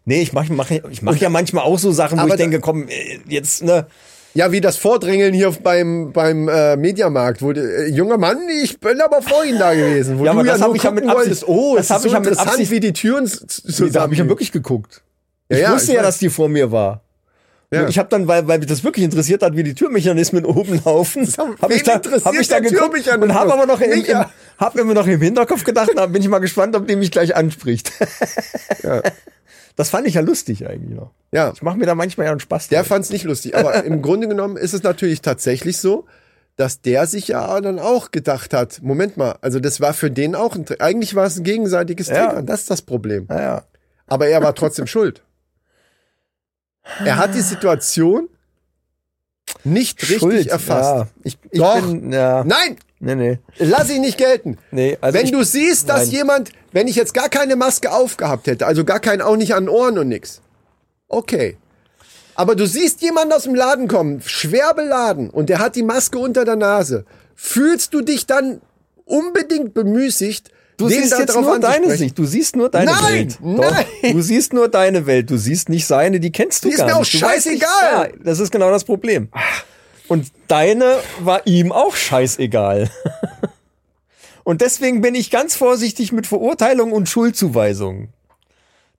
nee, 0.04 0.22
ich 0.22 0.32
mache 0.32 0.52
mach, 0.52 0.70
ich 0.70 1.02
mach 1.02 1.16
ja 1.16 1.28
manchmal 1.28 1.64
auch 1.64 1.78
so 1.78 1.92
Sachen, 1.92 2.18
wo 2.20 2.26
ich 2.28 2.34
denke, 2.36 2.60
komm, 2.60 2.88
äh, 2.88 3.18
jetzt, 3.28 3.62
ne, 3.62 3.86
Ja, 4.32 4.52
wie 4.52 4.60
das 4.62 4.76
Vordrängeln 4.76 5.34
hier 5.34 5.50
beim, 5.50 6.12
beim 6.12 6.48
äh, 6.48 6.76
Mediamarkt, 6.76 7.42
wo 7.42 7.50
äh, 7.50 7.88
junger 7.88 8.16
Mann, 8.16 8.38
ich 8.62 8.78
bin 8.80 9.00
aber 9.00 9.20
vor 9.22 9.44
Ihnen 9.44 9.58
da 9.58 9.74
gewesen. 9.74 10.18
Wo 10.18 10.24
Ja, 10.24 10.30
aber 10.30 10.44
du 10.44 10.48
das 10.48 10.58
ja 10.60 10.62
hab 10.64 10.68
nur 10.68 10.76
ich 10.76 10.82
ja 10.84 10.90
mit 10.92 11.04
Absicht- 11.04 11.18
wolltest, 11.18 11.48
Oh, 11.48 11.76
das 11.76 11.90
hab 11.90 11.96
ist 11.98 12.02
so 12.04 12.06
ich 12.08 12.12
ja 12.14 12.20
mit 12.20 12.28
interessant, 12.28 12.50
Absicht- 12.52 12.70
wie 12.70 12.80
die 12.80 12.92
Türen 12.94 13.26
zusammen. 13.26 13.92
da 13.92 14.00
habe 14.02 14.12
ich 14.14 14.18
ja 14.20 14.28
wirklich 14.28 14.52
geguckt. 14.52 15.02
Ich 15.50 15.58
Ja, 15.58 15.64
ja, 15.64 15.74
wusste 15.74 15.90
ich 15.92 15.96
ja, 15.96 16.00
weiß. 16.02 16.06
dass 16.08 16.18
die 16.18 16.30
vor 16.30 16.48
mir 16.48 16.72
war. 16.72 17.02
Ja. 17.72 17.86
Ich 17.86 17.98
habe 17.98 18.08
dann, 18.08 18.26
weil, 18.26 18.48
weil 18.48 18.58
mich 18.58 18.66
das 18.66 18.82
wirklich 18.82 19.04
interessiert 19.04 19.42
hat, 19.42 19.54
wie 19.54 19.62
die 19.62 19.74
Türmechanismen 19.74 20.44
oben 20.46 20.80
laufen, 20.84 21.24
habe 21.62 21.74
ich 21.74 21.82
da, 21.84 21.94
interessiert 21.96 22.24
hab 22.24 22.34
ich 22.34 22.48
da 22.48 22.58
geguckt 22.58 23.06
und 23.06 23.34
habe 23.34 23.52
aber 23.52 23.66
noch 23.66 23.80
im, 23.80 23.92
im, 23.92 24.24
hab 24.58 24.76
immer 24.76 24.94
noch 24.94 25.06
im 25.06 25.20
Hinterkopf 25.20 25.62
gedacht, 25.62 25.90
da 25.94 26.06
bin 26.06 26.20
ich 26.22 26.28
mal 26.28 26.40
gespannt, 26.40 26.74
ob 26.74 26.88
die 26.88 26.96
mich 26.96 27.10
gleich 27.10 27.36
anspricht. 27.36 27.92
Das 29.76 29.88
fand 29.88 30.06
ich 30.06 30.14
ja 30.14 30.20
lustig 30.20 30.66
eigentlich 30.68 30.94
noch. 30.94 31.12
Ja, 31.32 31.52
Ich 31.54 31.62
mache 31.62 31.78
mir 31.78 31.86
da 31.86 31.94
manchmal 31.94 32.26
ja 32.26 32.32
einen 32.32 32.40
Spaß. 32.40 32.68
der 32.68 32.84
fand 32.84 33.04
es 33.04 33.10
nicht 33.10 33.24
lustig. 33.24 33.56
Aber 33.56 33.82
im 33.84 34.02
Grunde 34.02 34.28
genommen 34.28 34.56
ist 34.58 34.74
es 34.74 34.82
natürlich 34.82 35.22
tatsächlich 35.22 35.78
so, 35.78 36.04
dass 36.56 36.82
der 36.82 37.06
sich 37.06 37.28
ja 37.28 37.58
dann 37.62 37.78
auch 37.78 38.10
gedacht 38.10 38.52
hat, 38.52 38.82
Moment 38.82 39.16
mal, 39.16 39.36
also 39.40 39.58
das 39.60 39.80
war 39.80 39.94
für 39.94 40.10
den 40.10 40.34
auch, 40.34 40.54
ein, 40.54 40.66
eigentlich 40.80 41.14
war 41.14 41.24
es 41.26 41.38
ein 41.38 41.44
gegenseitiges 41.44 42.08
Ja. 42.08 42.26
Triggern, 42.26 42.46
das 42.46 42.60
ist 42.62 42.70
das 42.70 42.82
Problem. 42.82 43.26
ja, 43.30 43.40
ja. 43.40 43.62
Aber 44.06 44.26
er 44.26 44.42
war 44.42 44.54
trotzdem 44.56 44.86
schuld. 44.88 45.22
Er 47.04 47.16
hat 47.16 47.34
die 47.34 47.40
Situation 47.40 48.28
nicht 49.64 50.00
richtig 50.02 50.18
Schuld, 50.18 50.46
erfasst. 50.46 50.90
Ja. 50.90 51.06
Ich, 51.24 51.38
ich 51.50 51.58
Doch. 51.60 51.80
bin, 51.80 52.12
ja. 52.12 52.44
Nein, 52.44 52.76
Nee, 53.02 53.14
nee. 53.14 53.38
lass 53.58 53.88
ihn 53.90 54.02
nicht 54.02 54.18
gelten. 54.18 54.58
Nee, 54.70 54.98
also 55.00 55.18
wenn 55.18 55.24
ich- 55.24 55.32
du 55.32 55.42
siehst, 55.42 55.88
dass 55.88 56.06
nein. 56.06 56.10
jemand, 56.16 56.50
wenn 56.72 56.86
ich 56.86 56.96
jetzt 56.96 57.14
gar 57.14 57.30
keine 57.30 57.56
Maske 57.56 57.90
aufgehabt 57.92 58.46
hätte, 58.46 58.66
also 58.66 58.84
gar 58.84 59.00
keinen, 59.00 59.22
auch 59.22 59.36
nicht 59.36 59.54
an 59.54 59.64
den 59.64 59.68
Ohren 59.70 59.98
und 59.98 60.08
nix. 60.08 60.42
Okay. 61.08 61.56
Aber 62.34 62.54
du 62.54 62.66
siehst 62.66 63.00
jemanden 63.00 63.32
aus 63.32 63.44
dem 63.44 63.54
Laden 63.54 63.88
kommen, 63.88 64.20
schwer 64.24 64.74
beladen, 64.74 65.30
und 65.30 65.48
der 65.48 65.58
hat 65.60 65.76
die 65.76 65.82
Maske 65.82 66.18
unter 66.18 66.44
der 66.44 66.56
Nase. 66.56 67.06
Fühlst 67.34 67.94
du 67.94 68.02
dich 68.02 68.26
dann 68.26 68.60
unbedingt 69.06 69.72
bemüßigt, 69.74 70.50
Du 70.80 70.88
den 70.88 71.02
siehst 71.02 71.18
jetzt 71.18 71.34
nur 71.36 71.58
deine? 71.60 71.96
Sicht. 71.96 72.18
Du 72.18 72.24
siehst 72.24 72.56
nur 72.56 72.68
deine 72.70 72.90
Nein, 72.92 73.12
Welt. 73.12 73.38
nein. 73.40 73.84
Du 74.12 74.20
siehst 74.22 74.52
nur 74.52 74.68
deine 74.68 75.06
Welt. 75.06 75.30
Du 75.30 75.36
siehst 75.36 75.68
nicht 75.68 75.86
seine, 75.86 76.20
die 76.20 76.32
kennst 76.32 76.64
du 76.64 76.68
Die 76.68 76.74
ist 76.74 76.78
gar 76.78 76.86
mir 76.86 76.96
auch 76.96 77.00
nicht. 77.00 77.14
Du 77.14 77.20
weißt 77.22 77.46
nicht- 77.46 77.62
scheißegal. 77.62 78.10
Ja, 78.12 78.18
das 78.24 78.38
ist 78.40 78.50
genau 78.50 78.70
das 78.70 78.84
Problem. 78.84 79.28
Und 80.08 80.28
deine 80.48 80.96
war 81.20 81.46
ihm 81.46 81.70
auch 81.72 81.94
scheißegal. 81.94 82.90
Und 84.44 84.62
deswegen 84.62 85.00
bin 85.00 85.14
ich 85.14 85.30
ganz 85.30 85.54
vorsichtig 85.54 86.12
mit 86.12 86.26
Verurteilung 86.26 86.92
und 86.92 87.08
Schuldzuweisung. 87.08 88.08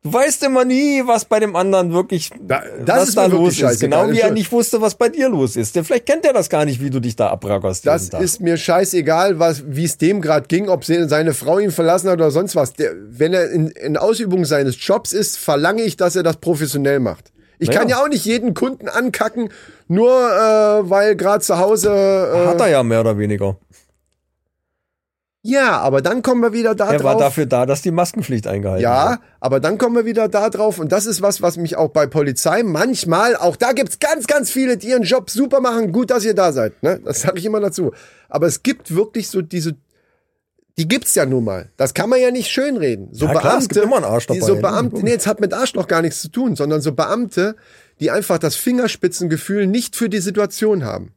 Du 0.03 0.11
weißt 0.11 0.43
immer 0.45 0.65
nie, 0.65 1.03
was 1.05 1.25
bei 1.25 1.39
dem 1.39 1.55
anderen 1.55 1.93
wirklich, 1.93 2.31
Da- 2.41 2.63
das 2.83 2.97
was 3.01 3.09
ist 3.09 3.17
da 3.17 3.25
los 3.27 3.59
ist. 3.61 3.79
Genau 3.81 4.09
wie 4.09 4.19
er 4.19 4.31
nicht 4.31 4.51
wusste, 4.51 4.81
was 4.81 4.95
bei 4.95 5.09
dir 5.09 5.29
los 5.29 5.55
ist. 5.55 5.75
Denn 5.75 5.83
vielleicht 5.85 6.07
kennt 6.07 6.25
er 6.25 6.33
das 6.33 6.49
gar 6.49 6.65
nicht, 6.65 6.81
wie 6.81 6.89
du 6.89 6.99
dich 6.99 7.15
da 7.15 7.29
abrackerst. 7.29 7.85
Das 7.85 8.09
ist 8.09 8.41
mir 8.41 8.57
scheißegal, 8.57 9.37
was, 9.37 9.63
wie 9.67 9.83
es 9.85 9.99
dem 9.99 10.19
gerade 10.21 10.47
ging, 10.47 10.69
ob 10.69 10.85
se- 10.85 11.07
seine 11.07 11.35
Frau 11.35 11.59
ihn 11.59 11.69
verlassen 11.69 12.09
hat 12.09 12.15
oder 12.15 12.31
sonst 12.31 12.55
was. 12.55 12.73
Der, 12.73 12.93
wenn 12.95 13.31
er 13.35 13.51
in, 13.51 13.67
in 13.67 13.95
Ausübung 13.95 14.43
seines 14.45 14.75
Jobs 14.83 15.13
ist, 15.13 15.37
verlange 15.37 15.83
ich, 15.83 15.97
dass 15.97 16.15
er 16.15 16.23
das 16.23 16.37
professionell 16.37 16.99
macht. 16.99 17.31
Ich 17.59 17.67
Naja. 17.67 17.79
kann 17.81 17.89
ja 17.89 18.01
auch 18.03 18.07
nicht 18.09 18.25
jeden 18.25 18.55
Kunden 18.55 18.87
ankacken, 18.89 19.49
nur 19.87 20.09
äh, 20.09 20.89
weil 20.89 21.15
gerade 21.15 21.43
zu 21.43 21.59
Hause. 21.59 21.89
Äh, 21.89 22.47
Hat 22.47 22.59
er 22.59 22.69
ja 22.69 22.81
mehr 22.81 23.01
oder 23.01 23.19
weniger. 23.19 23.55
Ja, 25.43 25.79
aber 25.79 26.01
dann 26.01 26.21
kommen 26.21 26.41
wir 26.41 26.53
wieder 26.53 26.75
da 26.75 26.91
Er 26.91 27.03
war 27.03 27.13
drauf. 27.13 27.21
dafür 27.21 27.45
da, 27.47 27.65
dass 27.65 27.81
die 27.81 27.89
Maskenpflicht 27.91 28.45
eingehalten 28.47 28.83
wird. 28.83 28.91
Ja, 28.91 29.19
aber 29.39 29.59
dann 29.59 29.77
kommen 29.77 29.95
wir 29.95 30.05
wieder 30.05 30.27
da 30.27 30.49
drauf 30.49 30.77
und 30.77 30.91
das 30.91 31.05
ist 31.05 31.21
was, 31.21 31.41
was 31.41 31.57
mich 31.57 31.75
auch 31.77 31.89
bei 31.89 32.05
Polizei 32.05 32.61
manchmal, 32.63 33.35
auch 33.35 33.55
da 33.55 33.71
gibt's 33.73 33.99
ganz, 33.99 34.27
ganz 34.27 34.51
viele, 34.51 34.77
die 34.77 34.89
ihren 34.89 35.03
Job 35.03 35.29
super 35.29 35.59
machen. 35.59 35.91
Gut, 35.91 36.11
dass 36.11 36.23
ihr 36.25 36.35
da 36.35 36.51
seid, 36.51 36.83
ne? 36.83 36.99
Das 37.03 37.21
sage 37.21 37.39
ich 37.39 37.45
immer 37.45 37.59
dazu. 37.59 37.91
Aber 38.29 38.45
es 38.47 38.61
gibt 38.63 38.93
wirklich 38.95 39.29
so 39.29 39.41
diese, 39.41 39.75
die 40.77 40.87
gibt's 40.87 41.15
ja 41.15 41.25
nun 41.25 41.43
mal. 41.43 41.71
Das 41.75 41.93
kann 41.93 42.09
man 42.09 42.21
ja 42.21 42.29
nicht 42.31 42.49
schönreden. 42.49 43.09
So 43.11 43.25
Ja, 43.25 43.33
klar, 43.33 43.57
es 43.57 43.67
gibt 43.67 43.83
immer 43.83 43.95
einen 43.97 44.05
Arsch 44.05 44.27
die 44.27 44.39
dabei, 44.39 44.47
so? 44.47 44.55
Beamte, 44.61 45.03
nee, 45.03 45.11
jetzt 45.11 45.27
hat 45.27 45.41
mit 45.41 45.53
Arschloch 45.53 45.87
gar 45.87 46.01
nichts 46.01 46.21
zu 46.21 46.29
tun, 46.29 46.55
sondern 46.55 46.81
so 46.81 46.93
Beamte, 46.93 47.55
die 47.99 48.11
einfach 48.11 48.37
das 48.37 48.55
Fingerspitzengefühl 48.55 49.67
nicht 49.67 49.95
für 49.95 50.07
die 50.07 50.19
Situation 50.19 50.85
haben. 50.85 51.13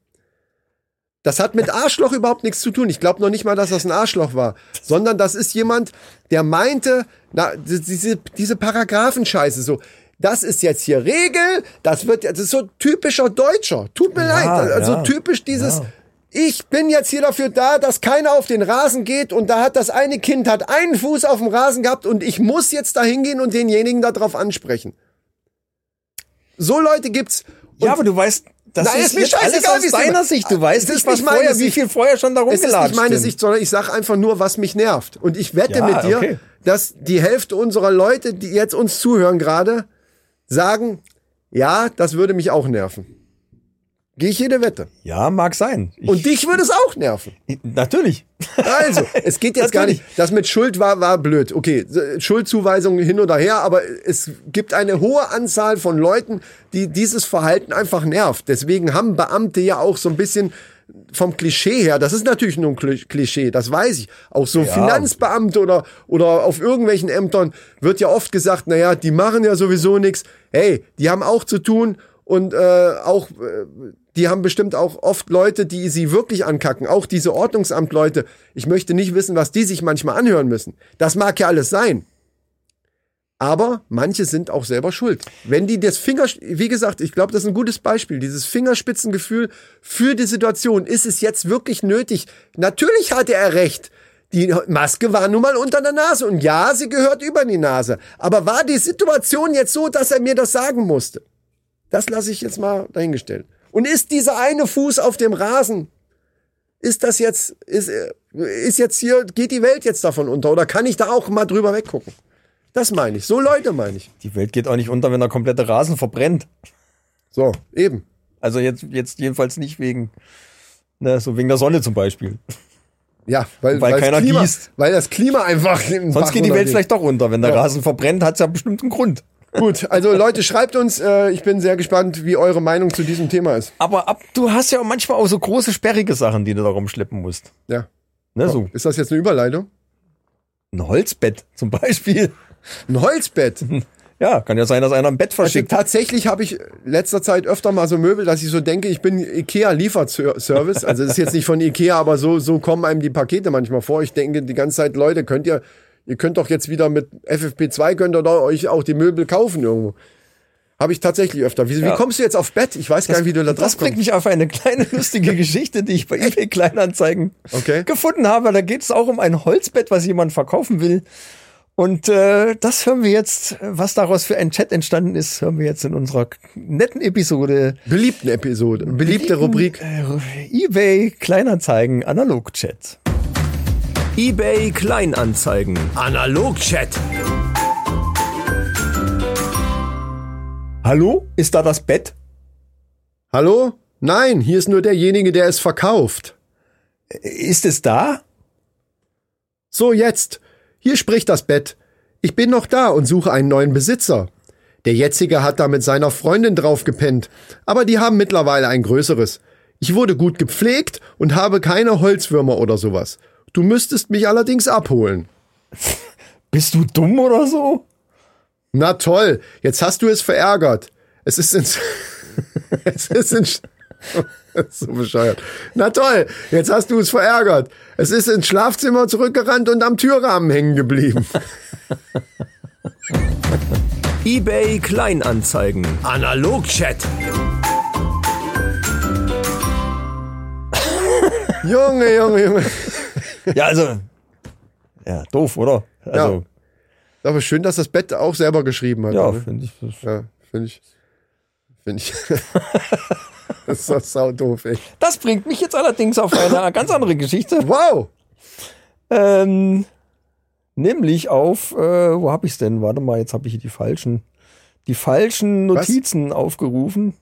Das 1.25 1.41
hat 1.41 1.55
mit 1.55 1.71
Arschloch 1.71 2.13
überhaupt 2.13 2.45
nichts 2.45 2.61
zu 2.61 2.71
tun. 2.71 2.91
Ich 2.91 3.01
glaube 3.01 3.23
noch 3.23 3.31
nicht 3.31 3.47
mal, 3.47 3.57
dass 3.57 3.71
das 3.71 3.87
ein 3.87 3.91
Arschloch 3.91 4.35
war, 4.35 4.55
sondern 4.83 5.17
das 5.17 5.35
ist 5.35 5.55
jemand, 5.55 5.91
der 6.31 6.43
meinte, 6.43 7.07
na, 7.33 7.57
diese, 7.57 8.17
diese 8.37 8.57
Paragraphenscheiße 8.57 9.63
so. 9.63 9.81
Das 10.19 10.43
ist 10.43 10.63
jetzt 10.63 10.83
hier 10.83 11.05
Regel, 11.05 11.65
das 11.83 12.07
wird 12.07 12.25
jetzt, 12.25 12.35
das 12.39 12.45
ist 12.45 12.51
so 12.51 12.69
typischer 12.79 13.31
Deutscher. 13.31 13.89
Tut 13.95 14.15
mir 14.15 14.29
leid, 14.29 14.47
also 14.47 14.93
ja, 14.93 15.03
typisch 15.03 15.45
dieses, 15.45 15.79
ja. 15.79 15.87
ich 16.31 16.67
bin 16.67 16.91
jetzt 16.91 17.09
hier 17.09 17.23
dafür 17.23 17.49
da, 17.49 17.79
dass 17.79 18.03
keiner 18.03 18.33
auf 18.33 18.47
den 18.47 18.61
Rasen 18.61 19.05
geht 19.05 19.33
und 19.33 19.49
da 19.49 19.63
hat 19.63 19.77
das 19.77 19.89
eine 19.89 20.19
Kind 20.19 20.47
hat 20.47 20.69
einen 20.69 20.95
Fuß 20.95 21.25
auf 21.25 21.39
dem 21.39 21.49
Rasen 21.49 21.83
gehabt 21.83 22.05
und 22.05 22.23
ich 22.23 22.39
muss 22.39 22.71
jetzt 22.71 22.97
da 22.97 23.03
hingehen 23.03 23.41
und 23.41 23.55
denjenigen 23.55 24.03
darauf 24.03 24.37
ansprechen. 24.37 24.93
So 26.59 26.81
Leute 26.81 27.11
gibt's. 27.11 27.45
Und 27.81 27.87
Ja, 27.87 27.95
aber 27.95 28.05
du 28.05 28.15
weißt, 28.15 28.45
das 28.75 28.87
Nein, 28.89 29.01
ist, 29.01 29.07
ist 29.07 29.15
mir 29.15 29.21
jetzt 29.21 29.35
alles 29.37 29.65
aus 29.65 29.91
deiner 29.93 30.25
Sicht. 30.25 30.51
Du 30.51 30.61
weißt 30.61 30.89
nicht, 30.89 30.99
ist 30.99 31.07
was 31.07 31.15
nicht 31.15 31.25
meine 31.25 31.39
vorher, 31.39 31.59
wie 31.59 31.71
viel 31.71 31.89
vorher 31.89 32.17
schon 32.19 32.35
da 32.35 32.43
es 32.43 32.55
ist 32.55 32.63
nicht 32.65 32.75
rumgelatscht 32.75 32.97
meine 32.97 33.15
sind. 33.17 33.25
Sicht, 33.25 33.41
sondern 33.41 33.63
ich 33.63 33.71
sage 33.71 33.93
einfach 33.93 34.17
nur, 34.17 34.41
was 34.41 34.59
mich 34.59 34.75
nervt. 34.75 35.17
Und 35.17 35.37
ich 35.37 35.55
wette 35.55 35.79
Ja, 35.79 35.87
mit 35.87 36.03
dir, 36.03 36.17
okay. 36.19 36.39
dass 36.65 36.95
die 36.99 37.23
Hälfte 37.23 37.55
unserer 37.55 37.93
Leute, 37.93 38.35
die 38.35 38.49
jetzt 38.49 38.75
uns 38.75 38.99
zuhören 38.99 39.39
gerade, 39.39 39.85
sagen, 40.49 41.03
ja, 41.53 41.89
das 41.89 42.15
würde 42.15 42.35
mich 42.35 42.51
auch 42.51 42.67
nerven. 42.67 43.24
Gehe 44.17 44.31
ich 44.31 44.39
jede 44.39 44.61
Wette. 44.61 44.87
Ja, 45.03 45.29
mag 45.31 45.57
sein. 45.57 45.93
Ich, 45.97 46.09
Und 46.09 46.25
dich 46.25 46.47
würde 46.47 46.63
es 46.63 46.71
auch 46.71 46.95
nerven. 46.95 47.33
natürlich. 47.65 48.25
Also, 48.57 49.03
es 49.25 49.41
geht 49.41 49.57
jetzt 49.57 49.73
gar 49.73 49.87
nicht. 49.87 50.03
Das 50.17 50.31
mit 50.31 50.47
Schuld 50.47 50.79
war, 50.79 51.01
war 51.01 51.19
blöd. 51.19 51.53
Okay, 51.53 51.85
Schuldzuweisung 52.19 52.99
hin 53.01 53.19
oder 53.19 53.37
her, 53.39 53.57
aber 53.57 53.81
es 54.05 54.31
gibt 54.53 54.73
eine 54.73 55.01
hohe 55.01 55.31
Anzahl 55.31 55.77
von 55.77 55.99
Leuten, 55.99 56.41
die 56.73 56.87
dieses 56.89 57.25
Verhalten 57.25 57.73
einfach 57.73 58.05
nervt. 58.05 58.47
Deswegen 58.49 58.95
haben 58.95 59.17
Beamte 59.17 59.61
ja 59.61 59.79
auch 59.79 59.97
so 59.97 60.09
ein 60.11 60.17
bisschen 60.17 60.53
vom 61.13 61.37
Klischee 61.37 61.83
her, 61.83 61.99
das 61.99 62.13
ist 62.13 62.27
natürlich 62.27 62.59
nur 62.59 62.71
ein 62.71 62.77
Kli- 62.77 63.09
Klischee, 63.09 63.51
das 63.51 63.71
weiß 63.71 64.01
ich. 64.01 64.09
Auch 64.31 64.47
so 64.47 64.65
Finanzbeamte 64.65 65.59
oder, 65.59 65.85
oder 66.07 66.45
auf 66.45 66.61
irgendwelchen 66.61 67.09
Ämtern 67.09 67.55
wird 67.81 68.01
ja 68.01 68.09
oft 68.09 68.31
gesagt, 68.33 68.67
naja, 68.67 68.95
die 68.95 69.11
machen 69.11 69.45
ja 69.45 69.57
sowieso 69.57 69.99
nichts. 69.99 70.25
Hey, 70.53 70.85
die 70.99 71.09
haben 71.09 71.23
auch 71.23 71.45
zu 71.45 71.59
tun 71.59 71.97
und 72.25 72.53
äh, 72.53 72.57
auch 73.03 73.31
äh, 73.31 73.65
die 74.17 74.29
haben 74.29 74.43
bestimmt 74.43 74.75
auch 74.75 75.03
oft 75.03 75.29
Leute, 75.31 75.67
die 75.67 75.89
sie 75.89 76.13
wirklich 76.13 76.45
ankacken. 76.45 76.87
Auch 76.87 77.07
diese 77.07 77.35
Ordnungsamtleute. 77.35 78.25
Ich 78.55 78.67
möchte 78.67 78.95
nicht 78.95 79.15
wissen, 79.15 79.35
was 79.35 79.51
die 79.51 79.65
sich 79.65 79.83
manchmal 79.83 80.19
anhören 80.19 80.49
müssen. 80.49 80.77
Das 80.99 81.17
mag 81.17 81.41
ja 81.41 81.49
alles 81.49 81.71
sein. 81.71 82.07
Aber 83.39 83.83
manche 83.89 84.25
sind 84.25 84.51
auch 84.51 84.65
selber 84.65 84.93
schuld. 84.93 85.25
Wenn 85.43 85.67
die 85.67 85.81
das 85.81 85.99
Finger, 85.99 86.27
wie 86.41 86.69
gesagt, 86.69 87.01
ich 87.01 87.13
glaube, 87.13 87.33
das 87.33 87.43
ist 87.43 87.49
ein 87.49 87.55
gutes 87.55 87.81
Beispiel. 87.81 88.21
Dieses 88.21 88.45
Fingerspitzengefühl 88.45 89.51
für 89.81 90.15
die 90.15 90.27
Situation. 90.27 90.87
Ist 90.87 91.05
es 91.05 91.21
jetzt 91.21 91.49
wirklich 91.49 91.83
nötig? 91.83 92.27
Natürlich 92.57 93.13
hatte 93.13 93.35
er 93.35 93.55
recht. 93.55 93.91
Die 94.33 94.55
Maske 94.69 95.13
war 95.13 95.29
nun 95.29 95.43
mal 95.43 95.57
unter 95.57 95.81
der 95.81 95.93
Nase. 95.93 96.27
Und 96.27 96.43
ja, 96.43 96.75
sie 96.75 96.89
gehört 96.89 97.23
über 97.23 97.45
die 97.45 97.59
Nase. 97.59 97.99
Aber 98.19 98.47
war 98.47 98.65
die 98.65 98.79
Situation 98.79 99.55
jetzt 99.55 99.73
so, 99.73 99.89
dass 99.89 100.13
er 100.13 100.21
mir 100.21 100.37
das 100.37 100.53
sagen 100.53 100.87
musste? 100.87 101.23
Das 101.91 102.09
lasse 102.09 102.31
ich 102.31 102.41
jetzt 102.41 102.59
mal 102.59 102.87
dahingestellt. 102.93 103.47
Und 103.75 103.89
ist 103.89 104.13
dieser 104.13 104.39
eine 104.39 104.69
Fuß 104.69 105.01
auf 105.01 105.17
dem 105.17 105.33
Rasen, 105.33 105.89
ist 106.79 107.03
das 107.03 107.19
jetzt, 107.19 107.57
ist, 107.67 107.89
äh, 107.89 108.13
ist 108.33 108.79
jetzt 108.79 108.99
hier, 108.99 109.25
geht 109.25 109.51
die 109.51 109.63
Welt 109.63 109.85
jetzt 109.85 110.05
davon 110.05 110.29
unter? 110.29 110.53
Oder 110.53 110.65
kann 110.65 110.87
ich 110.87 110.97
da 110.97 111.11
auch 111.11 111.29
mal 111.29 111.45
drüber 111.45 111.73
weggucken? 111.73 112.13
Das 112.73 112.93
meine 112.93 113.19
ich. 113.19 113.27
So 113.27 113.41
Leute 113.41 113.73
meine 113.73 113.97
ich. 113.97 114.13
Die 114.23 114.37
Welt 114.37 114.53
geht 114.53 114.69
auch 114.69 114.77
nicht 114.77 114.91
unter, 114.91 115.11
wenn 115.11 115.19
der 115.19 115.29
komplette 115.29 115.67
Rasen 115.67 115.97
verbrennt. 115.97 116.47
So, 117.31 117.51
eben. 117.75 118.07
Also 118.41 118.61
jetzt, 118.61 118.85
jetzt 118.91 119.19
jedenfalls 119.19 119.57
nicht 119.57 119.81
wegen, 119.81 120.13
ne, 121.01 121.19
so 121.19 121.37
wegen 121.37 121.49
der 121.49 121.59
Sonne 121.59 121.81
zum 121.81 121.95
Beispiel. 121.95 122.39
Ja, 123.27 123.49
weil, 123.61 123.81
Weil 123.81 123.95
weil 123.95 124.01
keiner 124.01 124.21
Klima, 124.21 124.43
gießt. 124.43 124.71
Weil 124.77 124.93
das 124.93 125.11
Klima 125.11 125.43
einfach. 125.43 125.81
Sonst 125.81 126.15
Bach 126.15 126.31
geht 126.31 126.45
die 126.45 126.51
Welt 126.51 126.51
runtergeht. 126.51 126.69
vielleicht 126.69 126.93
doch 126.93 127.01
unter. 127.01 127.33
Wenn 127.33 127.43
der 127.43 127.51
Ja. 127.53 127.61
Rasen 127.63 127.83
verbrennt, 127.83 128.23
hat 128.23 128.35
es 128.35 128.39
ja 128.39 128.47
bestimmt 128.47 128.83
einen 128.83 128.91
Grund. 128.91 129.25
Gut, 129.57 129.91
also 129.91 130.13
Leute, 130.17 130.43
schreibt 130.43 130.75
uns. 130.77 131.01
Äh, 131.01 131.31
ich 131.31 131.43
bin 131.43 131.61
sehr 131.61 131.77
gespannt, 131.77 132.25
wie 132.25 132.37
eure 132.37 132.61
Meinung 132.61 132.93
zu 132.93 133.03
diesem 133.05 133.29
Thema 133.29 133.57
ist. 133.57 133.73
Aber 133.79 134.09
ab, 134.09 134.21
du 134.35 134.51
hast 134.51 134.73
ja 134.73 134.83
manchmal 134.83 135.19
auch 135.19 135.27
so 135.29 135.39
große, 135.39 135.73
sperrige 135.73 136.15
Sachen, 136.15 136.45
die 136.45 136.55
du 136.55 136.63
da 136.63 136.69
rumschleppen 136.71 137.21
musst. 137.23 137.53
Ja. 137.69 137.87
Ne, 138.35 138.49
so 138.49 138.69
Ist 138.73 138.85
das 138.85 138.97
jetzt 138.97 139.13
eine 139.13 139.21
Überleitung? 139.21 139.71
ein 140.73 140.89
Holzbett 140.89 141.45
zum 141.55 141.71
Beispiel. 141.71 142.33
Ein 142.89 143.01
Holzbett. 143.01 143.65
Ja, 144.21 144.41
kann 144.41 144.57
ja 144.57 144.65
sein, 144.65 144.81
dass 144.81 144.93
einer 144.93 145.09
ein 145.09 145.17
Bett 145.19 145.31
Also 145.33 145.43
verschickt. 145.43 145.71
tatsächlich 145.73 146.29
habe 146.29 146.45
ich 146.45 146.57
letzter 146.85 147.21
Zeit 147.21 147.49
öfter 147.49 147.73
mal 147.73 147.89
so 147.89 147.99
Möbel, 147.99 148.25
dass 148.25 148.45
ich 148.45 148.49
so 148.49 148.61
denke, 148.61 148.87
ich 148.87 149.01
bin 149.03 149.19
Ikea 149.19 149.73
Lieferservice. 149.73 150.85
Also 150.85 151.03
das 151.03 151.13
ist 151.13 151.19
jetzt 151.19 151.35
nicht 151.35 151.45
von 151.45 151.61
Ikea, 151.61 151.99
aber 151.99 152.17
so 152.17 152.39
so 152.39 152.61
kommen 152.61 152.85
einem 152.85 153.01
die 153.01 153.11
Pakete 153.11 153.51
manchmal 153.51 153.83
vor. 153.83 154.03
Ich 154.05 154.13
denke 154.13 154.41
die 154.43 154.55
ganze 154.55 154.77
Zeit, 154.77 154.95
Leute, 154.97 155.25
könnt 155.25 155.49
ihr 155.49 155.63
ihr 156.07 156.17
könnt 156.17 156.37
doch 156.37 156.51
jetzt 156.51 156.69
wieder 156.69 156.89
mit 156.89 157.09
FFP2 157.27 157.95
könnt 157.95 158.15
ihr 158.17 158.23
doch 158.23 158.43
euch 158.43 158.69
auch 158.69 158.83
die 158.83 158.95
Möbel 158.95 159.27
kaufen 159.27 159.63
irgendwo. 159.63 159.95
Habe 160.79 160.93
ich 160.93 160.99
tatsächlich 161.01 161.43
öfter. 161.45 161.69
Wie, 161.69 161.75
Ja. 161.75 161.93
wie 161.93 161.97
kommst 161.97 162.19
du 162.19 162.23
jetzt 162.25 162.35
auf 162.37 162.53
Bett? 162.53 162.75
Ich 162.77 162.91
weiß 162.91 163.07
gar 163.07 163.17
nicht, 163.19 163.27
wie 163.27 163.33
du 163.33 163.45
da 163.45 163.53
das 163.53 163.73
drauf 163.73 163.77
bringt 163.79 163.95
kommst. 163.95 164.09
mich 164.09 164.13
auf 164.13 164.27
eine 164.27 164.49
kleine 164.49 164.87
lustige 164.91 165.35
Geschichte, 165.37 165.83
die 165.85 165.93
ich 165.93 166.09
bei 166.09 166.19
eBay 166.19 166.49
Kleinanzeigen 166.49 167.31
Okay. 167.53 167.85
gefunden 167.85 168.27
habe. 168.27 168.53
Da 168.53 168.61
geht 168.61 168.83
es 168.83 168.91
auch 168.91 169.07
um 169.07 169.21
ein 169.21 169.45
Holzbett, 169.45 169.91
was 169.93 170.05
jemand 170.05 170.33
verkaufen 170.33 170.81
will. 170.81 171.03
Und 171.77 172.09
äh, 172.09 172.55
das 172.61 172.87
hören 172.87 173.03
wir 173.03 173.11
jetzt, 173.11 173.57
was 173.61 173.95
daraus 173.95 174.25
für 174.25 174.37
ein 174.37 174.51
Chat 174.51 174.73
entstanden 174.73 175.15
ist, 175.17 175.41
hören 175.41 175.59
wir 175.59 175.67
jetzt 175.67 175.85
in 175.85 175.95
unserer 175.95 176.29
netten 176.55 177.01
Episode. 177.01 177.75
Beliebten 177.87 178.29
Episode, 178.29 178.87
beliebte 178.87 179.37
Rubrik. 179.37 179.81
Äh, 179.81 180.05
eBay 180.53 181.11
Kleinanzeigen 181.13 182.05
Analog-Chat. 182.05 182.99
eBay 184.17 184.71
Kleinanzeigen. 184.71 185.77
Analog-Chat. 185.97 186.89
Hallo? 190.85 191.27
Ist 191.35 191.57
da 191.57 191.63
das 191.65 191.81
Bett? 191.81 192.15
Hallo? 193.33 193.73
Nein, 193.99 194.41
hier 194.41 194.59
ist 194.61 194.69
nur 194.69 194.83
derjenige, 194.83 195.33
der 195.33 195.47
es 195.47 195.59
verkauft. 195.59 196.37
Ist 197.09 197.65
es 197.65 197.83
da? 197.83 198.21
So, 199.69 199.93
jetzt. 199.93 200.41
Hier 200.79 200.97
spricht 200.97 201.29
das 201.29 201.43
Bett. 201.43 201.77
Ich 202.21 202.37
bin 202.37 202.51
noch 202.51 202.67
da 202.67 202.91
und 202.91 203.07
suche 203.07 203.33
einen 203.33 203.49
neuen 203.49 203.73
Besitzer. 203.73 204.29
Der 204.85 204.95
jetzige 204.95 205.43
hat 205.43 205.59
da 205.59 205.67
mit 205.67 205.83
seiner 205.83 206.13
Freundin 206.13 206.55
drauf 206.55 206.85
gepennt, 206.85 207.31
aber 207.67 207.85
die 207.85 207.99
haben 207.99 208.17
mittlerweile 208.17 208.69
ein 208.69 208.85
größeres. 208.85 209.41
Ich 209.81 209.97
wurde 209.97 210.17
gut 210.17 210.39
gepflegt 210.39 211.01
und 211.19 211.35
habe 211.35 211.61
keine 211.61 212.01
Holzwürmer 212.01 212.59
oder 212.59 212.79
sowas. 212.79 213.19
Du 213.55 213.63
müsstest 213.63 214.11
mich 214.11 214.27
allerdings 214.29 214.69
abholen. 214.69 215.29
Bist 216.51 216.75
du 216.75 216.85
dumm 216.85 217.19
oder 217.21 217.47
so? 217.47 217.87
Na 218.73 218.95
toll, 218.95 219.41
jetzt 219.63 219.81
hast 219.81 220.03
du 220.03 220.09
es 220.09 220.21
verärgert. 220.21 220.89
Es 221.25 221.39
ist 221.39 221.55
ins. 221.55 221.79
es 222.85 223.07
ist 223.07 223.33
ins. 223.33 223.63
Das 224.53 224.67
ist 224.69 224.79
so 224.81 224.93
bescheuert. 224.93 225.41
Na 225.75 225.91
toll, 225.91 226.27
jetzt 226.51 226.69
hast 226.71 226.91
du 226.91 226.99
es 226.99 227.11
verärgert. 227.11 227.71
Es 227.97 228.11
ist 228.11 228.29
ins 228.29 228.49
Schlafzimmer 228.49 229.07
zurückgerannt 229.07 229.69
und 229.69 229.85
am 229.85 229.97
Türrahmen 229.97 230.51
hängen 230.51 230.75
geblieben. 230.75 231.25
eBay 234.25 234.81
Kleinanzeigen. 234.81 235.87
Analog-Chat. 236.03 236.97
Junge, 241.63 242.17
Junge, 242.17 242.45
Junge. 242.45 242.65
Ja, 243.55 243.67
also. 243.67 244.01
Ja, 245.07 245.23
doof, 245.31 245.57
oder? 245.57 245.85
Also, 246.05 246.45
Aber 247.23 247.41
schön, 247.41 247.63
dass 247.63 247.77
das 247.77 247.89
Bett 247.89 248.13
auch 248.13 248.35
selber 248.35 248.65
geschrieben 248.65 249.07
hat. 249.07 249.15
ja, 249.15 249.31
ne? 249.31 249.41
finde 249.41 249.65
ich. 249.65 250.03
ja 250.03 250.25
finde 250.51 250.67
ich. 250.67 250.83
Finde 251.83 252.03
ich. 252.03 252.13
das 253.67 253.81
ist 253.81 253.91
doch 253.91 254.01
sau 254.01 254.33
doof, 254.33 254.65
ey. 254.65 254.79
Das 254.99 255.19
bringt 255.19 255.47
mich 255.47 255.61
jetzt 255.61 255.75
allerdings 255.75 256.19
auf 256.19 256.33
eine 256.33 256.73
ganz 256.73 256.91
andere 256.91 257.17
Geschichte. 257.17 257.69
Wow! 257.69 258.09
Ähm, 259.11 259.85
nämlich 260.77 261.29
auf, 261.29 261.73
äh, 261.73 261.77
wo 261.77 262.31
habe 262.31 262.47
ich's 262.47 262.59
denn? 262.59 262.81
Warte 262.81 263.01
mal, 263.01 263.19
jetzt 263.19 263.35
habe 263.35 263.47
ich 263.47 263.53
hier 263.53 263.61
die 263.61 263.69
falschen, 263.69 264.23
die 264.87 264.95
falschen 264.95 265.69
Was? 265.69 265.89
Notizen 265.89 266.33
aufgerufen. 266.33 267.15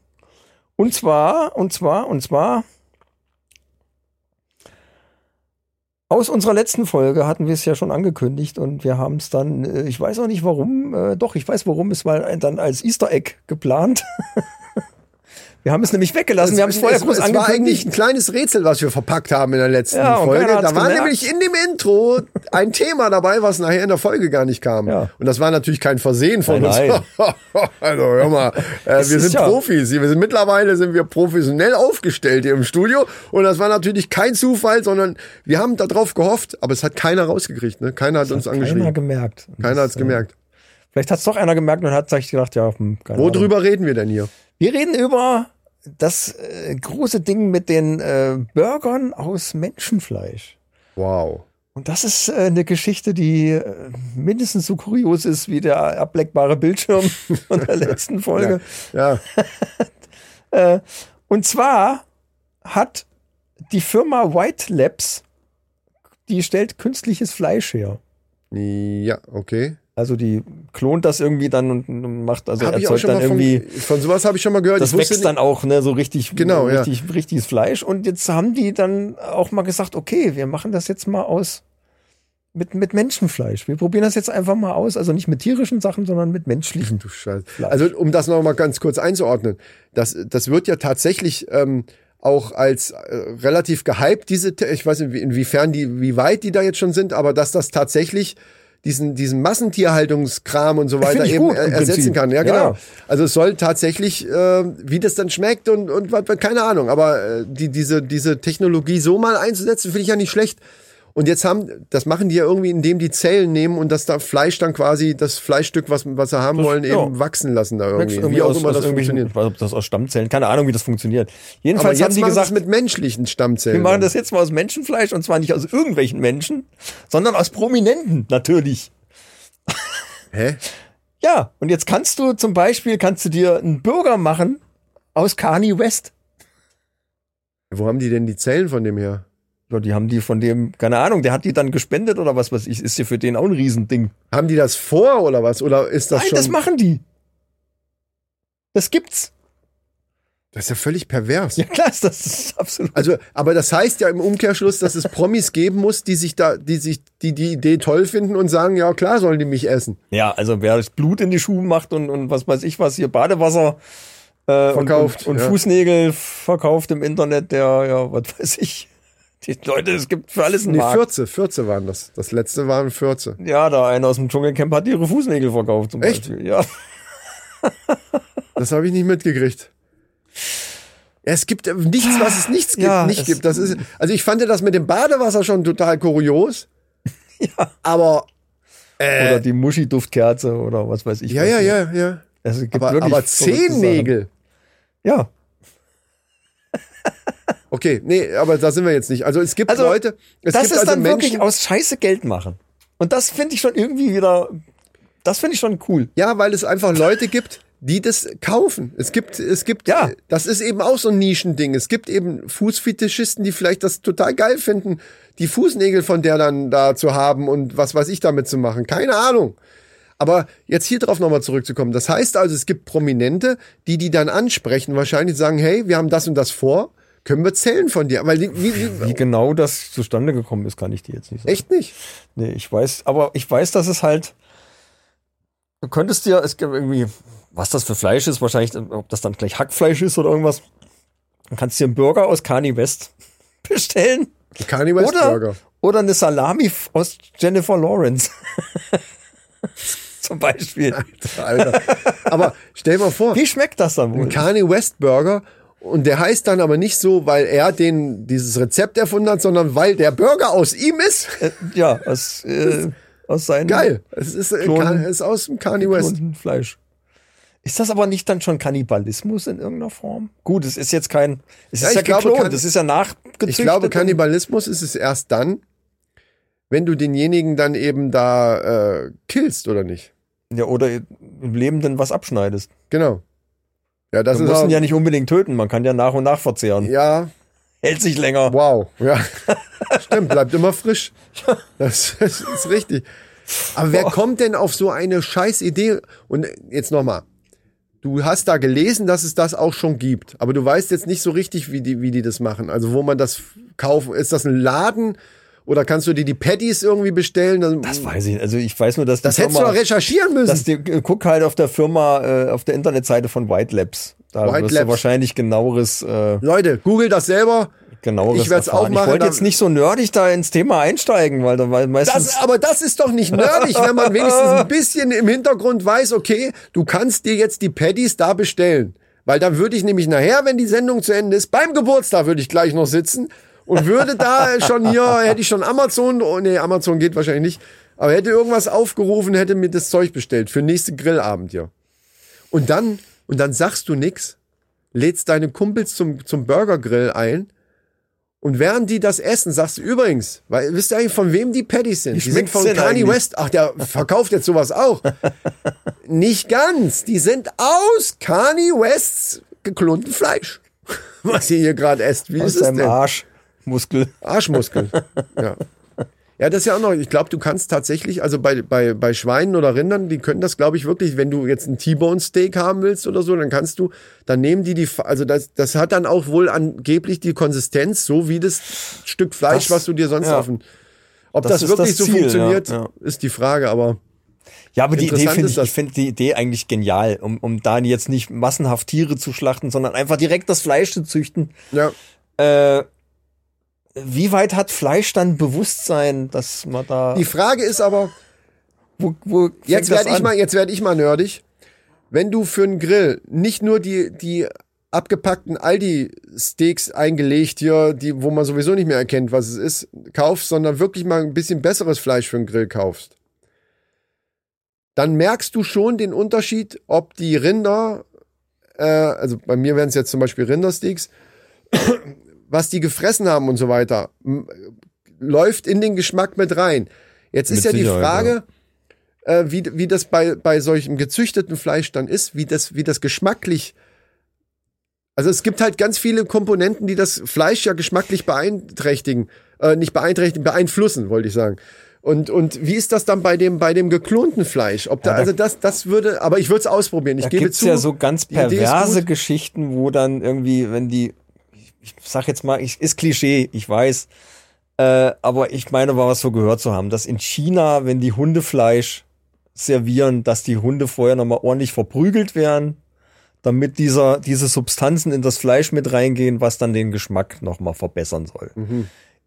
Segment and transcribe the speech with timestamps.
[0.77, 2.65] Und zwar, und zwar, und zwar.
[6.13, 9.65] Aus unserer letzten Folge hatten wir es ja schon angekündigt und wir haben es dann,
[9.65, 12.85] äh, ich weiß auch nicht warum, äh, doch, ich weiß warum, es war dann als
[12.85, 14.05] Easter Egg geplant.
[15.65, 17.87] wir haben es nämlich weggelassen, wir haben es vorher es, groß es war eigentlich angekündigt.
[17.87, 20.45] ein kleines Rätsel, was wir verpackt haben in der letzten Ja, Folge.
[20.47, 20.99] keiner Da war gemerkt.
[21.03, 24.89] nämlich in dem Intro ein Thema dabei, was nachher in der Folge gar nicht kam.
[24.89, 25.09] Ja.
[25.19, 27.03] Und das war natürlich kein Versehen von Nein, uns.
[27.81, 28.53] also hör mal,
[28.87, 29.91] äh, Es wir sind ja- Profis.
[29.93, 33.07] Wir sind mittlerweile sind wir professionell aufgestellt hier im Studio.
[33.31, 37.25] Und das war natürlich kein Zufall, sondern wir haben darauf gehofft, aber es hat keiner
[37.25, 37.81] rausgekriegt.
[37.81, 37.93] Ne?
[37.93, 38.95] Keiner hat uns Keiner angeschrieben.
[38.95, 39.47] gemerkt.
[39.49, 40.35] Und Keiner das, hat's gemerkt.
[40.93, 43.35] Vielleicht hat es doch einer gemerkt und hat sich gedacht, ja, hm, keine Ahnung.
[43.35, 44.29] Worüber reden wir denn hier?
[44.59, 45.47] Wir reden über
[45.99, 50.57] das äh, große Ding mit den äh, Burgern aus Menschenfleisch.
[50.95, 51.45] Wow.
[51.75, 56.57] Und das ist äh, eine Geschichte, die äh, mindestens so kurios ist wie der ableckbare
[56.57, 57.03] Bildschirm
[57.49, 58.61] von der letzten Folge.
[58.93, 59.19] Ja.
[60.55, 60.81] Äh,
[61.29, 62.05] und zwar
[62.63, 63.07] hat
[63.73, 65.23] die Firma White Labs,
[66.29, 68.01] die stellt künstliches Fleisch her.
[68.51, 69.79] Ja, okay.
[70.03, 70.43] Also die
[70.73, 74.37] klont das irgendwie dann und macht, also Hab erzeugt dann von, irgendwie von sowas habe
[74.37, 74.81] ich schon mal gehört.
[74.81, 76.81] Das wächst dann auch, ne, so richtig, Genau, ja.
[76.83, 77.85] richtig, richtiges Fleisch.
[77.85, 81.63] Und jetzt haben die dann auch mal gesagt, okay, wir machen das jetzt mal aus
[82.53, 83.69] mit, mit Menschenfleisch.
[83.69, 84.97] Wir probieren das jetzt einfach mal aus.
[84.97, 86.99] Also nicht mit tierischen Sachen, sondern mit menschlichen.
[86.99, 87.45] Du Scheiße.
[87.63, 89.57] Also um das noch mal ganz kurz einzuordnen,
[89.95, 91.85] das, das wird ja tatsächlich ähm,
[92.19, 92.97] auch als äh,
[93.43, 96.93] relativ gehypt, diese, ich weiß nicht, wie- inwiefern die, wie weit die da jetzt schon
[96.93, 98.37] sind, aber dass das tatsächlich
[98.85, 102.15] diesen, diesen Massentierhaltungskram und so weiter Find ich eben gut, er- ersetzen Prinzip.
[102.15, 102.31] kann.
[102.31, 102.53] Ja, Ja.
[102.71, 102.77] genau.
[103.09, 106.11] Also es soll tatsächlich, äh, wie das dann schmeckt und, und
[106.41, 110.31] keine Ahnung, aber äh, die, diese, diese Technologie so mal einzusetzen, finde ich ja nicht
[110.31, 110.59] schlecht.
[111.15, 114.19] Und jetzt haben, das machen die ja irgendwie, indem die Zellen nehmen und das da
[114.19, 117.03] Fleisch dann quasi, das Fleischstück, was, was sie haben wollen, ja.
[117.05, 118.15] eben wachsen lassen da irgendwie.
[118.17, 119.29] Irgendwie wie auch aus- immer aus das funktioniert.
[119.29, 121.31] Ich weiß, ob das aus Stammzellen, keine Ahnung, wie das funktioniert.
[121.61, 123.79] Jedenfalls haben sie es gesagt, mit menschlichen Stammzellen.
[123.79, 126.67] wir machen das jetzt mal aus Menschenfleisch und zwar nicht aus irgendwelchen Menschen,
[127.09, 128.91] sondern aus Prominenten, natürlich.
[130.31, 130.57] Hä?
[131.23, 134.61] Ja, und jetzt kannst du zum Beispiel, kannst du dir einen Burger machen
[135.15, 136.13] aus Kanye West.
[137.71, 139.25] Wo haben die denn die Zellen von dem her?
[139.73, 142.53] Ja, die haben die von dem, keine Ahnung, der hat die dann gespendet oder was
[142.53, 144.11] weiß ich, ist ja für den auch ein Riesending.
[144.31, 145.63] Haben die das vor oder was?
[145.63, 146.37] Oder ist das Nein, schon?
[146.37, 147.01] das machen die.
[148.75, 149.33] Das gibt's.
[150.53, 151.57] Das ist ja völlig pervers.
[151.57, 152.95] Ja, klar, das ist absolut.
[152.95, 156.59] Also, aber das heißt ja im Umkehrschluss, dass es Promis geben muss, die sich da,
[156.59, 159.97] die sich, die die Idee toll finden und sagen, ja klar sollen die mich essen.
[160.11, 162.97] Ja, also wer das Blut in die Schuhe macht und, und was weiß ich was,
[162.97, 163.79] hier Badewasser
[164.47, 165.49] äh, Verkauft, und, und, und ja.
[165.49, 168.89] Fußnägel verkauft im Internet, der, ja, was weiß ich.
[169.47, 170.95] Die Leute, es gibt für alles einen Nee, Markt.
[171.15, 172.13] 14, 14 waren das.
[172.15, 173.45] Das letzte waren 14.
[173.47, 176.29] Ja, da einer aus dem Dschungelcamp hat ihre Fußnägel verkauft zum Echt?
[176.29, 176.47] Beispiel.
[176.47, 176.65] Ja.
[178.55, 179.71] Das habe ich nicht mitgekriegt.
[181.23, 183.45] Es gibt äh, nichts, was es nichts gibt, Ja, nicht gibt.
[183.45, 186.69] Das ist, also ich fand das mit dem Badewasser schon total kurios.
[187.41, 187.73] Ja.
[187.83, 188.27] Aber,
[189.01, 191.33] Oder die Muschi-Duftkerze oder was weiß ich.
[191.33, 192.21] ja, ja, ja, ja.
[192.45, 194.29] Es gibt Aber, wirklich aber Zehennägel.
[195.03, 195.29] Ja.
[197.75, 199.25] Okay, nee, aber da sind wir jetzt nicht.
[199.25, 201.97] Also es gibt Also, Leute, es das gibt ist also dann wirklich Menschen, aus Scheiße
[201.97, 202.57] Geld machen.
[202.99, 204.51] Und das finde ich schon irgendwie wieder,
[205.25, 206.11] das finde ich schon cool.
[206.15, 208.93] ja, weil es einfach Leute gibt, die das kaufen.
[208.99, 210.11] Es gibt, es gibt, Ja.
[210.29, 211.75] das ist eben auch so ein Nischending.
[211.75, 214.99] Es gibt eben Fußfetischisten, die vielleicht das total geil finden,
[215.39, 218.87] die Fußnägel von der dann da zu haben und was weiß ich damit zu machen.
[218.87, 219.57] Keine Ahnung.
[220.19, 221.93] Aber jetzt hier drauf nochmal zurückzukommen.
[221.93, 223.57] Das heißt also, es gibt Prominente,
[223.87, 226.93] die die dann ansprechen, wahrscheinlich sagen, hey, wir haben das und das vor,
[227.25, 228.25] können wir zählen von dir.
[228.27, 231.43] Weil die, wie, wie, Wie genau das zustande gekommen ist, kann ich dir jetzt nicht
[231.43, 231.53] sagen.
[231.53, 231.95] echt nicht.
[232.35, 234.35] Nee, ich weiß, aber ich weiß, dass es halt,
[235.81, 237.07] du könntest dir, es gibt irgendwie,
[237.53, 240.63] was das für Fleisch ist, wahrscheinlich, ob das dann gleich Hackfleisch ist oder irgendwas,
[241.49, 243.11] dann kannst du dir einen Burger aus Kanye West
[243.69, 244.29] bestellen.
[244.67, 245.57] Kanye West Oder, Burger.
[245.81, 248.31] oder eine Salami aus Jennifer Lawrence.
[250.21, 250.95] Zum Beispiel.
[251.37, 251.81] Alter.
[252.25, 254.23] Aber stell mal vor, Wie schmeckt das dann wohl?
[254.23, 255.43] ein Kanye West Burger
[255.83, 259.75] und der heißt dann aber nicht so, weil er den dieses Rezept erfunden hat, sondern
[259.75, 261.29] weil der Burger aus ihm ist.
[261.41, 262.91] Äh, ja, aus, äh,
[263.29, 264.03] aus seinem Geil.
[264.13, 266.17] Es ist, äh, Klon- Kan- es ist aus dem Kanye West.
[266.41, 266.79] Fleisch.
[267.65, 270.31] Ist das aber nicht dann schon Kannibalismus in irgendeiner Form?
[270.43, 272.75] Gut, es ist jetzt kein, es Ja, ist ich ja glaube, geklont, Kann- es ist
[272.75, 273.49] ja nachgezüchtet.
[273.51, 275.61] Ich glaube, Kannibalismus ist es erst dann,
[276.71, 280.13] wenn du denjenigen dann eben da äh, killst, oder nicht?
[280.53, 280.89] Ja, oder
[281.41, 282.71] im Lebenden was abschneidest.
[282.91, 283.23] Genau.
[284.13, 286.39] Ja, das Man ist ihn ja nicht unbedingt töten, man kann ja nach und nach
[286.39, 286.91] verzehren.
[286.91, 287.29] ja,
[287.83, 288.53] Hält sich länger.
[288.53, 288.87] wow.
[288.99, 289.19] Ja.
[290.01, 291.13] Stimmt, bleibt immer frisch.
[291.79, 293.05] Das, das ist richtig.
[293.75, 295.99] Aber wer kommt denn auf so eine scheiß Idee?
[296.29, 297.23] Und jetzt nochmal.
[298.01, 301.23] Du hast da gelesen, dass es das auch schon gibt, aber du weißt jetzt nicht
[301.23, 302.69] so richtig, wie die, wie die das machen.
[302.71, 303.43] Also wo man das
[303.77, 304.15] kaufen.
[304.15, 305.17] Ist das ein Laden
[305.65, 307.61] oder kannst du dir die Patties irgendwie bestellen?
[307.61, 308.43] Dann- Das weiß ich nicht.
[308.43, 310.47] Also ich weiß nur, dass das hättest du Firma, doch recherchieren müssen.
[310.49, 314.17] dass die, äh, guck halt auf der Firma, äh, auf der Internetseite von White Labs.
[314.33, 314.85] Da White wirst Labs.
[314.87, 317.71] du wahrscheinlich genaueres, äh, Leute, google das selber.
[318.05, 318.87] genaueres Ich werd's erfahren.
[318.87, 322.15] auch machen, Ich wollte jetzt nicht so nerdig da ins Thema einsteigen, weil da meistens
[322.33, 326.13] Das, aber das ist doch nicht nerdig, wenn man wenigstens ein bisschen im Hintergrund weiß,
[326.13, 328.95] okay, du kannst dir jetzt die Patties da bestellen.
[329.25, 332.41] Weil dann würde ich nämlich nachher, wenn die Sendung zu Ende ist, beim Geburtstag würde
[332.41, 333.29] ich gleich noch sitzen
[333.67, 337.63] und würde da schon hier, hätte ich schon Amazon, oh nee, Amazon geht wahrscheinlich nicht,
[337.97, 341.71] aber hätte irgendwas aufgerufen, hätte mir das Zeug bestellt für nächste Grillabend hier.
[342.51, 344.37] Und dann, und dann sagst du nix,
[344.93, 347.49] lädst deine Kumpels zum, zum Burgergrill ein
[348.43, 351.63] und während die das essen, sagst du übrigens, weil, wisst ihr eigentlich, von wem die
[351.63, 352.17] Patties sind?
[352.17, 353.07] Wie Die sind von denn Kanye eigentlich?
[353.07, 353.39] West.
[353.39, 355.01] Ach, der verkauft jetzt sowas auch.
[356.09, 357.05] Nicht ganz.
[357.05, 360.61] Die sind aus Kanye Wests geklonten Fleisch.
[361.23, 362.33] Was ihr hier gerade esst.
[362.33, 362.79] Wie aus ist es seinem
[363.67, 364.07] denn?
[364.21, 364.89] Arschmuskel.
[365.37, 365.57] Ja.
[366.39, 369.15] Ja, das ist ja auch noch, ich glaube, du kannst tatsächlich, also bei, bei, bei
[369.15, 372.83] Schweinen oder Rindern, die können das, glaube ich, wirklich, wenn du jetzt ein T-Bone-Steak haben
[372.83, 373.91] willst oder so, dann kannst du,
[374.27, 378.29] dann nehmen die die, also das, das hat dann auch wohl angeblich die Konsistenz, so
[378.29, 378.61] wie das
[379.05, 380.39] Stück Fleisch, Das- was du dir sonst ja.
[380.41, 380.65] auf den,
[381.33, 382.89] ob Das das, wirklich das so Ziel, funktioniert, ja, ja.
[383.03, 383.99] ist die Frage, aber
[384.75, 387.79] Ja, aber die Idee finde ich, ich finde die Idee eigentlich genial, um, um da
[387.79, 391.51] jetzt nicht massenhaft Tiere zu schlachten, sondern einfach direkt das Fleisch zu züchten.
[391.71, 391.93] ja.
[392.39, 392.83] Äh,
[393.95, 398.11] wie weit hat Fleisch dann Bewusstsein, dass man da, Die Frage ist aber,
[398.99, 401.45] wo, wo Jetzt werde ich mal, jetzt werde ich mal nerdig.
[402.11, 404.47] Wenn du für einen Grill nicht nur die, die
[404.91, 410.49] abgepackten Aldi-Steaks eingelegt hier, die, wo man sowieso nicht mehr erkennt, was es ist, kaufst,
[410.49, 413.17] sondern wirklich mal ein bisschen besseres Fleisch für einen Grill kaufst,
[414.95, 418.05] dann merkst du schon den Unterschied, ob die Rinder,
[418.77, 421.09] äh, also bei mir wären es jetzt zum Beispiel Rindersteaks,
[422.53, 424.11] was die gefressen haben und so weiter,
[425.19, 426.89] läuft in den Geschmack mit rein.
[427.33, 428.43] Jetzt ist Mit ja die Frage,
[429.23, 433.01] äh, wie, wie das bei, bei solchem gezüchteten Fleisch dann ist, wie das, wie das
[433.01, 433.75] geschmacklich.
[435.17, 439.95] Also es gibt halt ganz viele Komponenten, die das Fleisch ja geschmacklich beeinträchtigen, äh, nicht
[439.95, 441.57] beeinträchtigen, beeinflussen, wollte ich sagen.
[442.03, 444.89] Und, und wie ist das dann bei dem, bei dem geklonten Fleisch?
[444.89, 447.17] Ob da, Ja, also das, das würde, aber ich würde es ausprobieren.
[447.17, 447.67] Ich Da gebe gibt's zu.
[447.67, 449.05] ja so ganz ist perverse.
[449.05, 451.15] Geschichten, wo dann irgendwie, wenn die,
[451.83, 454.09] ich, sag jetzt mal, ich, ist Klischee, ich weiß,
[454.79, 458.13] äh, aber ich meine, war was so gehört zu haben, dass in China, wenn die
[458.13, 459.05] Hundefleisch
[459.55, 462.77] servieren, dass die Hunde vorher nochmal ordentlich verprügelt werden,
[463.43, 468.27] damit dieser, diese Substanzen in das Fleisch mit reingehen, was dann den Geschmack nochmal verbessern
[468.27, 468.51] soll.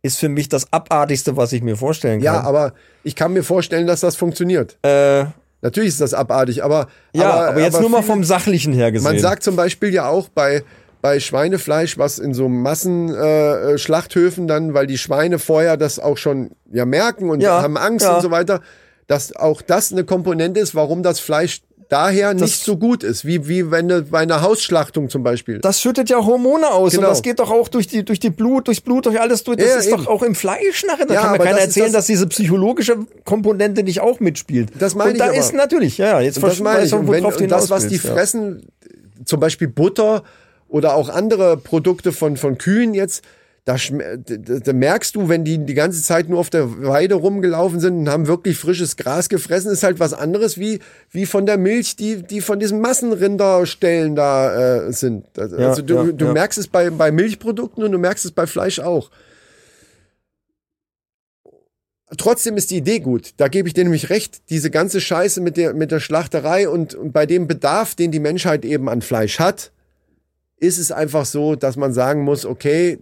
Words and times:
Ist 0.02 0.18
für 0.20 0.30
mich 0.30 0.50
das 0.50 0.72
Abartigste, 0.72 1.36
was 1.36 1.52
ich 1.52 1.62
mir 1.62 1.76
vorstellen 1.76 2.20
Mhm. 2.20 2.26
Ja, 2.26 2.38
kann. 2.38 2.46
aber 2.46 2.74
ich 3.04 3.16
kann 3.16 3.34
mir 3.34 3.44
vorstellen, 3.44 3.88
dass 3.88 4.00
das 4.00 4.16
funktioniert. 4.16 4.78
äh, 4.84 5.26
Natürlich 5.62 5.90
ist 5.90 6.02
das 6.02 6.14
abartig, 6.14 6.64
aber. 6.64 6.88
ja, 7.12 7.48
aber, 7.50 7.60
jetzt 7.60 7.80
nur 7.82 7.90
mal 7.90 8.04
vom 8.04 8.24
Sachlichen 8.24 8.72
her 8.72 8.92
gesehen. 8.92 9.12
Man 9.12 9.20
sagt 9.20 9.42
zum 9.42 9.56
Beispiel 9.56 9.92
ja 9.92 10.08
auch 10.08 10.30
bei, 10.30 10.64
bei 11.06 11.20
Schweinefleisch, 11.20 12.00
was 12.00 12.18
in 12.18 12.34
so 12.34 12.50
Massenschlachthöfen 12.50 13.76
äh, 13.76 13.78
Schlachthöfen 13.78 14.48
dann, 14.48 14.74
weil 14.74 14.88
die 14.88 14.98
Schweine 14.98 15.38
vorher 15.38 15.78
das 15.78 16.00
auch 16.00 16.18
schon 16.18 16.50
ja 16.72 16.84
merken 16.86 17.30
und 17.30 17.42
Ja, 17.42 17.62
haben 17.62 17.78
Angst 17.78 18.06
ja. 18.08 18.16
und 18.16 18.22
so 18.24 18.32
weiter, 18.32 18.62
dass 19.06 19.36
auch 19.36 19.62
das 19.62 19.92
eine 19.92 20.04
Komponente 20.04 20.60
ist, 20.60 20.74
warum 20.74 21.04
das 21.04 21.20
Fleisch 21.20 21.62
daher 21.90 22.34
nicht 22.34 22.64
so 22.64 22.78
gut 22.78 23.04
ist, 23.04 23.24
wie, 23.26 23.48
wie 23.48 23.70
wenn 23.70 23.88
du 23.88 24.02
bei 24.02 24.18
einer 24.22 24.42
Hausschlachtung 24.42 25.08
zum 25.12 25.22
Beispiel. 25.22 25.60
das 25.60 25.80
schüttet 25.80 26.10
ja 26.10 26.18
Hormone 26.26 26.66
aus 26.72 26.94
Genau. 26.94 27.04
und 27.04 27.12
das 27.12 27.22
geht 27.22 27.38
doch 27.38 27.52
auch 27.52 27.68
durch 27.68 27.86
die 27.86 28.04
durch 28.04 28.20
die 28.20 28.32
Blut, 28.32 28.66
durchs 28.66 28.82
Blut, 28.82 29.06
durch 29.06 29.22
alles 29.22 29.44
durch. 29.44 29.58
Das 29.58 29.68
Ja, 29.70 29.76
ist 29.76 29.88
eben. 29.90 29.98
doch 29.98 30.08
auch 30.08 30.24
im 30.24 30.34
Fleisch 30.34 30.84
nachher. 30.88 31.06
Da 31.06 31.14
Ja, 31.14 31.22
kann 31.22 31.32
mir 31.34 31.38
keiner 31.38 31.58
das 31.58 31.66
erzählen, 31.66 31.86
das- 31.86 31.94
dass 31.94 32.06
diese 32.08 32.26
psychologische 32.26 32.96
Komponente 33.26 33.84
nicht 33.84 34.02
auch 34.02 34.20
mitspielt. 34.20 34.72
Das 34.80 34.96
meine 34.96 35.12
und 35.12 35.20
da 35.20 35.26
ich 35.26 35.30
aber. 35.34 35.40
ist 35.40 35.54
natürlich, 35.54 36.00
ja, 36.00 36.20
jetzt 36.22 36.38
Und 36.38 36.48
das 36.48 36.58
verstehe 36.58 36.86
ich. 36.86 36.94
Und, 36.96 37.08
wenn, 37.12 37.24
und 37.24 37.52
das, 37.52 37.70
was 37.70 37.86
die 37.88 38.00
fressen, 38.00 38.66
zum 39.24 39.40
Beispiel 39.40 39.68
Butter 39.68 40.24
oder 40.76 40.94
auch 40.94 41.08
andere 41.08 41.56
Produkte 41.56 42.12
von, 42.12 42.36
von 42.36 42.58
Kühen 42.58 42.94
jetzt, 42.94 43.24
da, 43.64 43.78
da, 43.78 44.60
da 44.60 44.74
merkst 44.74 45.16
du, 45.16 45.30
wenn 45.30 45.46
die 45.46 45.58
die 45.58 45.74
ganze 45.74 46.04
Zeit 46.04 46.28
nur 46.28 46.38
auf 46.38 46.50
der 46.50 46.84
Weide 46.84 47.16
rumgelaufen 47.16 47.80
sind 47.80 47.98
und 48.00 48.10
haben 48.10 48.28
wirklich 48.28 48.58
frisches 48.58 48.98
Gras 48.98 49.30
gefressen, 49.30 49.72
ist 49.72 49.84
halt 49.84 50.02
was 50.02 50.14
anderes 50.14 50.60
wie, 50.60 50.80
wie 51.12 51.26
von 51.26 51.46
der 51.46 51.58
Milch, 51.58 51.96
die, 51.96 52.24
die 52.24 52.42
von 52.42 52.60
diesen 52.60 52.82
Massenrinderstellen 52.82 54.18
da 54.18 54.88
äh, 54.88 54.92
sind. 54.92 55.28
Also 55.40 55.58
Ja, 55.58 55.76
du, 55.76 55.96
ja, 55.96 56.04
du 56.12 56.26
ja. 56.26 56.34
merkst 56.34 56.60
es 56.60 56.68
bei, 56.68 56.90
bei 56.90 57.10
Milchprodukten 57.10 57.82
und 57.82 57.94
du 57.94 57.98
merkst 57.98 58.26
es 58.26 58.32
bei 58.34 58.46
Fleisch 58.46 58.80
auch. 58.80 59.12
Trotzdem 62.18 62.58
ist 62.58 62.70
die 62.70 62.78
Idee 62.78 63.00
gut. 63.00 63.30
Da 63.38 63.48
gebe 63.48 63.70
ich 63.70 63.74
dir 63.74 63.86
nämlich 63.86 64.10
recht. 64.10 64.42
Diese 64.50 64.70
ganze 64.70 65.00
Scheiße 65.00 65.40
mit 65.40 65.56
der, 65.56 65.74
mit 65.74 65.92
der 65.92 66.02
Schlachterei 66.02 66.68
und, 66.68 66.96
und 66.96 67.14
bei 67.14 67.26
dem 67.26 67.48
Bedarf, 67.48 67.96
den 67.96 68.12
die 68.12 68.20
Menschheit 68.20 68.66
eben 68.66 68.90
an 68.90 69.02
Fleisch 69.02 69.40
hat, 69.40 69.72
ist 70.60 70.78
es 70.78 70.92
einfach 70.92 71.26
so, 71.26 71.56
dass 71.56 71.76
man 71.76 71.94
sagen 71.94 72.24
muss, 72.24 72.46
okay, 72.46 73.00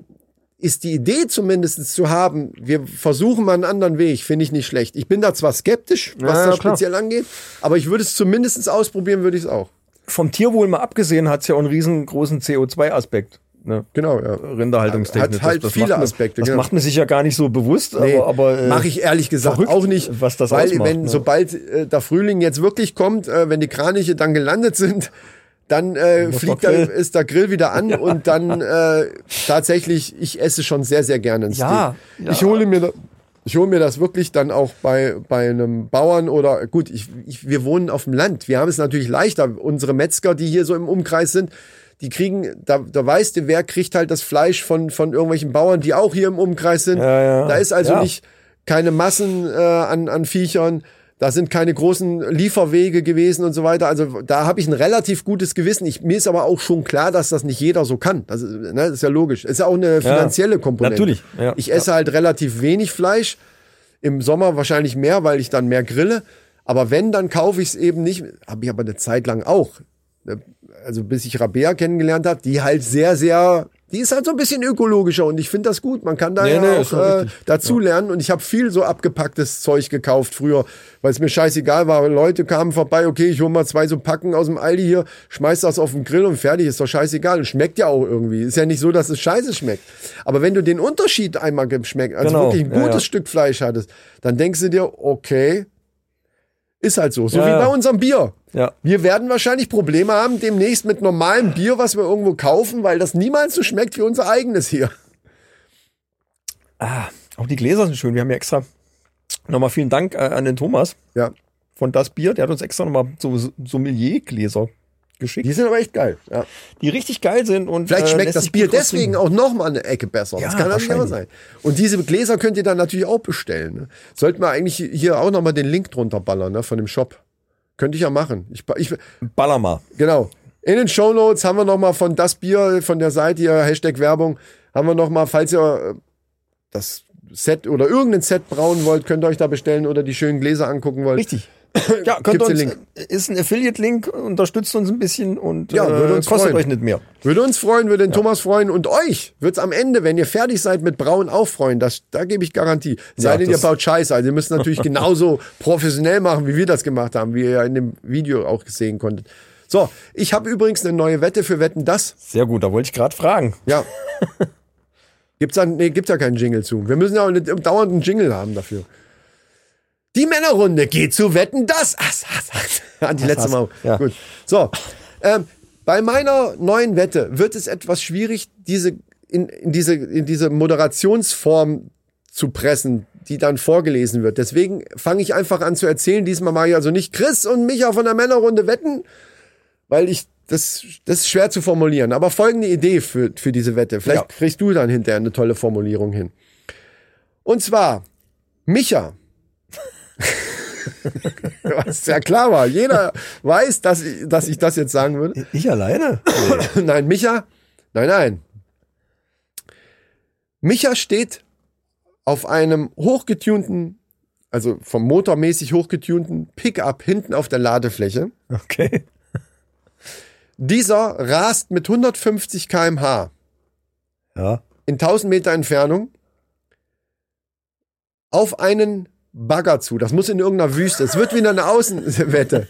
ist 0.58 0.84
die 0.86 0.94
Idee 0.94 1.28
zumindest 1.28 1.94
zu 1.94 2.10
haben, 2.10 2.54
wir 2.60 2.88
versuchen 2.88 3.44
mal 3.44 3.54
einen 3.54 3.66
anderen 3.66 3.98
Weg, 3.98 4.22
finde 4.22 4.44
ich 4.44 4.52
nicht 4.52 4.66
schlecht. 4.66 4.96
Ich 4.96 5.08
bin 5.08 5.20
da 5.20 5.34
zwar 5.34 5.52
skeptisch, 5.52 6.16
was 6.20 6.38
Ja, 6.38 6.46
das 6.48 6.60
klar. 6.60 6.76
speziell 6.76 6.96
angeht, 6.96 7.26
aber 7.62 7.76
ich 7.78 7.90
würde 7.90 8.04
es 8.04 8.16
zumindest 8.16 8.70
ausprobieren, 8.70 9.24
würde 9.24 9.36
ich 9.38 9.44
es 9.44 9.50
auch. 9.50 9.70
Vom 10.08 10.32
Tierwohl 10.32 10.68
mal 10.68 10.80
abgesehen 10.80 11.28
hat's 11.30 11.48
ja 11.48 11.56
auch 11.56 11.60
einen 11.60 11.68
riesengroßen 11.68 12.40
CO2-Aspekt. 12.40 13.40
Ne? 13.66 13.86
Genau, 13.94 14.20
ja. 14.20 14.34
Rinderhaltungstechnisch. 14.36 15.42
Hat 15.42 15.48
halt 15.48 15.66
viele 15.68 15.88
macht 15.88 15.98
man, 15.98 16.04
Aspekte, 16.04 16.42
Das 16.42 16.48
genau. 16.48 16.58
macht 16.62 16.74
man 16.74 16.82
sich 16.82 16.96
ja 16.96 17.06
gar 17.06 17.24
nicht 17.24 17.36
so 17.36 17.48
bewusst, 17.48 17.98
Nee, 17.98 18.18
aber, 18.18 18.28
aber 18.28 18.60
äh, 18.60 18.68
mache 18.68 18.88
ich 18.88 19.02
ehrlich 19.02 19.30
gesagt 19.30 19.56
verrückt, 19.56 19.72
auch 19.72 19.86
nicht, 19.88 20.22
was 20.22 20.36
das 20.36 20.52
weil 20.52 20.68
ausmacht, 20.68 20.90
wenn 20.90 21.02
ne? 21.04 21.08
sobald 21.10 21.54
äh, 21.54 21.88
der 21.88 22.02
Frühling 22.02 22.42
jetzt 22.42 22.62
wirklich 22.62 22.94
kommt, 22.96 23.28
äh, 23.30 23.48
wenn 23.50 23.62
die 23.62 23.70
Kraniche 23.70 24.16
dann 24.16 24.34
gelandet 24.34 24.76
sind, 24.76 25.12
dann 25.68 25.96
äh, 25.96 26.32
fliegt 26.32 26.62
Grill. 26.62 26.88
ist 26.88 27.16
der 27.16 27.24
Grill 27.26 27.50
wieder 27.50 27.72
an 27.74 27.94
und 28.00 28.28
dann 28.28 28.62
äh, 28.62 29.06
tatsächlich, 29.48 30.16
ich 30.20 30.42
esse 30.42 30.64
schon 30.64 30.84
sehr 30.84 31.04
sehr 31.04 31.20
gerne 31.20 31.48
ein 31.48 31.52
Ja, 31.54 31.96
Steak. 32.18 32.26
ja. 32.28 32.32
Ich 32.34 32.44
hole 32.44 32.66
mir 32.66 32.80
da, 32.80 32.90
ich 33.46 33.58
hole 33.58 33.68
mir 33.68 33.80
das 33.80 34.00
wirklich 34.00 34.32
dann 34.32 34.52
auch 34.52 34.72
bei 34.82 35.16
bei 35.28 35.50
einem 35.50 35.90
Bauern 35.90 36.30
oder 36.30 36.66
gut, 36.68 36.90
ich, 36.90 37.08
ich 37.26 37.48
wir 37.48 37.64
wohnen 37.64 37.90
auf 37.90 38.06
dem 38.06 38.14
Land, 38.14 38.48
wir 38.48 38.60
haben 38.60 38.70
es 38.70 38.78
natürlich 38.78 39.08
leichter. 39.08 39.50
Unsere 39.60 39.94
Metzger, 39.94 40.36
die 40.36 40.48
hier 40.48 40.66
so 40.66 40.76
im 40.76 40.88
Umkreis 40.88 41.32
sind, 41.32 41.52
die 42.02 42.10
kriegen, 42.10 42.56
da, 42.66 42.80
da 42.80 43.06
weißt 43.06 43.38
du, 43.38 43.48
wer 43.48 43.64
kriegt 43.64 43.96
halt 43.96 44.12
das 44.12 44.22
Fleisch 44.22 44.64
von, 44.64 44.90
von 44.90 45.14
irgendwelchen 45.14 45.54
Bauern, 45.54 45.80
die 45.80 45.94
auch 45.94 46.14
hier 46.14 46.28
im 46.28 46.40
Umkreis 46.40 46.84
sind. 46.84 46.98
Ja, 47.00 47.22
ja. 47.24 47.48
Da 47.48 47.56
ist 47.56 47.72
also 47.72 47.94
Ja. 47.94 48.02
nicht 48.02 48.24
keine 48.66 48.92
Massen 48.92 49.46
äh, 49.50 49.56
an, 49.58 50.10
an 50.10 50.26
Viechern. 50.26 50.84
Da 51.24 51.32
sind 51.32 51.50
keine 51.50 51.74
großen 51.74 52.20
Lieferwege 52.32 53.02
gewesen 53.02 53.46
und 53.46 53.54
so 53.54 53.64
weiter. 53.64 53.88
Also 53.88 54.22
da 54.24 54.46
habe 54.46 54.60
ich 54.60 54.68
ein 54.68 54.74
relativ 54.74 55.24
gutes 55.24 55.56
Gewissen. 55.56 55.86
Ich, 55.86 56.02
mir 56.02 56.18
ist 56.18 56.28
aber 56.28 56.44
auch 56.44 56.60
schon 56.60 56.84
klar, 56.84 57.14
dass 57.14 57.30
das 57.30 57.46
nicht 57.46 57.62
jeder 57.62 57.86
so 57.86 57.96
kann. 57.96 58.26
Das 58.28 58.42
ist, 58.42 58.52
ne, 58.52 58.74
das 58.74 58.92
ist 58.92 59.04
ja 59.04 59.08
logisch. 59.08 59.46
ist 59.46 59.62
ja 59.62 59.68
auch 59.68 59.76
eine 59.76 60.02
finanzielle 60.02 60.60
Komponente. 60.60 61.00
natürlich, 61.00 61.24
ja. 61.40 61.54
Ich 61.56 61.72
esse 61.72 61.94
halt 61.94 62.12
relativ 62.12 62.60
wenig 62.60 62.92
Fleisch. 62.92 63.38
Im 64.02 64.22
Sommer 64.22 64.58
wahrscheinlich 64.58 64.98
mehr, 64.98 65.24
weil 65.24 65.40
ich 65.40 65.50
dann 65.50 65.70
mehr 65.70 65.84
grille. 65.84 66.24
Aber 66.66 66.92
wenn, 66.92 67.14
dann 67.14 67.30
kaufe 67.30 67.62
ich 67.62 67.70
es 67.70 67.76
eben 67.76 68.04
nicht. 68.04 68.26
Habe 68.46 68.66
ich 68.66 68.70
aber 68.70 68.82
eine 68.82 68.98
Zeit 68.98 69.26
lang 69.26 69.44
auch. 69.44 69.80
Also 70.86 71.06
bis 71.06 71.24
ich 71.24 71.40
Rabea 71.40 71.74
kennengelernt 71.74 72.26
habe, 72.26 72.42
die 72.42 72.62
halt 72.62 72.84
sehr, 72.84 73.16
sehr, 73.16 73.70
die 73.94 74.00
ist 74.00 74.12
halt 74.12 74.26
so 74.26 74.32
ein 74.32 74.38
bisschen 74.38 74.64
ökologischer 74.64 75.26
und 75.26 75.40
ich 75.40 75.50
finde 75.50 75.70
das 75.70 75.82
gut. 75.82 76.04
Man 76.04 76.18
kann 76.18 76.34
da 76.34 76.44
Nee, 76.44 76.56
ja 76.56 76.62
nee, 76.62 76.78
auch 76.78 76.94
äh, 76.94 76.96
richtig. 76.96 77.32
dazu 77.46 77.78
lernen 77.78 78.10
und 78.10 78.20
ich 78.20 78.32
habe 78.32 78.42
viel 78.42 78.72
so 78.72 78.84
abgepacktes 78.84 79.62
Zeug 79.62 79.90
gekauft 79.90 80.34
früher, 80.34 80.66
weil 81.04 81.12
es 81.12 81.20
mir 81.20 81.30
scheißegal 81.30 81.86
war. 81.86 82.10
Leute 82.10 82.44
kamen 82.44 82.72
vorbei, 82.72 83.06
okay, 83.06 83.28
ich 83.28 83.40
hole 83.40 83.52
mal 83.52 83.66
zwei 83.68 83.86
so 83.88 84.00
Packen 84.00 84.34
aus 84.34 84.48
dem 84.48 84.58
Aldi 84.58 84.84
hier, 84.84 85.06
schmeiß 85.30 85.62
das 85.62 85.78
auf 85.78 85.92
den 85.92 86.04
Grill 86.04 86.26
und 86.26 86.38
fertig, 86.38 86.66
ist 86.66 86.80
doch 86.80 86.88
scheißegal. 86.88 87.38
Und 87.40 87.46
schmeckt 87.46 87.78
ja 87.78 87.86
auch 87.88 88.04
irgendwie. 88.04 88.42
Ist 88.42 88.58
ja 88.58 88.66
nicht 88.66 88.80
so, 88.80 88.92
dass 88.92 89.10
es 89.10 89.20
scheiße 89.20 89.54
schmeckt. 89.54 89.84
Aber 90.26 90.42
wenn 90.42 90.56
du 90.56 90.64
den 90.64 90.80
Unterschied 90.80 91.38
einmal 91.38 91.68
geschmeckt, 91.68 92.16
also 92.16 92.30
Genau, 92.30 92.46
wirklich 92.46 92.66
ein 92.66 92.72
ja, 92.74 92.80
gutes 92.80 92.96
ja. 92.96 93.00
Stück 93.02 93.28
Fleisch 93.28 93.62
hattest, 93.62 93.92
dann 94.22 94.38
denkst 94.38 94.60
du 94.60 94.70
dir, 94.70 95.00
okay, 95.04 95.68
ist 96.84 96.98
halt 96.98 97.14
so. 97.14 97.28
So 97.28 97.40
Ja, 97.40 97.46
wie 97.46 97.66
bei 97.66 97.68
unserem 97.68 97.98
Bier. 98.00 98.34
Ja. 98.52 98.74
Wir 98.84 99.04
werden 99.04 99.30
wahrscheinlich 99.30 99.70
Probleme 99.70 100.14
haben 100.14 100.40
demnächst 100.40 100.86
mit 100.86 101.02
normalem 101.02 101.54
Bier, 101.54 101.78
was 101.78 101.96
wir 101.96 102.04
irgendwo 102.04 102.36
kaufen, 102.36 102.84
weil 102.84 103.00
das 103.00 103.14
niemals 103.14 103.56
so 103.56 103.64
schmeckt 103.64 103.98
wie 103.98 104.02
unser 104.02 104.30
eigenes 104.30 104.68
hier. 104.68 104.92
Ah, 106.80 107.08
auch 107.38 107.48
die 107.48 107.56
Gläser 107.56 107.86
sind 107.86 107.96
schön. 107.96 108.14
Wir 108.14 108.22
haben 108.22 108.30
ja 108.30 108.36
extra 108.36 108.64
nochmal 109.48 109.70
vielen 109.70 109.90
Dank 109.90 110.14
äh, 110.14 110.18
an 110.18 110.46
den 110.46 110.56
Thomas 110.56 110.96
Ja, 111.16 111.32
von 111.76 111.92
das 111.92 112.10
Bier. 112.10 112.34
Der 112.34 112.44
hat 112.44 112.52
uns 112.52 112.62
extra 112.62 112.86
nochmal 112.86 113.08
so 113.18 113.38
Sommelier-Gläser 113.64 114.68
geschickt, 115.20 115.48
die 115.48 115.54
sind 115.54 115.68
aber 115.68 115.80
echt 115.80 115.94
geil. 115.94 116.18
Ja. 116.30 116.46
die 116.82 116.90
richtig 116.90 117.22
geil 117.22 117.46
sind. 117.46 117.68
Und, 117.68 117.88
Vielleicht 117.88 118.08
äh, 118.08 118.10
schmeckt 118.10 118.26
lässt 118.26 118.36
das 118.36 118.50
Bier 118.50 118.68
deswegen 118.68 119.16
auch 119.16 119.30
noch 119.30 119.54
mal 119.54 119.68
eine 119.68 119.84
Ecke 119.84 120.08
besser. 120.08 120.40
Ja, 120.40 120.48
das 120.48 120.58
kann 120.58 120.70
natürlich 120.70 120.94
auch 120.94 121.08
sein. 121.08 121.28
Und 121.62 121.78
diese 121.78 122.02
Gläser 122.04 122.38
könnt 122.38 122.58
ihr 122.58 122.64
dann 122.64 122.78
natürlich 122.78 123.06
auch 123.06 123.20
bestellen. 123.20 123.74
Ne? 123.74 123.88
Sollten 124.16 124.42
wir 124.42 124.50
eigentlich 124.50 124.78
hier 124.78 125.20
auch 125.20 125.32
noch 125.32 125.42
mal 125.42 125.54
den 125.54 125.68
Link 125.68 125.92
drunter 125.92 126.20
ballern 126.20 126.54
ne, 126.54 126.64
von 126.64 126.78
dem 126.78 126.88
Shop. 126.88 127.20
Könnte 127.78 127.96
ich 127.96 128.02
ja 128.02 128.10
machen. 128.10 128.48
Ich, 128.52 128.64
ich, 128.78 128.94
Baller 129.36 129.60
mal. 129.60 129.82
Genau. 129.98 130.30
In 130.62 130.78
den 130.78 130.88
Shownotes 130.88 131.44
haben 131.44 131.58
wir 131.58 131.66
noch 131.66 131.78
mal 131.78 131.94
von 131.94 132.16
das 132.16 132.36
Bier 132.36 132.82
von 132.82 133.00
der 133.00 133.12
Seite 133.12 133.42
hier 133.42 133.64
Hashtag 133.64 134.00
Werbung 134.00 134.40
haben 134.74 134.88
wir 134.88 134.96
noch 134.96 135.10
mal, 135.10 135.28
falls 135.28 135.54
ihr 135.54 135.96
äh, 135.96 136.00
das 136.72 137.04
Set 137.32 137.68
oder 137.68 137.88
irgendein 137.88 138.22
Set 138.22 138.50
brauen 138.50 138.86
wollt, 138.86 139.06
könnt 139.06 139.24
ihr 139.24 139.28
euch 139.28 139.38
da 139.38 139.48
bestellen 139.48 139.88
oder 139.88 140.04
die 140.04 140.14
schönen 140.14 140.40
Gläser 140.40 140.68
angucken 140.68 141.06
wollt. 141.06 141.20
Richtig. 141.20 141.50
Ja, 142.06 142.16
könnt 142.22 142.38
Gibt's 142.40 142.50
uns, 142.50 142.60
Link? 142.60 142.78
äh, 142.96 143.06
ist 143.10 143.30
ein 143.30 143.38
Affiliate-Link, 143.40 144.08
unterstützt 144.08 144.76
uns 144.76 144.90
ein 144.90 145.00
bisschen 145.00 145.38
und 145.38 145.74
Ja, 145.74 145.88
würde 145.88 146.14
äh, 146.14 146.18
uns 146.18 146.28
kostet 146.28 146.52
freuen. 146.52 146.62
euch 146.62 146.68
nicht 146.68 146.82
mehr. 146.82 147.02
Würde 147.24 147.42
uns 147.42 147.58
freuen, 147.58 147.90
würde 147.90 148.04
den 148.06 148.12
Thomas 148.12 148.42
freuen 148.42 148.70
und 148.70 148.86
euch 148.88 149.34
wird's 149.40 149.58
am 149.60 149.72
Ende, 149.72 150.04
wenn 150.04 150.18
ihr 150.18 150.26
fertig 150.28 150.62
seid 150.62 150.82
mit 150.84 150.98
Brauen, 150.98 151.30
auch 151.30 151.48
freuen. 151.48 151.80
Das, 151.80 152.04
da 152.12 152.26
gebe 152.26 152.44
ich 152.44 152.54
Garantie. 152.54 152.98
Sei 153.16 153.32
Ja, 153.32 153.38
denn, 153.38 153.50
ihr 153.50 153.58
baut 153.58 153.82
Scheiße. 153.82 154.14
Also 154.14 154.28
ihr 154.30 154.34
müsst 154.34 154.52
natürlich 154.52 154.82
genauso 154.84 155.40
professionell 155.60 156.20
machen, 156.20 156.46
wie 156.46 156.56
wir 156.56 156.66
das 156.68 156.84
gemacht 156.84 157.16
haben, 157.16 157.34
wie 157.34 157.44
ihr 157.44 157.50
ja 157.52 157.64
in 157.64 157.74
dem 157.74 157.94
Video 158.04 158.46
auch 158.46 158.64
sehen 158.68 159.00
konntet. 159.00 159.28
So, 159.68 159.90
ich 160.14 160.34
habe 160.34 160.50
übrigens 160.52 160.86
eine 160.86 160.96
neue 160.96 161.22
Wette 161.22 161.44
für 161.44 161.60
Wetten 161.60 161.84
das. 161.86 162.14
Sehr 162.20 162.46
gut, 162.46 162.62
da 162.64 162.72
wollte 162.72 162.88
ich 162.88 162.94
gerade 162.94 163.16
fragen. 163.16 163.56
Ja. 163.66 163.84
gibt's 165.40 165.56
da, 165.56 165.66
nee, 165.66 165.90
gibt's 165.90 166.10
ja 166.10 166.18
keinen 166.18 166.36
Jingle 166.36 166.64
zu. 166.64 166.88
Wir 166.88 166.96
müssen 166.96 167.16
ja 167.16 167.26
auch 167.26 167.32
nicht 167.32 167.48
dauernd 167.66 167.92
einen 167.92 168.02
Jingle 168.02 168.34
haben 168.34 168.54
dafür. 168.54 168.84
Die 170.16 170.26
Männerrunde 170.26 170.88
geht 170.88 171.14
zu 171.14 171.34
Wetten 171.34 171.66
das. 171.66 171.98
Ass, 171.98 172.24
ass, 172.38 172.82
ass. 173.02 173.16
Die 173.16 173.24
letzte 173.26 173.46
ass. 173.46 173.52
Mal. 173.52 173.70
Ja. 173.84 173.98
Gut. 173.98 174.14
So. 174.46 174.70
Ähm, 175.22 175.48
bei 175.86 176.02
meiner 176.02 176.56
neuen 176.58 176.96
Wette 176.96 177.30
wird 177.38 177.56
es 177.56 177.68
etwas 177.68 178.02
schwierig, 178.02 178.50
diese, 178.68 178.94
in, 179.28 179.50
in 179.50 179.72
diese, 179.72 179.96
in 179.96 180.26
diese 180.26 180.50
Moderationsform 180.50 181.90
zu 182.32 182.50
pressen, 182.50 183.06
die 183.28 183.38
dann 183.38 183.58
vorgelesen 183.58 184.24
wird. 184.24 184.38
Deswegen 184.38 184.84
fange 184.96 185.22
ich 185.22 185.34
einfach 185.34 185.62
an 185.62 185.76
zu 185.76 185.88
erzählen. 185.88 186.26
Diesmal 186.26 186.54
mache 186.54 186.70
ich 186.70 186.76
also 186.76 186.92
nicht 186.92 187.14
Chris 187.14 187.46
und 187.46 187.66
Micha 187.66 187.92
von 187.92 188.06
der 188.06 188.14
Männerrunde 188.14 188.68
wetten, 188.68 189.04
weil 189.88 190.10
ich 190.10 190.24
das, 190.48 190.84
das 191.06 191.20
ist 191.22 191.30
schwer 191.30 191.50
zu 191.50 191.62
formulieren. 191.62 192.12
Aber 192.12 192.30
folgende 192.30 192.68
Idee 192.68 193.02
für, 193.02 193.32
für 193.36 193.52
diese 193.52 193.76
Wette. 193.76 194.02
Vielleicht 194.02 194.22
Ja. 194.22 194.28
kriegst 194.28 194.62
du 194.62 194.74
dann 194.74 194.90
hinterher 194.90 195.18
eine 195.18 195.32
tolle 195.32 195.56
Formulierung 195.56 196.12
hin. 196.12 196.32
Und 197.44 197.62
zwar, 197.62 198.04
Micha 198.66 199.14
Was 201.64 202.06
ja 202.06 202.20
klar 202.20 202.52
war. 202.52 202.66
Jeder 202.68 203.14
weiß, 203.42 203.82
dass 203.82 204.02
ich, 204.02 204.28
dass 204.28 204.48
ich 204.48 204.58
das 204.58 204.76
jetzt 204.76 204.92
sagen 204.92 205.20
würde. 205.20 205.48
Ich 205.54 205.70
alleine? 205.70 206.22
Nein, 206.76 207.08
Micha, 207.08 207.46
nein, 207.94 208.08
nein. 208.08 208.42
Micha 210.62 210.96
steht 210.96 211.44
auf 212.26 212.46
einem 212.46 212.92
hochgetunten, 212.96 214.00
also 214.50 214.78
vom 214.82 215.04
Motormäßig 215.04 215.74
hochgetunten 215.74 216.48
Pickup 216.56 217.04
hinten 217.04 217.34
auf 217.34 217.50
der 217.50 217.60
Ladefläche. 217.60 218.32
Okay. 218.50 219.04
Dieser 220.58 221.18
rast 221.20 221.72
mit 221.72 221.90
150 221.90 222.70
kmh 222.70 223.32
Ja. 224.38 224.62
in 224.86 224.94
1000 224.96 225.30
Meter 225.30 225.52
Entfernung 225.52 226.12
auf 228.32 228.60
einen 228.60 229.10
Bagger 229.34 229.80
zu. 229.80 229.98
Das 229.98 230.12
muss 230.14 230.30
in 230.30 230.38
irgendeiner 230.40 230.76
Wüste. 230.76 231.04
Es 231.04 231.16
wird 231.16 231.34
wieder 231.34 231.50
eine 231.50 231.66
Außenwette. 231.68 232.68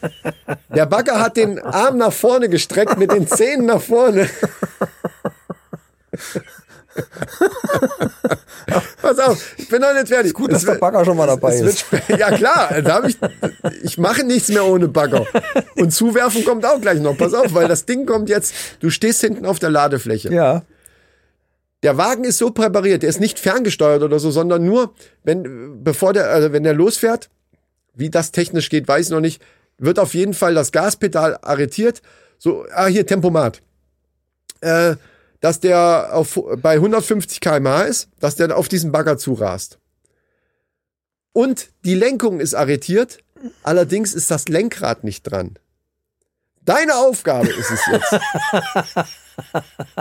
Der 0.74 0.86
Bagger 0.86 1.20
hat 1.20 1.36
den 1.36 1.60
Arm 1.60 1.98
nach 1.98 2.14
vorne 2.14 2.48
gestreckt 2.50 2.98
mit 2.98 3.12
den 3.12 3.28
Zähnen 3.28 3.66
nach 3.66 3.82
vorne. 3.82 4.30
Pass 9.02 9.20
auf, 9.20 9.56
ich 9.58 9.68
bin 9.68 9.82
noch 9.82 9.94
nicht 9.94 10.08
fertig. 10.08 10.34
Gut, 10.34 10.52
dass 10.52 10.60
Es 10.60 10.64
der 10.66 10.74
wird- 10.76 10.82
Bagger 10.82 11.04
schon 11.04 11.18
mal 11.18 11.28
dabei 11.28 11.56
ist. 11.56 11.86
Ja 12.08 12.32
klar, 12.36 12.82
da 12.82 12.94
hab 12.96 13.06
ich, 13.06 13.18
ich 13.82 13.98
mache 13.98 14.24
nichts 14.24 14.50
mehr 14.50 14.64
ohne 14.66 14.88
Bagger. 14.88 15.26
Und 15.76 15.92
zuwerfen 15.92 16.46
kommt 16.46 16.66
auch 16.66 16.80
gleich 16.80 17.00
noch. 17.00 17.18
Pass 17.18 17.34
auf, 17.34 17.54
weil 17.54 17.68
das 17.68 17.86
Ding 17.86 18.06
kommt 18.06 18.30
jetzt, 18.30 18.54
du 18.80 18.90
stehst 18.90 19.22
hinten 19.22 19.46
auf 19.46 19.60
der 19.60 19.70
Ladefläche. 19.72 20.32
Ja. 20.32 20.62
Der 21.84 21.98
Wagen 21.98 22.24
ist 22.24 22.38
so 22.38 22.52
präpariert, 22.52 23.04
der 23.04 23.10
ist 23.10 23.20
nicht 23.20 23.40
ferngesteuert 23.40 24.04
oder 24.04 24.18
so, 24.18 24.32
sondern 24.32 24.66
nur, 24.66 24.94
wenn, 25.24 25.84
bevor 25.84 26.14
der, 26.14 26.30
also 26.30 26.54
wenn 26.54 26.64
der 26.64 26.74
losfährt, 26.74 27.30
wie 27.94 28.10
das 28.10 28.32
technisch 28.32 28.70
geht, 28.70 28.88
weiß 28.88 29.08
ich 29.08 29.12
noch 29.12 29.20
nicht, 29.20 29.42
wird 29.78 30.00
auf 30.00 30.14
jeden 30.14 30.34
Fall 30.34 30.56
das 30.56 30.72
Gaspedal 30.72 31.38
arretiert. 31.42 32.02
So, 32.40 32.66
ah, 32.74 32.88
hier 32.88 33.06
Tempomat. 33.06 33.62
Äh, 34.62 34.96
dass 35.42 35.60
der 35.60 36.12
auf, 36.14 36.40
bei 36.62 36.76
150 36.76 37.42
km/h 37.42 37.84
ist, 37.84 38.08
dass 38.20 38.36
der 38.36 38.58
auf 38.58 38.70
diesen 38.70 38.94
Bagger 38.94 39.18
zurast. 39.18 39.78
Und 41.34 41.68
die 41.84 41.96
Lenkung 41.96 42.40
ist 42.40 42.54
arretiert, 42.54 43.20
allerdings 43.62 44.14
ist 44.14 44.32
das 44.32 44.48
Lenkrad 44.48 45.04
nicht 45.04 45.24
dran. 45.24 45.60
Deine 46.62 46.96
Aufgabe 46.96 47.50
ist 47.50 47.72
es 47.72 47.82
jetzt. 47.88 48.20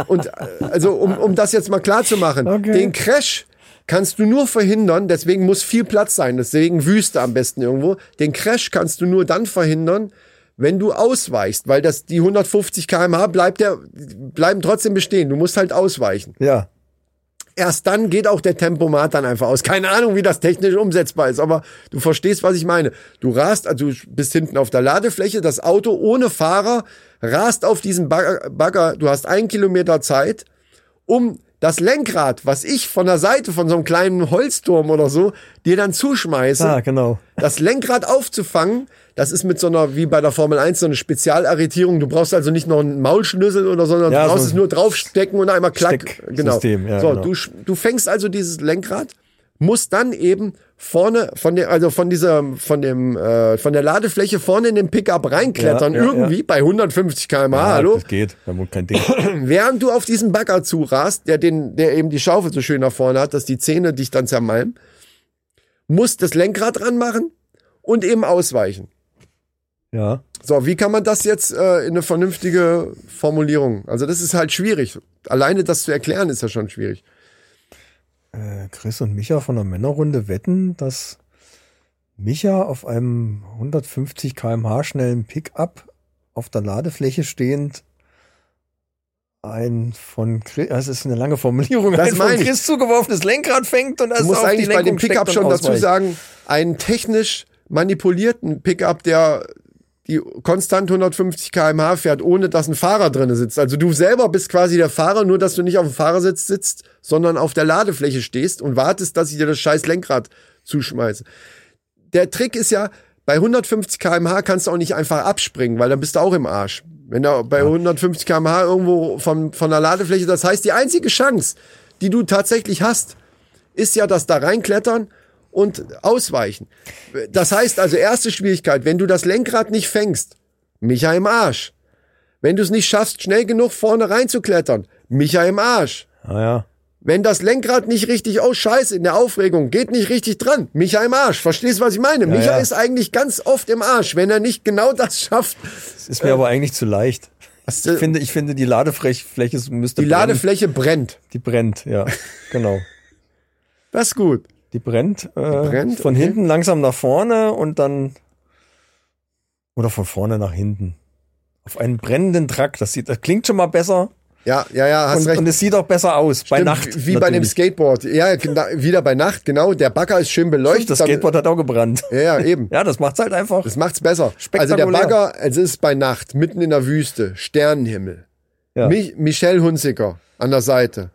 Und 0.06 0.30
also, 0.62 0.92
um, 0.92 1.16
um 1.18 1.34
das 1.34 1.52
jetzt 1.52 1.68
mal 1.70 1.80
klar 1.80 2.04
zu 2.04 2.16
machen, 2.16 2.46
Okay. 2.46 2.72
den 2.72 2.92
Crash 2.92 3.46
kannst 3.86 4.18
du 4.18 4.26
nur 4.26 4.46
verhindern, 4.46 5.08
deswegen 5.08 5.44
muss 5.46 5.62
viel 5.62 5.84
Platz 5.84 6.14
sein, 6.14 6.36
deswegen 6.36 6.84
Wüste 6.86 7.20
am 7.20 7.34
besten 7.34 7.62
irgendwo. 7.62 7.96
Den 8.20 8.32
Crash 8.32 8.70
kannst 8.70 9.00
du 9.00 9.06
nur 9.06 9.24
dann 9.24 9.46
verhindern, 9.46 10.12
wenn 10.56 10.78
du 10.78 10.92
ausweichst, 10.92 11.66
weil 11.66 11.82
das 11.82 12.04
die 12.04 12.18
150 12.18 12.86
km/h 12.86 13.26
bleibt 13.28 13.60
der, 13.60 13.78
bleiben 13.90 14.60
trotzdem 14.60 14.94
bestehen. 14.94 15.28
Du 15.28 15.36
musst 15.36 15.56
halt 15.56 15.72
ausweichen. 15.72 16.34
Ja. 16.38 16.68
Erst 17.54 17.86
dann 17.86 18.08
geht 18.08 18.26
auch 18.26 18.40
der 18.40 18.56
Tempomat 18.56 19.12
dann 19.12 19.26
einfach 19.26 19.48
aus. 19.48 19.62
Keine 19.62 19.90
Ahnung, 19.90 20.14
wie 20.14 20.22
das 20.22 20.40
technisch 20.40 20.74
umsetzbar 20.74 21.28
ist, 21.28 21.38
aber 21.38 21.62
du 21.90 22.00
verstehst, 22.00 22.42
was 22.42 22.56
ich 22.56 22.64
meine. 22.64 22.92
Du 23.20 23.30
rast, 23.30 23.66
also 23.66 23.90
du 23.90 23.94
bist 24.08 24.32
hinten 24.32 24.56
auf 24.56 24.70
der 24.70 24.80
Ladefläche, 24.80 25.42
das 25.42 25.60
Auto 25.60 25.92
ohne 25.92 26.30
Fahrer 26.30 26.84
rast 27.20 27.64
auf 27.64 27.80
diesen 27.80 28.08
Bagger, 28.08 28.96
du 28.96 29.08
hast 29.08 29.26
einen 29.26 29.48
Kilometer 29.48 30.00
Zeit, 30.00 30.46
um 31.04 31.38
das 31.62 31.78
Lenkrad, 31.78 32.44
was 32.44 32.64
ich 32.64 32.88
von 32.88 33.06
der 33.06 33.18
Seite 33.18 33.52
von 33.52 33.68
so 33.68 33.76
einem 33.76 33.84
kleinen 33.84 34.32
Holzturm 34.32 34.90
oder 34.90 35.08
so 35.08 35.32
dir 35.64 35.76
dann 35.76 35.92
zuschmeiße, 35.92 36.68
Ah, 36.68 36.80
genau. 36.80 37.20
das 37.36 37.60
Lenkrad 37.60 38.04
aufzufangen, 38.04 38.88
das 39.14 39.30
ist 39.30 39.44
mit 39.44 39.60
so 39.60 39.68
einer, 39.68 39.94
wie 39.94 40.06
bei 40.06 40.20
der 40.20 40.32
Formel 40.32 40.58
1, 40.58 40.80
so 40.80 40.86
eine 40.86 40.96
Spezialarretierung. 40.96 42.00
Du 42.00 42.08
brauchst 42.08 42.34
also 42.34 42.50
nicht 42.50 42.66
noch 42.66 42.80
einen 42.80 43.00
Maulschlüssel 43.00 43.68
oder 43.68 43.86
so, 43.86 43.92
sondern 43.92 44.12
Ja, 44.12 44.24
du 44.24 44.30
brauchst 44.30 44.42
so 44.42 44.48
es 44.48 44.54
nur 44.54 44.66
draufstecken 44.66 45.38
und 45.38 45.50
einmal 45.50 45.70
klack. 45.70 46.20
Genau. 46.30 46.58
ja, 46.60 47.00
so, 47.00 47.10
genau. 47.10 47.22
du, 47.22 47.32
du 47.64 47.74
fängst 47.76 48.08
also 48.08 48.28
dieses 48.28 48.60
Lenkrad, 48.60 49.12
musst 49.60 49.92
dann 49.92 50.12
eben 50.12 50.54
vorne 50.82 51.30
von 51.34 51.54
der, 51.54 51.70
also 51.70 51.90
von 51.90 52.10
dieser, 52.10 52.42
von 52.56 52.82
dem, 52.82 53.16
äh, 53.16 53.56
von 53.56 53.72
der 53.72 53.82
Ladefläche 53.82 54.40
vorne 54.40 54.68
in 54.68 54.74
den 54.74 54.90
Pickup 54.90 55.30
reinklettern, 55.30 55.94
Ja, 55.94 56.02
ja, 56.02 56.12
irgendwie 56.12 56.42
bei 56.42 56.56
150 56.56 57.28
km/h, 57.28 57.74
hallo 57.74 57.94
Das 57.94 58.04
geht. 58.06 58.36
Da 58.44 58.56
wohl 58.56 58.66
kein 58.66 58.88
Ding. 58.88 59.00
während 59.44 59.80
du 59.80 59.92
auf 59.92 60.04
diesen 60.04 60.32
Bagger 60.32 60.64
zurast, 60.64 61.28
der 61.28 61.38
den, 61.38 61.76
der 61.76 61.96
eben 61.96 62.10
die 62.10 62.18
Schaufel 62.18 62.52
so 62.52 62.60
schön 62.60 62.80
nach 62.80 62.92
vorne 62.92 63.20
hat, 63.20 63.32
dass 63.32 63.44
die 63.44 63.58
Zähne 63.58 63.94
dich 63.94 64.10
dann 64.10 64.26
zermalmen, 64.26 64.74
musst 65.86 66.20
das 66.20 66.34
Lenkrad 66.34 66.80
ranmachen 66.80 67.30
und 67.80 68.04
eben 68.04 68.24
ausweichen. 68.24 68.88
Ja. 69.92 70.24
So, 70.42 70.66
wie 70.66 70.74
kann 70.74 70.90
man 70.90 71.04
das 71.04 71.22
jetzt 71.22 71.52
äh, 71.52 71.82
in 71.84 71.92
eine 71.92 72.02
vernünftige 72.02 72.92
Formulierung? 73.06 73.86
Also 73.86 74.04
das 74.04 74.20
ist 74.20 74.34
halt 74.34 74.50
schwierig. 74.50 74.98
Alleine 75.28 75.62
das 75.62 75.84
zu 75.84 75.92
erklären 75.92 76.28
ist 76.28 76.42
ja 76.42 76.48
schon 76.48 76.68
schwierig. 76.68 77.04
Äh, 78.32 78.68
Chris 78.70 79.00
und 79.00 79.14
Micha 79.14 79.40
von 79.40 79.56
der 79.56 79.64
Männerrunde 79.64 80.28
wetten, 80.28 80.76
dass 80.76 81.18
Micha 82.16 82.62
auf 82.62 82.86
einem 82.86 83.44
150 83.54 84.34
km/h 84.34 84.84
schnellen 84.84 85.24
Pickup 85.24 85.86
auf 86.34 86.48
der 86.48 86.62
Ladefläche 86.62 87.24
stehend 87.24 87.84
ein 89.42 89.92
von 89.92 90.40
Chris, 90.40 90.68
das 90.68 90.88
ist 90.88 91.04
eine 91.04 91.16
lange 91.16 91.36
Formulierung, 91.36 91.92
Das 91.94 92.10
ein 92.10 92.16
von 92.16 92.26
meine 92.26 92.40
ich. 92.40 92.46
Chris 92.48 92.64
zugeworfenes 92.64 93.24
Lenkrad 93.24 93.66
fängt 93.66 94.00
und 94.00 94.12
auf 94.12 94.20
die 94.20 94.46
eigentlich 94.46 94.68
bei 94.68 94.82
dem 94.82 94.96
Pickup 94.96 95.30
schon 95.30 95.48
dazu 95.48 95.64
ausweicht. 95.64 95.82
sagen, 95.82 96.16
einen 96.46 96.78
technisch 96.78 97.46
manipulierten 97.68 98.62
Pickup, 98.62 99.02
der 99.02 99.46
die 100.12 100.20
konstant 100.42 100.90
150 100.90 101.52
km/h 101.52 101.96
fährt, 101.96 102.22
ohne 102.22 102.48
dass 102.48 102.68
ein 102.68 102.74
Fahrer 102.74 103.10
drinne 103.10 103.34
sitzt. 103.36 103.58
Also 103.58 103.76
du 103.76 103.92
selber 103.92 104.28
bist 104.28 104.48
quasi 104.48 104.76
der 104.76 104.90
Fahrer, 104.90 105.24
nur 105.24 105.38
dass 105.38 105.54
du 105.54 105.62
nicht 105.62 105.78
auf 105.78 105.86
dem 105.86 105.94
Fahrersitz 105.94 106.46
sitzt, 106.46 106.84
sondern 107.00 107.38
auf 107.38 107.54
der 107.54 107.64
Ladefläche 107.64 108.22
stehst 108.22 108.60
und 108.60 108.76
wartest, 108.76 109.16
dass 109.16 109.30
ich 109.30 109.38
dir 109.38 109.46
das 109.46 109.58
scheiß 109.58 109.86
Lenkrad 109.86 110.28
zuschmeiße. 110.64 111.24
Der 112.12 112.30
Trick 112.30 112.56
ist 112.56 112.70
ja, 112.70 112.90
bei 113.24 113.34
150 113.34 113.98
km/h 113.98 114.42
kannst 114.42 114.66
du 114.66 114.72
auch 114.72 114.76
nicht 114.76 114.94
einfach 114.94 115.24
abspringen, 115.24 115.78
weil 115.78 115.88
dann 115.88 116.00
bist 116.00 116.16
du 116.16 116.20
auch 116.20 116.34
im 116.34 116.46
Arsch. 116.46 116.82
Wenn 117.08 117.22
du 117.22 117.44
bei 117.44 117.60
150 117.60 118.26
km/h 118.26 118.64
irgendwo 118.64 119.18
von, 119.18 119.52
von 119.52 119.70
der 119.70 119.80
Ladefläche, 119.80 120.26
das 120.26 120.44
heißt, 120.44 120.64
die 120.64 120.72
einzige 120.72 121.08
Chance, 121.08 121.56
die 122.00 122.10
du 122.10 122.22
tatsächlich 122.24 122.82
hast, 122.82 123.16
ist 123.74 123.96
ja 123.96 124.06
das 124.06 124.26
da 124.26 124.36
reinklettern 124.36 125.08
und 125.52 125.84
ausweichen. 126.02 126.66
Das 127.30 127.52
heißt 127.52 127.78
also, 127.78 127.96
erste 127.96 128.32
Schwierigkeit, 128.32 128.84
wenn 128.84 128.98
du 128.98 129.06
das 129.06 129.24
Lenkrad 129.24 129.70
nicht 129.70 129.88
fängst, 129.88 130.36
Micha 130.80 131.12
im 131.12 131.26
Arsch. 131.26 131.72
Wenn 132.40 132.56
du 132.56 132.62
es 132.62 132.70
nicht 132.70 132.88
schaffst, 132.88 133.22
schnell 133.22 133.44
genug 133.44 133.70
vorne 133.70 134.10
reinzuklettern, 134.10 134.88
Micha 135.08 135.44
im 135.44 135.60
Arsch. 135.60 136.08
Ah, 136.24 136.40
ja. 136.40 136.66
Wenn 137.04 137.22
das 137.22 137.42
Lenkrad 137.42 137.88
nicht 137.88 138.08
richtig, 138.08 138.40
oh 138.40 138.54
scheiße, 138.54 138.96
in 138.96 139.02
der 139.02 139.16
Aufregung, 139.16 139.70
geht 139.70 139.90
nicht 139.90 140.08
richtig 140.08 140.38
dran, 140.38 140.68
Micha 140.72 141.04
im 141.04 141.14
Arsch. 141.14 141.40
Verstehst 141.40 141.80
du, 141.80 141.84
was 141.84 141.94
ich 141.94 142.00
meine? 142.00 142.26
Micha 142.26 142.52
ja. 142.52 142.58
ist 142.58 142.72
eigentlich 142.72 143.12
ganz 143.12 143.42
oft 143.44 143.68
im 143.70 143.82
Arsch, 143.82 144.16
wenn 144.16 144.30
er 144.30 144.40
nicht 144.40 144.64
genau 144.64 144.92
das 144.92 145.20
schafft. 145.20 145.56
Das 145.62 146.08
ist 146.08 146.24
mir 146.24 146.32
aber 146.32 146.48
eigentlich 146.48 146.72
zu 146.72 146.84
leicht. 146.84 147.30
Ich 147.66 147.98
finde, 147.98 148.18
ich 148.18 148.32
finde, 148.32 148.54
die 148.54 148.64
Ladefläche 148.64 149.24
müsste 149.70 150.02
die 150.02 150.08
brennen. 150.08 150.10
Ladefläche 150.10 150.68
brennt. 150.68 151.18
Die 151.32 151.38
brennt, 151.38 151.84
ja. 151.84 152.06
Genau. 152.50 152.80
Das 153.92 154.08
ist 154.08 154.14
gut. 154.16 154.46
Die 154.72 154.78
brennt, 154.78 155.24
äh, 155.36 155.40
brennt, 155.40 156.00
von 156.00 156.14
okay. 156.14 156.24
hinten 156.24 156.46
langsam 156.46 156.80
nach 156.80 156.94
vorne 156.94 157.52
und 157.52 157.78
dann 157.78 158.14
oder 159.74 159.90
von 159.90 160.04
vorne 160.04 160.38
nach 160.38 160.52
hinten. 160.52 160.94
Auf 161.64 161.78
einen 161.78 161.96
brennenden 161.96 162.48
Truck. 162.48 162.72
Das 162.78 162.92
sieht, 162.92 163.08
das 163.08 163.20
klingt 163.20 163.46
schon 163.46 163.56
mal 163.56 163.66
besser 163.66 164.10
Ja, 164.44 164.66
ja, 164.72 164.88
ja, 164.88 165.08
hast 165.10 165.20
und, 165.20 165.26
recht. 165.28 165.38
und 165.38 165.46
es 165.46 165.58
sieht 165.58 165.74
auch 165.74 165.84
besser 165.86 166.16
aus 166.16 166.42
bei 166.44 166.56
Stimmt, 166.56 166.64
Nacht. 166.64 167.06
Wie 167.06 167.14
bei 167.14 167.30
dem 167.30 167.42
natürlich. 167.42 167.50
Skateboard. 167.50 168.04
Ja, 168.04 168.34
wieder 168.74 169.00
bei 169.02 169.14
Nacht, 169.14 169.44
genau. 169.44 169.72
Der 169.72 169.90
Bagger 169.90 170.18
ist 170.18 170.30
schön 170.30 170.50
beleuchtet. 170.50 170.90
Das 170.90 170.98
Skateboard 170.98 171.36
hat 171.36 171.46
auch 171.46 171.56
gebrannt. 171.56 172.02
Ja, 172.10 172.20
ja, 172.20 172.40
eben. 172.40 172.68
Ja, 172.72 172.82
das 172.82 172.98
macht's 172.98 173.20
halt 173.20 173.32
einfach. 173.32 173.62
Das 173.62 173.76
macht's 173.76 174.00
besser. 174.00 174.32
Also 174.52 174.76
der 174.76 174.86
Bagger, 174.86 175.34
es 175.38 175.56
ist 175.56 175.80
bei 175.80 175.94
Nacht, 175.94 176.34
mitten 176.34 176.60
in 176.60 176.70
der 176.70 176.86
Wüste, 176.86 177.36
Sternenhimmel. 177.36 178.26
Ja. 178.74 178.88
Mi 178.88 179.14
Michelle 179.16 179.62
Hunziker 179.62 180.18
an 180.38 180.50
der 180.50 180.62
Seite. 180.62 181.10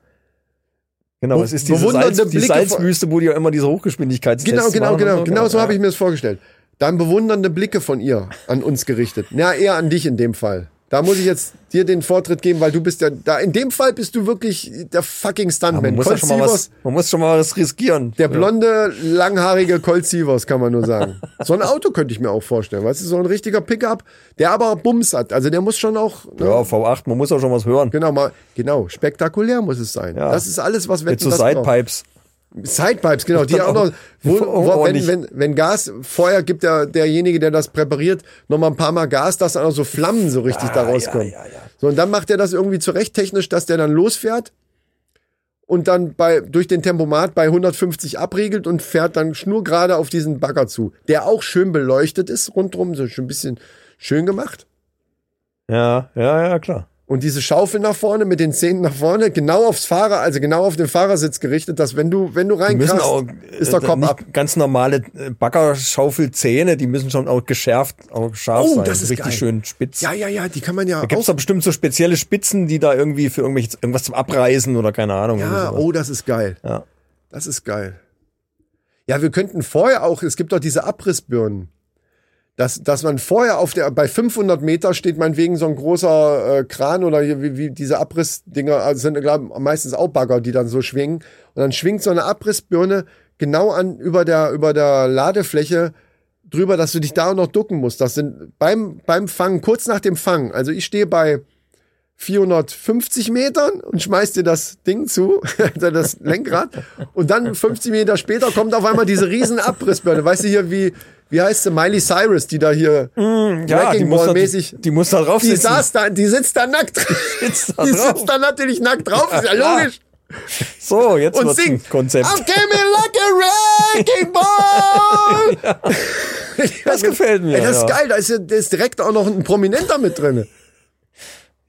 Genau, 1.19 1.41
es 1.41 1.51
ist 1.51 1.67
diese 1.67 1.89
Salz, 1.89 2.29
die 2.29 2.39
Salzwüste, 2.39 3.09
wo 3.09 3.19
die 3.19 3.25
ja 3.25 3.33
immer 3.33 3.49
diese 3.49 3.67
Hochgeschwindigkeitstests 3.67 4.71
Genau, 4.71 4.95
genau, 4.95 4.97
genau. 4.97 5.17
so. 5.17 5.23
Genau 5.23 5.47
so 5.47 5.59
habe 5.59 5.73
ich 5.73 5.79
mir 5.79 5.87
das 5.87 5.95
vorgestellt. 5.95 6.39
Dann 6.77 6.99
bewundernde 6.99 7.49
Blicke 7.49 7.81
von 7.81 7.99
ihr 7.99 8.29
an 8.47 8.61
uns 8.61 8.85
gerichtet. 8.85 9.27
Ja, 9.31 9.51
eher 9.51 9.75
an 9.75 9.89
dich 9.89 10.05
in 10.05 10.15
dem 10.15 10.35
Fall. 10.35 10.69
Da 10.89 11.01
muss 11.01 11.17
ich 11.17 11.25
jetzt 11.25 11.51
dir 11.73 11.83
den 11.83 12.01
Vortritt 12.01 12.41
geben, 12.41 12.61
weil 12.61 12.71
du 12.71 12.79
bist 12.79 13.01
ja 13.01 13.09
da. 13.09 13.39
In 13.39 13.51
dem 13.51 13.71
Fall 13.71 13.91
bist 13.91 14.15
du 14.15 14.25
wirklich 14.25 14.71
der 14.93 15.03
fucking 15.03 15.51
Stuntman. 15.51 15.83
man, 15.83 15.95
muss 15.95 16.05
ja 16.05 16.15
schon 16.15 16.29
mal 16.29 16.35
Sievers, 16.35 16.53
was, 16.53 16.69
man 16.83 16.93
muss 16.93 17.09
schon 17.09 17.19
mal 17.19 17.37
was 17.37 17.57
riskieren. 17.57 18.13
der 18.17 18.29
blonde, 18.29 18.93
langhaarige 19.03 19.81
Colt 19.81 20.05
Sievers, 20.05 20.47
kann 20.47 20.61
man 20.61 20.71
nur 20.71 20.85
sagen. 20.85 21.19
So 21.43 21.53
ein 21.53 21.61
Auto 21.61 21.91
könnte 21.91 22.13
ich 22.13 22.19
mir 22.19 22.31
auch 22.31 22.41
vorstellen. 22.41 22.83
Weißt 22.83 23.01
du, 23.01 23.05
so 23.05 23.17
ein 23.17 23.25
richtiger 23.25 23.61
Pickup, 23.61 24.03
der 24.39 24.51
aber 24.51 24.75
Bums 24.75 25.13
hat. 25.13 25.31
Also 25.31 25.49
der 25.49 25.61
muss 25.61 25.77
schon 25.77 25.95
auch. 25.95 26.25
Ne? 26.25 26.45
Ja, 26.45 26.61
V8, 26.61 27.03
man 27.05 27.17
muss 27.17 27.31
auch 27.31 27.39
schon 27.39 27.51
was 27.51 27.65
hören. 27.65 27.89
Genau, 27.91 28.11
mal, 28.11 28.31
genau, 28.55 28.87
spektakulär 28.87 29.61
muss 29.61 29.77
es 29.79 29.93
sein. 29.93 30.15
Ja. 30.15 30.31
Das 30.31 30.47
ist 30.47 30.57
alles, 30.57 30.89
was 30.89 31.03
Mit 31.03 31.13
Wetten, 31.13 31.23
so 31.25 31.29
das 31.29 31.39
braucht. 31.53 32.03
Sidepipes. 32.63 33.25
Genau, 33.25 33.45
die 33.45 33.61
auch 33.61 33.73
noch, 33.73 33.91
wo, 34.21 34.39
wo, 34.39 34.83
wenn, 34.85 35.07
wenn, 35.07 35.27
wenn 35.31 35.55
Gas, 35.55 35.91
vorher 36.01 36.43
gibt 36.43 36.63
der, 36.63 36.85
derjenige, 36.85 37.39
der 37.39 37.51
das 37.51 37.67
präpariert, 37.69 38.23
noch 38.47 38.57
mal 38.57 38.67
ein 38.67 38.75
paar 38.75 38.91
Mal 38.91 39.05
Gas, 39.07 39.37
dass 39.37 39.53
dann 39.53 39.65
auch 39.65 39.71
so 39.71 39.83
Flammen 39.83 40.29
so 40.29 40.41
richtig 40.41 40.69
da 40.69 40.83
rauskommen. 40.83 41.31
ja, 41.31 41.45
ja. 41.45 41.61
So, 41.79 41.87
und 41.87 41.95
dann 41.97 42.09
macht 42.09 42.29
er 42.29 42.37
das 42.37 42.53
irgendwie 42.53 42.79
zurecht 42.79 43.13
technisch, 43.13 43.49
dass 43.49 43.65
der 43.65 43.77
dann 43.77 43.91
losfährt 43.91 44.51
und 45.67 45.87
dann 45.87 46.15
bei, 46.15 46.39
durch 46.39 46.67
den 46.67 46.81
Tempomat 46.81 47.35
bei 47.35 47.43
150 47.43 48.17
abriegelt 48.17 48.65
und 48.65 48.81
fährt 48.81 49.15
dann 49.15 49.35
schnurgerade 49.35 49.97
auf 49.97 50.09
diesen 50.09 50.39
Bagger 50.39 50.67
zu, 50.67 50.93
der 51.07 51.25
auch 51.25 51.43
schön 51.43 51.71
beleuchtet 51.71 52.29
ist 52.29 52.55
rundrum, 52.55 52.95
so 52.95 53.03
ein 53.03 53.27
bisschen 53.27 53.59
schön 53.97 54.25
gemacht. 54.25 54.65
Ja, 55.69 56.09
ja, 56.15 56.47
ja, 56.47 56.59
klar. 56.59 56.87
Und 57.09 57.23
diese 57.23 57.41
Schaufel 57.41 57.79
nach 57.79 57.95
vorne 57.95 58.25
mit 58.25 58.41
den 58.41 58.51
Zähnen 58.51 58.81
nach 58.81 58.93
vorne, 58.93 59.31
genau 59.31 59.65
aufs 59.65 59.85
Fahrer, 59.85 60.19
also 60.19 60.41
genau 60.41 60.65
auf 60.65 60.75
den 60.75 60.89
Fahrersitz 60.89 61.39
gerichtet, 61.39 61.79
dass 61.79 61.95
wenn 61.95 62.11
du, 62.11 62.35
wenn 62.35 62.49
du 62.49 62.55
reinkrast, 62.55 63.01
auch 63.01 63.23
ist 63.57 63.71
der 63.71 63.81
äh, 63.81 63.85
Kopf 63.85 64.03
ab. 64.03 64.25
ganz 64.33 64.57
normale 64.57 64.97
äh, 65.17 65.29
Baggerschaufelzähne, 65.29 66.75
die 66.75 66.85
müssen 66.85 67.09
schon 67.09 67.29
auch 67.29 67.45
geschärft, 67.45 67.95
auch 68.11 68.35
scharf 68.35 68.65
Oh, 68.69 68.75
sein. 68.75 68.83
das 68.83 69.01
ist 69.01 69.09
richtig 69.09 69.27
geil. 69.27 69.37
schön 69.37 69.63
spitz. 69.63 70.01
Ja, 70.01 70.11
ja, 70.11 70.27
ja, 70.27 70.49
die 70.49 70.59
kann 70.59 70.75
man 70.75 70.85
ja 70.87 70.99
Da 70.99 71.05
gibt's 71.07 71.27
da 71.27 71.33
bestimmt 71.33 71.63
so 71.63 71.71
spezielle 71.71 72.17
Spitzen, 72.17 72.67
die 72.67 72.77
da 72.77 72.93
irgendwie 72.93 73.29
für 73.29 73.39
irgendwelche, 73.39 73.77
irgendwas 73.81 74.03
zum 74.03 74.13
Abreißen 74.13 74.75
oder 74.75 74.91
keine 74.91 75.13
Ahnung. 75.13 75.39
Ja, 75.39 75.71
oh, 75.71 75.93
das 75.93 76.09
ist 76.09 76.25
geil. 76.25 76.57
Ja. 76.61 76.83
Das 77.29 77.47
ist 77.47 77.63
geil. 77.63 77.97
Ja, 79.07 79.21
wir 79.21 79.29
könnten 79.31 79.63
vorher 79.63 80.03
auch, 80.03 80.23
es 80.23 80.35
gibt 80.35 80.51
doch 80.51 80.59
diese 80.59 80.83
Abrissbirnen. 80.83 81.69
Dass, 82.57 82.81
dass 82.81 83.03
man 83.03 83.19
vorher 83.19 83.59
auf 83.59 83.73
der, 83.73 83.91
bei 83.91 84.07
500 84.07 84.61
Meter 84.63 84.95
steht 84.95 85.17
meinetwegen 85.17 85.57
so 85.57 85.67
ein 85.67 85.75
großer 85.75 86.57
äh, 86.57 86.63
Kran 86.63 87.03
oder 87.03 87.21
wie, 87.21 87.55
wie 87.55 87.69
diese 87.69 87.99
Abrissdinger, 87.99 88.77
also 88.77 88.99
sind 88.99 89.21
glaub, 89.21 89.59
meistens 89.59 89.93
auch 89.93 90.07
Bagger, 90.07 90.41
die 90.41 90.51
dann 90.51 90.67
so 90.67 90.81
schwingen. 90.81 91.17
Und 91.53 91.61
dann 91.61 91.71
schwingt 91.71 92.01
so 92.01 92.09
eine 92.09 92.23
Abrissbirne 92.23 93.05
genau 93.37 93.69
an, 93.69 93.99
über 93.99 94.25
der, 94.25 94.51
über 94.51 94.73
der 94.73 95.07
Ladefläche 95.07 95.93
drüber, 96.49 96.77
dass 96.77 96.91
du 96.91 96.99
dich 96.99 97.13
da 97.13 97.33
noch 97.33 97.47
ducken 97.47 97.77
musst. 97.77 98.01
Das 98.01 98.15
sind 98.15 98.57
beim, 98.57 99.01
beim 99.05 99.27
Fangen, 99.27 99.61
kurz 99.61 99.85
nach 99.87 99.99
dem 99.99 100.15
Fangen, 100.15 100.51
also 100.51 100.71
ich 100.71 100.85
stehe 100.85 101.05
bei 101.05 101.41
450 102.19 103.29
Metern 103.29 103.79
und 103.81 104.01
schmeiß 104.01 104.33
dir 104.33 104.43
das 104.43 104.81
Ding 104.81 105.07
zu, 105.07 105.41
also 105.75 105.91
das 105.91 106.19
Lenkrad. 106.19 106.69
Und 107.13 107.29
dann 107.29 107.53
50 107.53 107.91
Meter 107.91 108.17
später 108.17 108.49
kommt 108.51 108.73
auf 108.73 108.83
einmal 108.85 109.05
diese 109.05 109.29
riesen 109.29 109.59
Abrissbirne. 109.59 110.25
Weißt 110.25 110.43
du 110.43 110.47
hier, 110.47 110.71
wie, 110.71 110.93
wie 111.29 111.41
heißt 111.41 111.63
sie? 111.63 111.71
Miley 111.71 111.99
Cyrus, 111.99 112.47
die 112.47 112.59
da 112.59 112.71
hier 112.71 113.09
ja 113.15 113.65
die, 113.65 113.73
Wrecking 113.73 114.07
muss 114.09 114.19
Ball 114.19 114.27
da, 114.27 114.33
mäßig. 114.33 114.71
die, 114.71 114.81
die 114.81 114.91
muss 114.91 115.09
da 115.09 115.21
drauf 115.21 115.41
Die 115.41 115.47
sitzen. 115.49 115.61
saß 115.63 115.91
da, 115.91 116.09
die 116.09 116.25
sitzt 116.27 116.55
da 116.55 116.67
nackt. 116.67 116.97
Sitzt 117.39 117.73
da 117.77 117.83
die 117.85 117.91
drauf. 117.91 118.07
sitzt 118.17 118.29
da 118.29 118.37
natürlich 118.37 118.79
nackt 118.79 119.07
drauf, 119.07 119.31
ist 119.33 119.43
ja 119.43 119.53
Ja. 119.55 119.77
logisch. 119.79 119.99
So, 120.79 121.15
jetzt 121.17 121.39
Und 121.39 121.55
singt. 121.55 121.85
ein 121.85 121.89
Konzept. 121.89 122.25
I'm 122.25 122.35
coming 122.45 122.85
like 122.93 123.15
a 123.23 123.29
wrecking 123.95 124.33
ball. 125.63 125.79
Das 126.85 127.01
gefällt 127.01 127.43
mir, 127.43 127.55
Ey, 127.57 127.61
das 127.61 127.77
ist 127.77 127.89
ja. 127.89 127.97
geil, 127.97 128.07
da 128.09 128.15
ist, 128.15 128.29
ja, 128.29 128.37
da 128.37 128.55
ist 128.55 128.71
direkt 128.73 128.99
auch 128.99 129.11
noch 129.11 129.25
ein 129.27 129.43
Prominenter 129.43 129.97
mit 129.97 130.17
drin. 130.19 130.47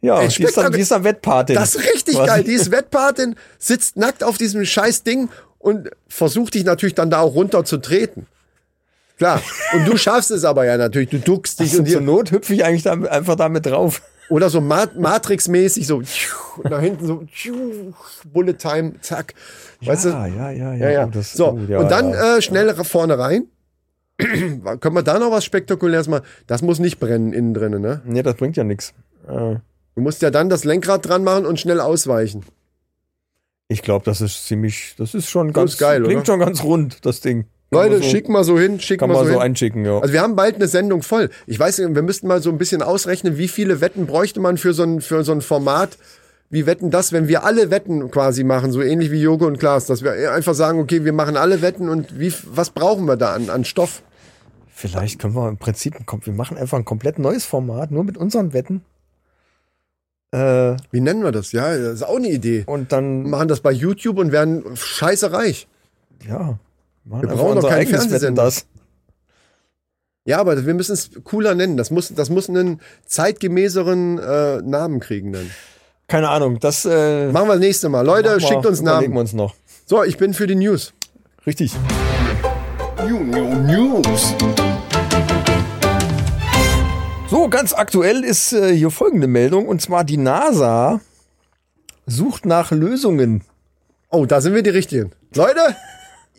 Ja, 0.00 0.20
Ey, 0.20 0.28
die 0.28 0.42
ist, 0.44 0.56
dann, 0.56 0.72
die 0.72 0.80
ist 0.80 0.90
dann 0.90 1.04
Wettpatin. 1.04 1.54
Das 1.56 1.74
ist 1.74 1.84
richtig 1.94 2.14
Quasi. 2.16 2.26
geil. 2.28 2.44
Die 2.44 2.52
ist 2.52 2.70
Wettpatin, 2.70 3.36
sitzt 3.59 3.96
nackt 3.96 4.24
auf 4.24 4.38
diesem 4.38 4.64
scheiß 4.64 5.02
Ding 5.02 5.28
und 5.59 5.90
versucht 6.09 6.54
dich 6.54 6.64
natürlich 6.64 6.94
dann 6.94 7.11
da 7.11 7.20
auch 7.20 7.34
runter 7.34 7.64
zu 7.64 7.78
treten. 7.78 8.26
Klar. 9.18 9.42
Und 9.74 9.86
du 9.86 9.96
schaffst 9.96 10.30
es 10.30 10.44
aber 10.44 10.64
ja 10.64 10.76
natürlich. 10.76 11.10
Du 11.10 11.18
duckst 11.18 11.60
dich 11.60 11.74
Und 11.74 11.80
und 11.80 11.90
zur 11.90 12.00
Not 12.00 12.30
hüpfe 12.30 12.54
ich 12.54 12.64
eigentlich 12.64 12.84
da, 12.84 12.92
einfach 12.92 13.36
damit 13.36 13.66
drauf. 13.66 14.00
oder 14.30 14.48
so 14.48 14.60
Ma 14.60 14.86
Matrix-mäßig 14.96 15.86
so 15.86 16.02
nach 16.64 16.80
hinten 16.80 17.06
so 17.06 17.24
Bullet 18.32 18.54
Time, 18.54 18.94
zack. 19.00 19.34
Weißt 19.82 20.06
du? 20.06 20.08
ja, 20.10 20.26
ja, 20.26 20.50
ja, 20.52 20.74
Ja, 20.74 20.90
ja. 20.90 21.10
Oh, 21.12 21.20
so, 21.20 21.48
oh, 21.52 21.58
ja, 21.68 21.78
und 21.80 21.90
dann 21.90 22.10
ja. 22.10 22.36
äh, 22.36 22.42
schnell 22.42 22.74
vorne 22.84 23.18
rein. 23.18 23.46
Können 24.18 24.94
wir 24.94 25.02
da 25.02 25.18
noch 25.18 25.30
was 25.30 25.44
Spektakuläres 25.44 26.08
machen? 26.08 26.24
Das 26.46 26.62
muss 26.62 26.78
nicht 26.78 26.98
brennen 26.98 27.32
innen 27.32 27.54
drinnen, 27.54 27.82
ne? 27.82 28.02
Nee, 28.04 28.22
das 28.22 28.34
bringt 28.34 28.56
ja 28.56 28.64
nichts. 28.64 28.94
Äh, 29.28 29.56
Du 29.98 30.02
musst 30.04 30.22
ja 30.22 30.30
dann 30.30 30.48
das 30.48 30.62
Lenkrad 30.62 31.08
dran 31.08 31.24
machen 31.24 31.44
und 31.44 31.58
schnell 31.58 31.80
ausweichen. 31.80 32.44
Ich 33.66 33.82
glaube, 33.82 34.04
das 34.04 34.20
ist 34.20 34.46
ziemlich, 34.46 34.94
das 34.96 35.12
ist 35.12 35.28
schon 35.28 35.52
ganz 35.52 35.72
ist 35.72 35.78
geil, 35.80 36.04
klingt 36.04 36.18
oder? 36.20 36.26
schon 36.26 36.38
ganz 36.38 36.62
rund, 36.62 37.04
das 37.04 37.20
Ding. 37.20 37.46
Leute, 37.70 37.98
so, 37.98 38.04
schick 38.04 38.28
mal 38.28 38.44
so 38.44 38.58
hin, 38.58 38.80
schick 38.80 39.00
kann 39.00 39.08
mal 39.10 39.16
man 39.16 39.24
so 39.26 39.32
so 39.32 39.38
hin. 39.38 39.42
einschicken, 39.42 39.84
ja. 39.84 39.98
Also 39.98 40.12
wir 40.12 40.22
haben 40.22 40.36
bald 40.36 40.54
eine 40.54 40.68
Sendung 40.68 41.02
voll. 41.02 41.28
Ich 41.46 41.58
weiß, 41.58 41.78
nicht, 41.78 41.94
wir 41.94 42.02
müssten 42.02 42.26
mal 42.26 42.40
so 42.40 42.50
ein 42.50 42.56
bisschen 42.58 42.80
ausrechnen, 42.82 43.36
wie 43.36 43.48
viele 43.48 43.80
Wetten 43.80 44.06
bräuchte 44.06 44.40
man 44.40 44.56
für 44.56 44.72
so 44.72 44.84
ein, 44.84 45.00
für 45.00 45.22
so 45.22 45.32
ein 45.32 45.42
Format. 45.42 45.98
Wie 46.50 46.64
wetten 46.64 46.90
das, 46.90 47.12
wenn 47.12 47.28
wir 47.28 47.44
alle 47.44 47.70
Wetten 47.70 48.10
quasi 48.10 48.42
machen, 48.42 48.72
so 48.72 48.80
ähnlich 48.80 49.10
wie 49.10 49.20
Jogo 49.20 49.46
und 49.46 49.58
Klaas, 49.58 49.84
dass 49.84 50.02
wir 50.02 50.32
einfach 50.32 50.54
sagen, 50.54 50.80
okay, 50.80 51.04
wir 51.04 51.12
machen 51.12 51.36
alle 51.36 51.60
Wetten 51.60 51.90
und 51.90 52.18
wie, 52.18 52.32
was 52.46 52.70
brauchen 52.70 53.04
wir 53.04 53.16
da 53.16 53.34
an, 53.34 53.50
an 53.50 53.66
Stoff? 53.66 54.02
Vielleicht 54.68 55.18
können 55.20 55.34
wir 55.34 55.46
im 55.46 55.58
Prinzip, 55.58 55.94
wir 56.22 56.32
machen 56.32 56.56
einfach 56.56 56.78
ein 56.78 56.86
komplett 56.86 57.18
neues 57.18 57.44
Format, 57.44 57.90
nur 57.90 58.02
mit 58.04 58.16
unseren 58.16 58.54
Wetten. 58.54 58.80
Äh, 60.30 60.76
Wie 60.90 61.00
nennen 61.00 61.22
wir 61.22 61.32
das? 61.32 61.52
Ja, 61.52 61.76
das 61.76 61.94
ist 61.94 62.02
auch 62.02 62.16
eine 62.16 62.28
Idee. 62.30 62.64
und 62.66 62.92
dann, 62.92 63.28
machen 63.28 63.48
das 63.48 63.60
bei 63.60 63.72
YouTube 63.72 64.18
und 64.18 64.32
werden 64.32 64.64
scheiße 64.74 65.32
reich. 65.32 65.68
ja, 66.26 66.58
machen 67.09 67.22
Wir 67.22 67.30
einfach 67.30 67.44
brauchen 67.44 67.61
doch 67.61 67.68
keinen 67.68 67.80
Wetten, 67.88 67.98
Fernsehsender. 67.98 68.44
das. 68.44 68.66
Ja, 70.24 70.38
aber 70.40 70.66
wir 70.66 70.74
müssen 70.74 70.92
es 70.92 71.11
cooler 71.24 71.54
nennen. 71.54 71.76
Das 71.76 71.90
muss, 71.90 72.12
das 72.14 72.28
muss 72.28 72.48
einen 72.48 72.80
zeitgemäßeren 73.06 74.18
äh, 74.18 74.56
Namen 74.62 75.00
kriegen 75.00 75.32
dann. 75.32 75.50
Keine 76.06 76.28
Ahnung, 76.28 76.59
das 76.61 76.84
äh, 76.84 77.32
Machen 77.32 77.48
wir 77.48 77.54
das 77.54 77.61
nächste 77.61 77.88
Mal. 77.88 78.04
Leute, 78.04 78.34
wir, 78.34 78.40
schickt 78.40 78.66
uns 78.66 78.80
überlegen 78.80 79.02
wir 79.02 79.09
Namen. 79.09 79.16
uns 79.18 79.32
noch. 79.32 79.54
So, 79.86 80.02
ich 80.04 80.18
bin 80.18 80.34
für 80.34 80.46
die 80.46 80.54
News. 80.54 80.92
Richtig. 81.46 81.72
News. 83.06 84.34
So, 87.30 87.48
ganz 87.48 87.72
aktuell 87.72 88.24
ist 88.24 88.52
äh, 88.52 88.74
hier 88.74 88.90
folgende 88.90 89.26
Meldung, 89.28 89.66
und 89.68 89.80
zwar 89.80 90.04
die 90.04 90.16
NASA 90.16 91.00
sucht 92.06 92.46
nach 92.46 92.70
Lösungen. 92.70 93.44
Oh, 94.11 94.24
da 94.26 94.40
sind 94.40 94.54
wir 94.54 94.62
die 94.62 94.70
Richtigen. 94.70 95.12
Leute, 95.34 95.61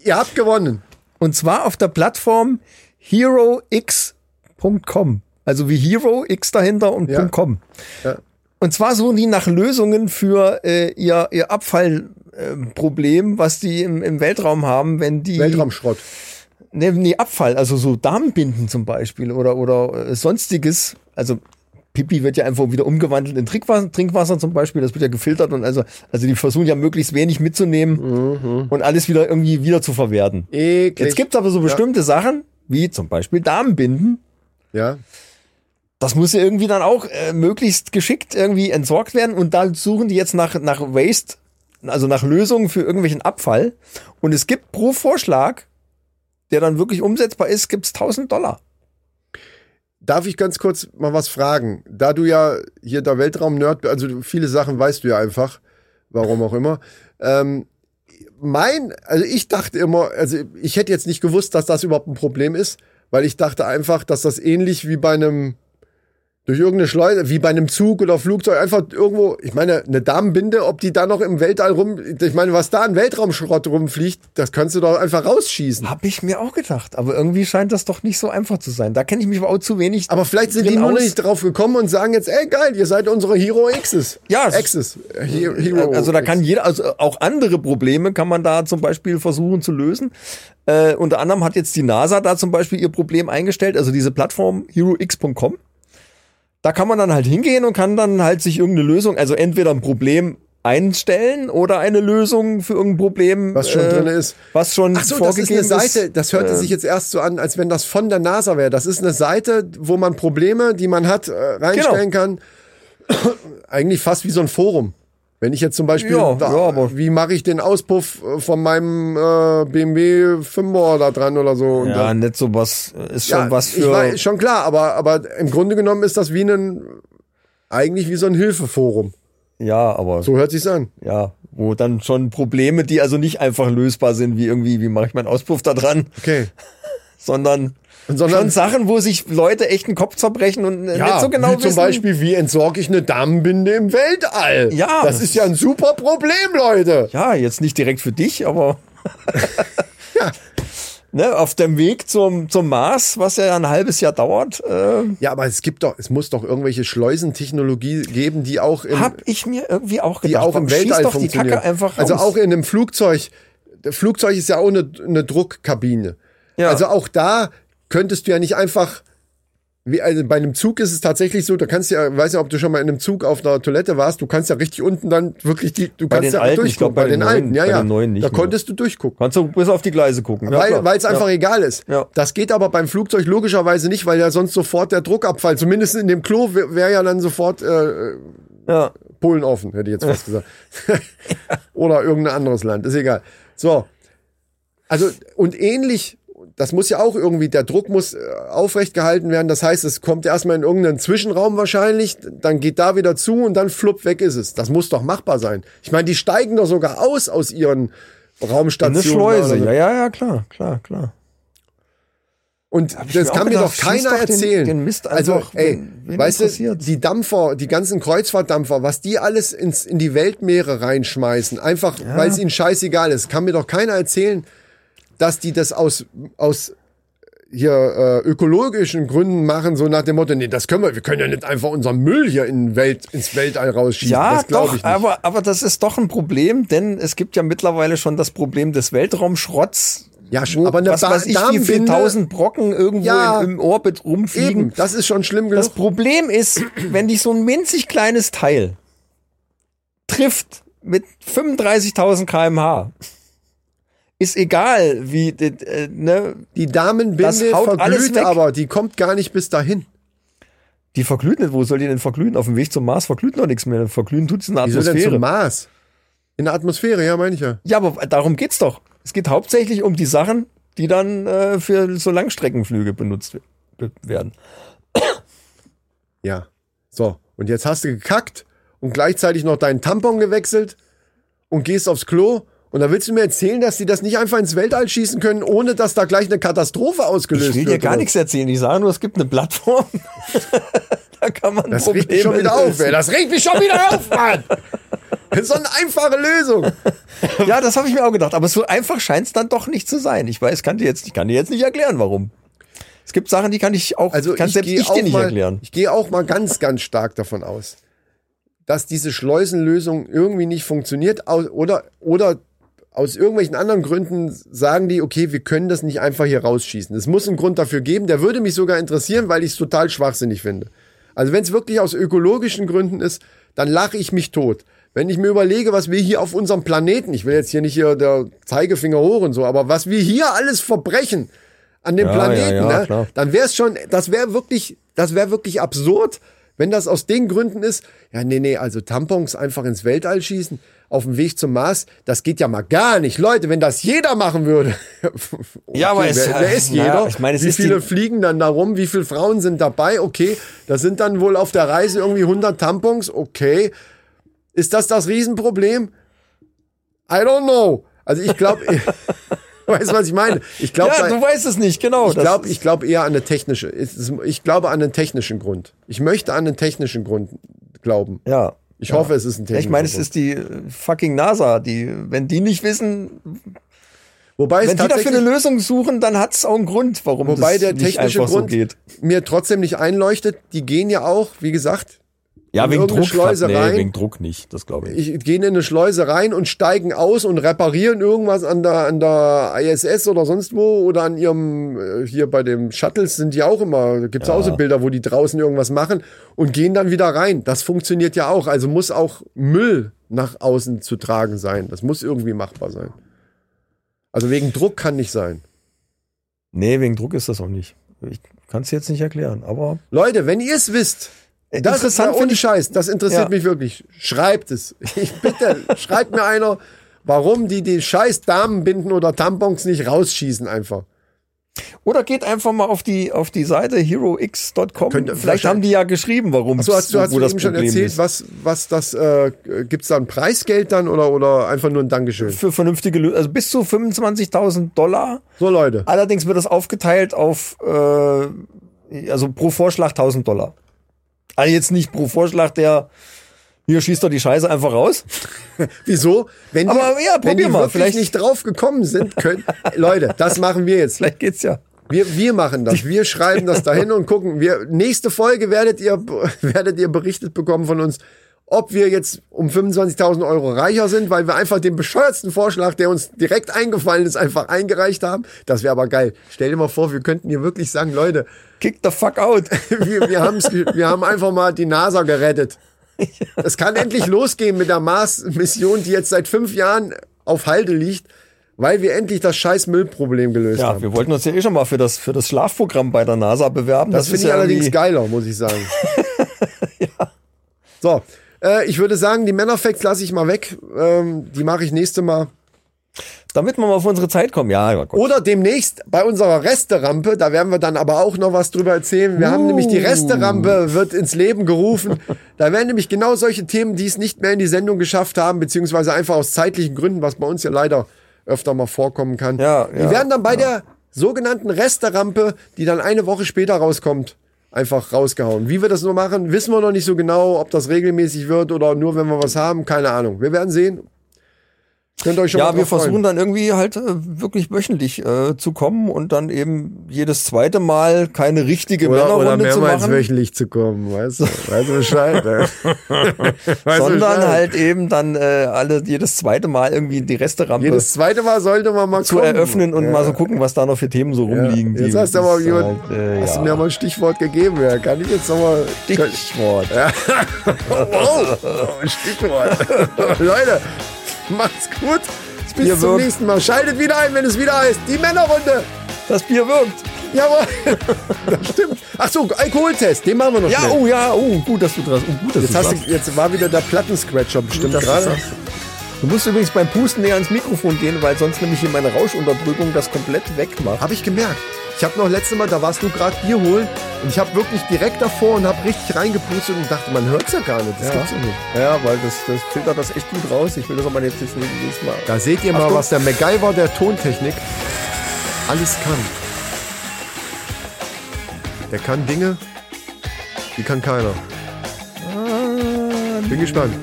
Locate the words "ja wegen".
382.52-382.88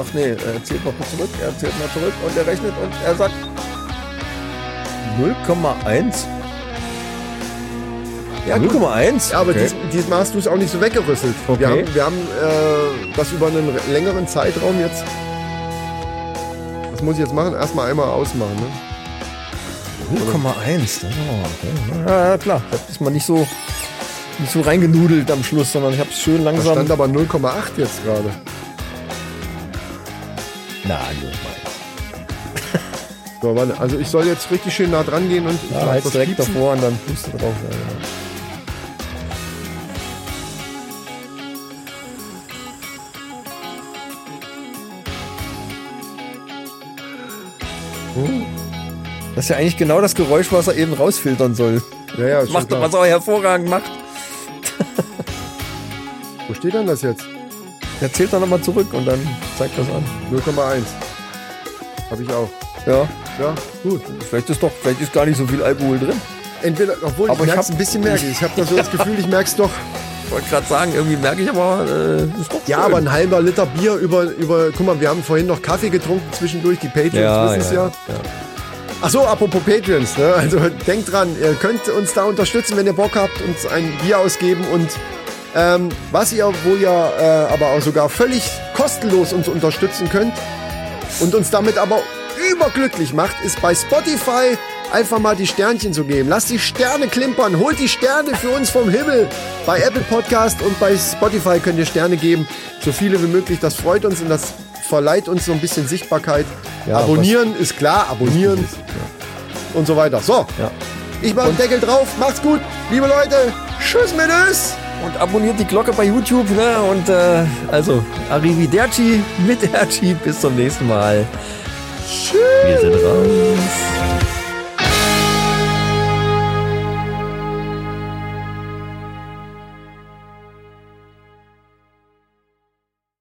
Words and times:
Ach 0.00 0.04
nee, 0.14 0.30
er 0.30 0.62
zählt 0.64 0.84
noch 0.84 0.96
mal 0.96 1.06
zurück, 1.08 1.30
er 1.42 1.58
zählt 1.58 1.76
mal 1.80 1.88
zurück 1.92 2.12
und 2.24 2.36
er 2.36 2.46
rechnet 2.46 2.72
und 2.80 2.92
er 3.04 3.14
sagt 3.16 3.34
0,1. 5.18 6.26
Ja, 8.46 8.58
gut. 8.58 8.72
0,1? 8.72 9.32
Ja, 9.32 9.40
aber 9.40 9.50
okay. 9.52 9.60
dies, 9.62 9.74
diesmal 9.92 10.20
hast 10.20 10.34
du 10.34 10.38
es 10.38 10.46
auch 10.46 10.56
nicht 10.56 10.70
so 10.70 10.80
weggerüsselt. 10.80 11.34
Okay. 11.48 11.60
Wir 11.60 11.68
haben, 11.68 11.94
wir 11.94 12.04
haben 12.04 12.16
äh, 12.16 13.16
das 13.16 13.32
über 13.32 13.46
einen 13.46 13.70
längeren 13.90 14.28
Zeitraum 14.28 14.78
jetzt. 14.80 15.02
Was 16.92 17.00
muss 17.02 17.14
ich 17.14 17.20
jetzt 17.20 17.32
machen? 17.32 17.54
Erstmal 17.54 17.90
einmal 17.90 18.08
ausmachen. 18.08 18.54
Ne? 18.56 18.66
0,1. 20.20 21.04
Oh, 21.04 21.44
okay. 21.46 22.06
Ja, 22.06 22.28
ja, 22.30 22.38
klar. 22.38 22.60
Ich 22.68 22.72
habe 22.78 22.82
diesmal 22.88 23.12
nicht 23.12 23.24
so, 23.24 23.46
nicht 24.38 24.52
so 24.52 24.60
reingenudelt 24.60 25.30
am 25.30 25.42
Schluss, 25.42 25.72
sondern 25.72 25.94
ich 25.94 25.98
habe 26.00 26.10
es 26.10 26.18
schön 26.20 26.44
Da 26.44 26.50
langsam. 26.50 26.72
stand 26.74 26.90
aber 26.90 27.06
0,8 27.06 27.52
jetzt 27.78 28.04
gerade. 28.04 28.30
Na, 30.84 30.96
0,1. 30.96 31.00
So. 33.40 33.54
Also 33.78 33.98
ich 33.98 34.08
soll 34.08 34.26
jetzt 34.26 34.50
richtig 34.50 34.74
schön 34.74 34.90
nah 34.90 35.02
dran 35.02 35.28
gehen 35.28 35.46
und 35.46 35.58
ich 35.62 35.70
Ja, 35.70 35.86
halt 35.86 36.04
das 36.04 36.12
direkt 36.12 36.38
davor 36.38 36.72
und 36.72 36.82
dann 36.82 36.96
puste 37.06 37.30
drauf. 37.30 37.40
Ja, 37.62 37.70
genau. 37.70 38.23
Das 49.44 49.50
ist 49.50 49.56
ja 49.56 49.60
eigentlich 49.60 49.76
genau 49.76 50.00
das 50.00 50.14
Geräusch, 50.14 50.46
was 50.52 50.68
er 50.68 50.74
eben 50.76 50.94
rausfiltern 50.94 51.54
soll. 51.54 51.82
Ja, 52.16 52.26
ja, 52.26 52.44
Macht 52.50 52.72
doch, 52.72 52.80
was 52.80 52.94
er 52.94 53.04
hervorragend 53.04 53.68
macht. 53.68 53.90
Wo 56.48 56.54
steht 56.54 56.72
denn 56.72 56.86
das 56.86 57.02
jetzt? 57.02 57.24
Er 58.00 58.10
zählt 58.10 58.32
dann 58.32 58.40
nochmal 58.40 58.62
zurück 58.62 58.86
und 58.94 59.04
dann 59.06 59.20
zeigt 59.58 59.76
das 59.78 59.86
an. 59.90 60.02
0,1. 60.32 60.82
Habe 62.10 62.22
ich 62.22 62.30
auch. 62.32 62.48
Ja, 62.86 63.06
Ja, 63.38 63.54
gut. 63.82 64.00
vielleicht 64.30 64.48
ist 64.48 64.62
doch, 64.62 64.70
vielleicht 64.80 65.02
ist 65.02 65.12
gar 65.12 65.26
nicht 65.26 65.36
so 65.36 65.46
viel 65.46 65.62
Alkohol 65.62 65.98
drin. 65.98 66.18
Entweder, 66.62 66.94
obwohl 67.02 67.28
Aber 67.28 67.40
ich 67.40 67.48
ich 67.50 67.54
merk's 67.54 67.68
hab- 67.68 67.74
ein 67.74 67.78
bisschen 67.78 68.02
merke. 68.02 68.24
Ich 68.26 68.42
habe 68.42 68.52
da 68.56 68.64
so 68.64 68.76
das 68.78 68.90
Gefühl, 68.90 69.18
ich 69.18 69.26
merk's 69.26 69.54
doch. 69.56 69.68
Ich 70.24 70.32
wollte 70.32 70.48
gerade 70.48 70.66
sagen, 70.66 70.92
irgendwie 70.94 71.16
merke 71.16 71.42
ich 71.42 71.50
aber, 71.50 71.84
äh, 71.86 72.40
ist 72.40 72.50
doch 72.50 72.66
Ja, 72.66 72.76
schön. 72.78 72.84
aber 72.86 72.96
ein 72.96 73.12
halber 73.12 73.42
Liter 73.42 73.66
Bier 73.66 73.96
über, 73.96 74.22
über, 74.22 74.70
guck 74.74 74.86
mal, 74.86 74.98
wir 74.98 75.10
haben 75.10 75.22
vorhin 75.22 75.46
noch 75.48 75.60
Kaffee 75.60 75.90
getrunken 75.90 76.32
zwischendurch, 76.32 76.78
die 76.78 76.88
Patreons 76.88 77.14
ja, 77.14 77.50
wissen 77.50 77.60
es 77.60 77.70
ja, 77.72 77.74
ja. 77.84 77.92
ja. 78.08 78.14
Ach 79.02 79.10
so, 79.10 79.26
apropos 79.26 79.62
Patreons, 79.62 80.16
ne? 80.16 80.32
also 80.34 80.58
denkt 80.86 81.12
dran, 81.12 81.28
ihr 81.40 81.54
könnt 81.54 81.88
uns 81.88 82.14
da 82.14 82.24
unterstützen, 82.24 82.76
wenn 82.76 82.86
ihr 82.86 82.94
Bock 82.94 83.16
habt, 83.16 83.40
uns 83.42 83.66
ein 83.66 83.92
Bier 84.02 84.18
ausgeben 84.18 84.64
und 84.72 84.88
Ähm, 85.56 85.88
was 86.10 86.32
ihr, 86.32 86.52
wo 86.64 86.74
ihr 86.74 86.88
äh, 86.88 87.52
aber 87.54 87.68
auch 87.68 87.80
sogar 87.80 88.08
völlig 88.08 88.42
kostenlos 88.74 89.32
uns 89.32 89.46
unterstützen 89.46 90.08
könnt 90.08 90.32
und 91.20 91.32
uns 91.32 91.48
damit 91.50 91.78
aber 91.78 92.02
überglücklich 92.50 93.12
macht, 93.12 93.36
ist 93.44 93.62
bei 93.62 93.72
Spotify 93.72 94.58
einfach 94.92 95.20
mal 95.20 95.36
die 95.36 95.46
Sternchen 95.46 95.92
zu 95.92 96.02
geben. 96.02 96.28
Lasst 96.28 96.50
die 96.50 96.58
Sterne 96.58 97.06
klimpern, 97.06 97.60
holt 97.60 97.78
die 97.78 97.86
Sterne 97.88 98.34
für 98.34 98.50
uns 98.50 98.68
vom 98.70 98.88
Himmel. 98.90 99.28
Bei 99.64 99.78
Apple 99.78 100.02
Podcast 100.10 100.60
und 100.60 100.76
bei 100.80 100.96
Spotify 100.96 101.60
könnt 101.60 101.78
ihr 101.78 101.86
Sterne 101.86 102.16
geben, 102.16 102.48
so 102.84 102.90
viele 102.90 103.22
wie 103.22 103.28
möglich. 103.28 103.60
Das 103.60 103.76
freut 103.76 104.04
uns 104.04 104.20
und 104.22 104.30
das 104.30 104.54
verleiht 104.84 105.28
uns 105.28 105.46
so 105.46 105.52
ein 105.52 105.60
bisschen 105.60 105.86
Sichtbarkeit. 105.88 106.46
Ja, 106.86 106.98
abonnieren 106.98 107.56
ist 107.56 107.76
klar, 107.76 108.08
abonnieren 108.10 108.66
und 109.74 109.86
so 109.86 109.96
weiter. 109.96 110.20
So, 110.20 110.46
Ja. 110.58 110.70
ich 111.22 111.34
mache 111.34 111.48
den 111.48 111.56
Deckel 111.56 111.80
drauf. 111.80 112.06
Macht's 112.18 112.40
gut, 112.42 112.60
liebe 112.90 113.06
Leute. 113.06 113.52
Tschüss 113.80 114.14
mit 114.14 114.28
es. 114.50 114.74
Und 115.04 115.20
abonniert 115.20 115.58
die 115.58 115.64
Glocke 115.66 115.92
bei 115.92 116.04
YouTube. 116.04 116.48
Ne? 116.50 116.76
Und 116.90 117.08
äh, 117.10 117.44
also, 117.70 118.02
Arrivederci 118.30 119.22
mit 119.46 119.74
Erci. 119.74 120.14
Bis 120.24 120.40
zum 120.40 120.54
nächsten 120.56 120.86
Mal. 120.88 121.26
Wir 122.66 122.78
sind 122.80 122.94
raus. 122.94 124.03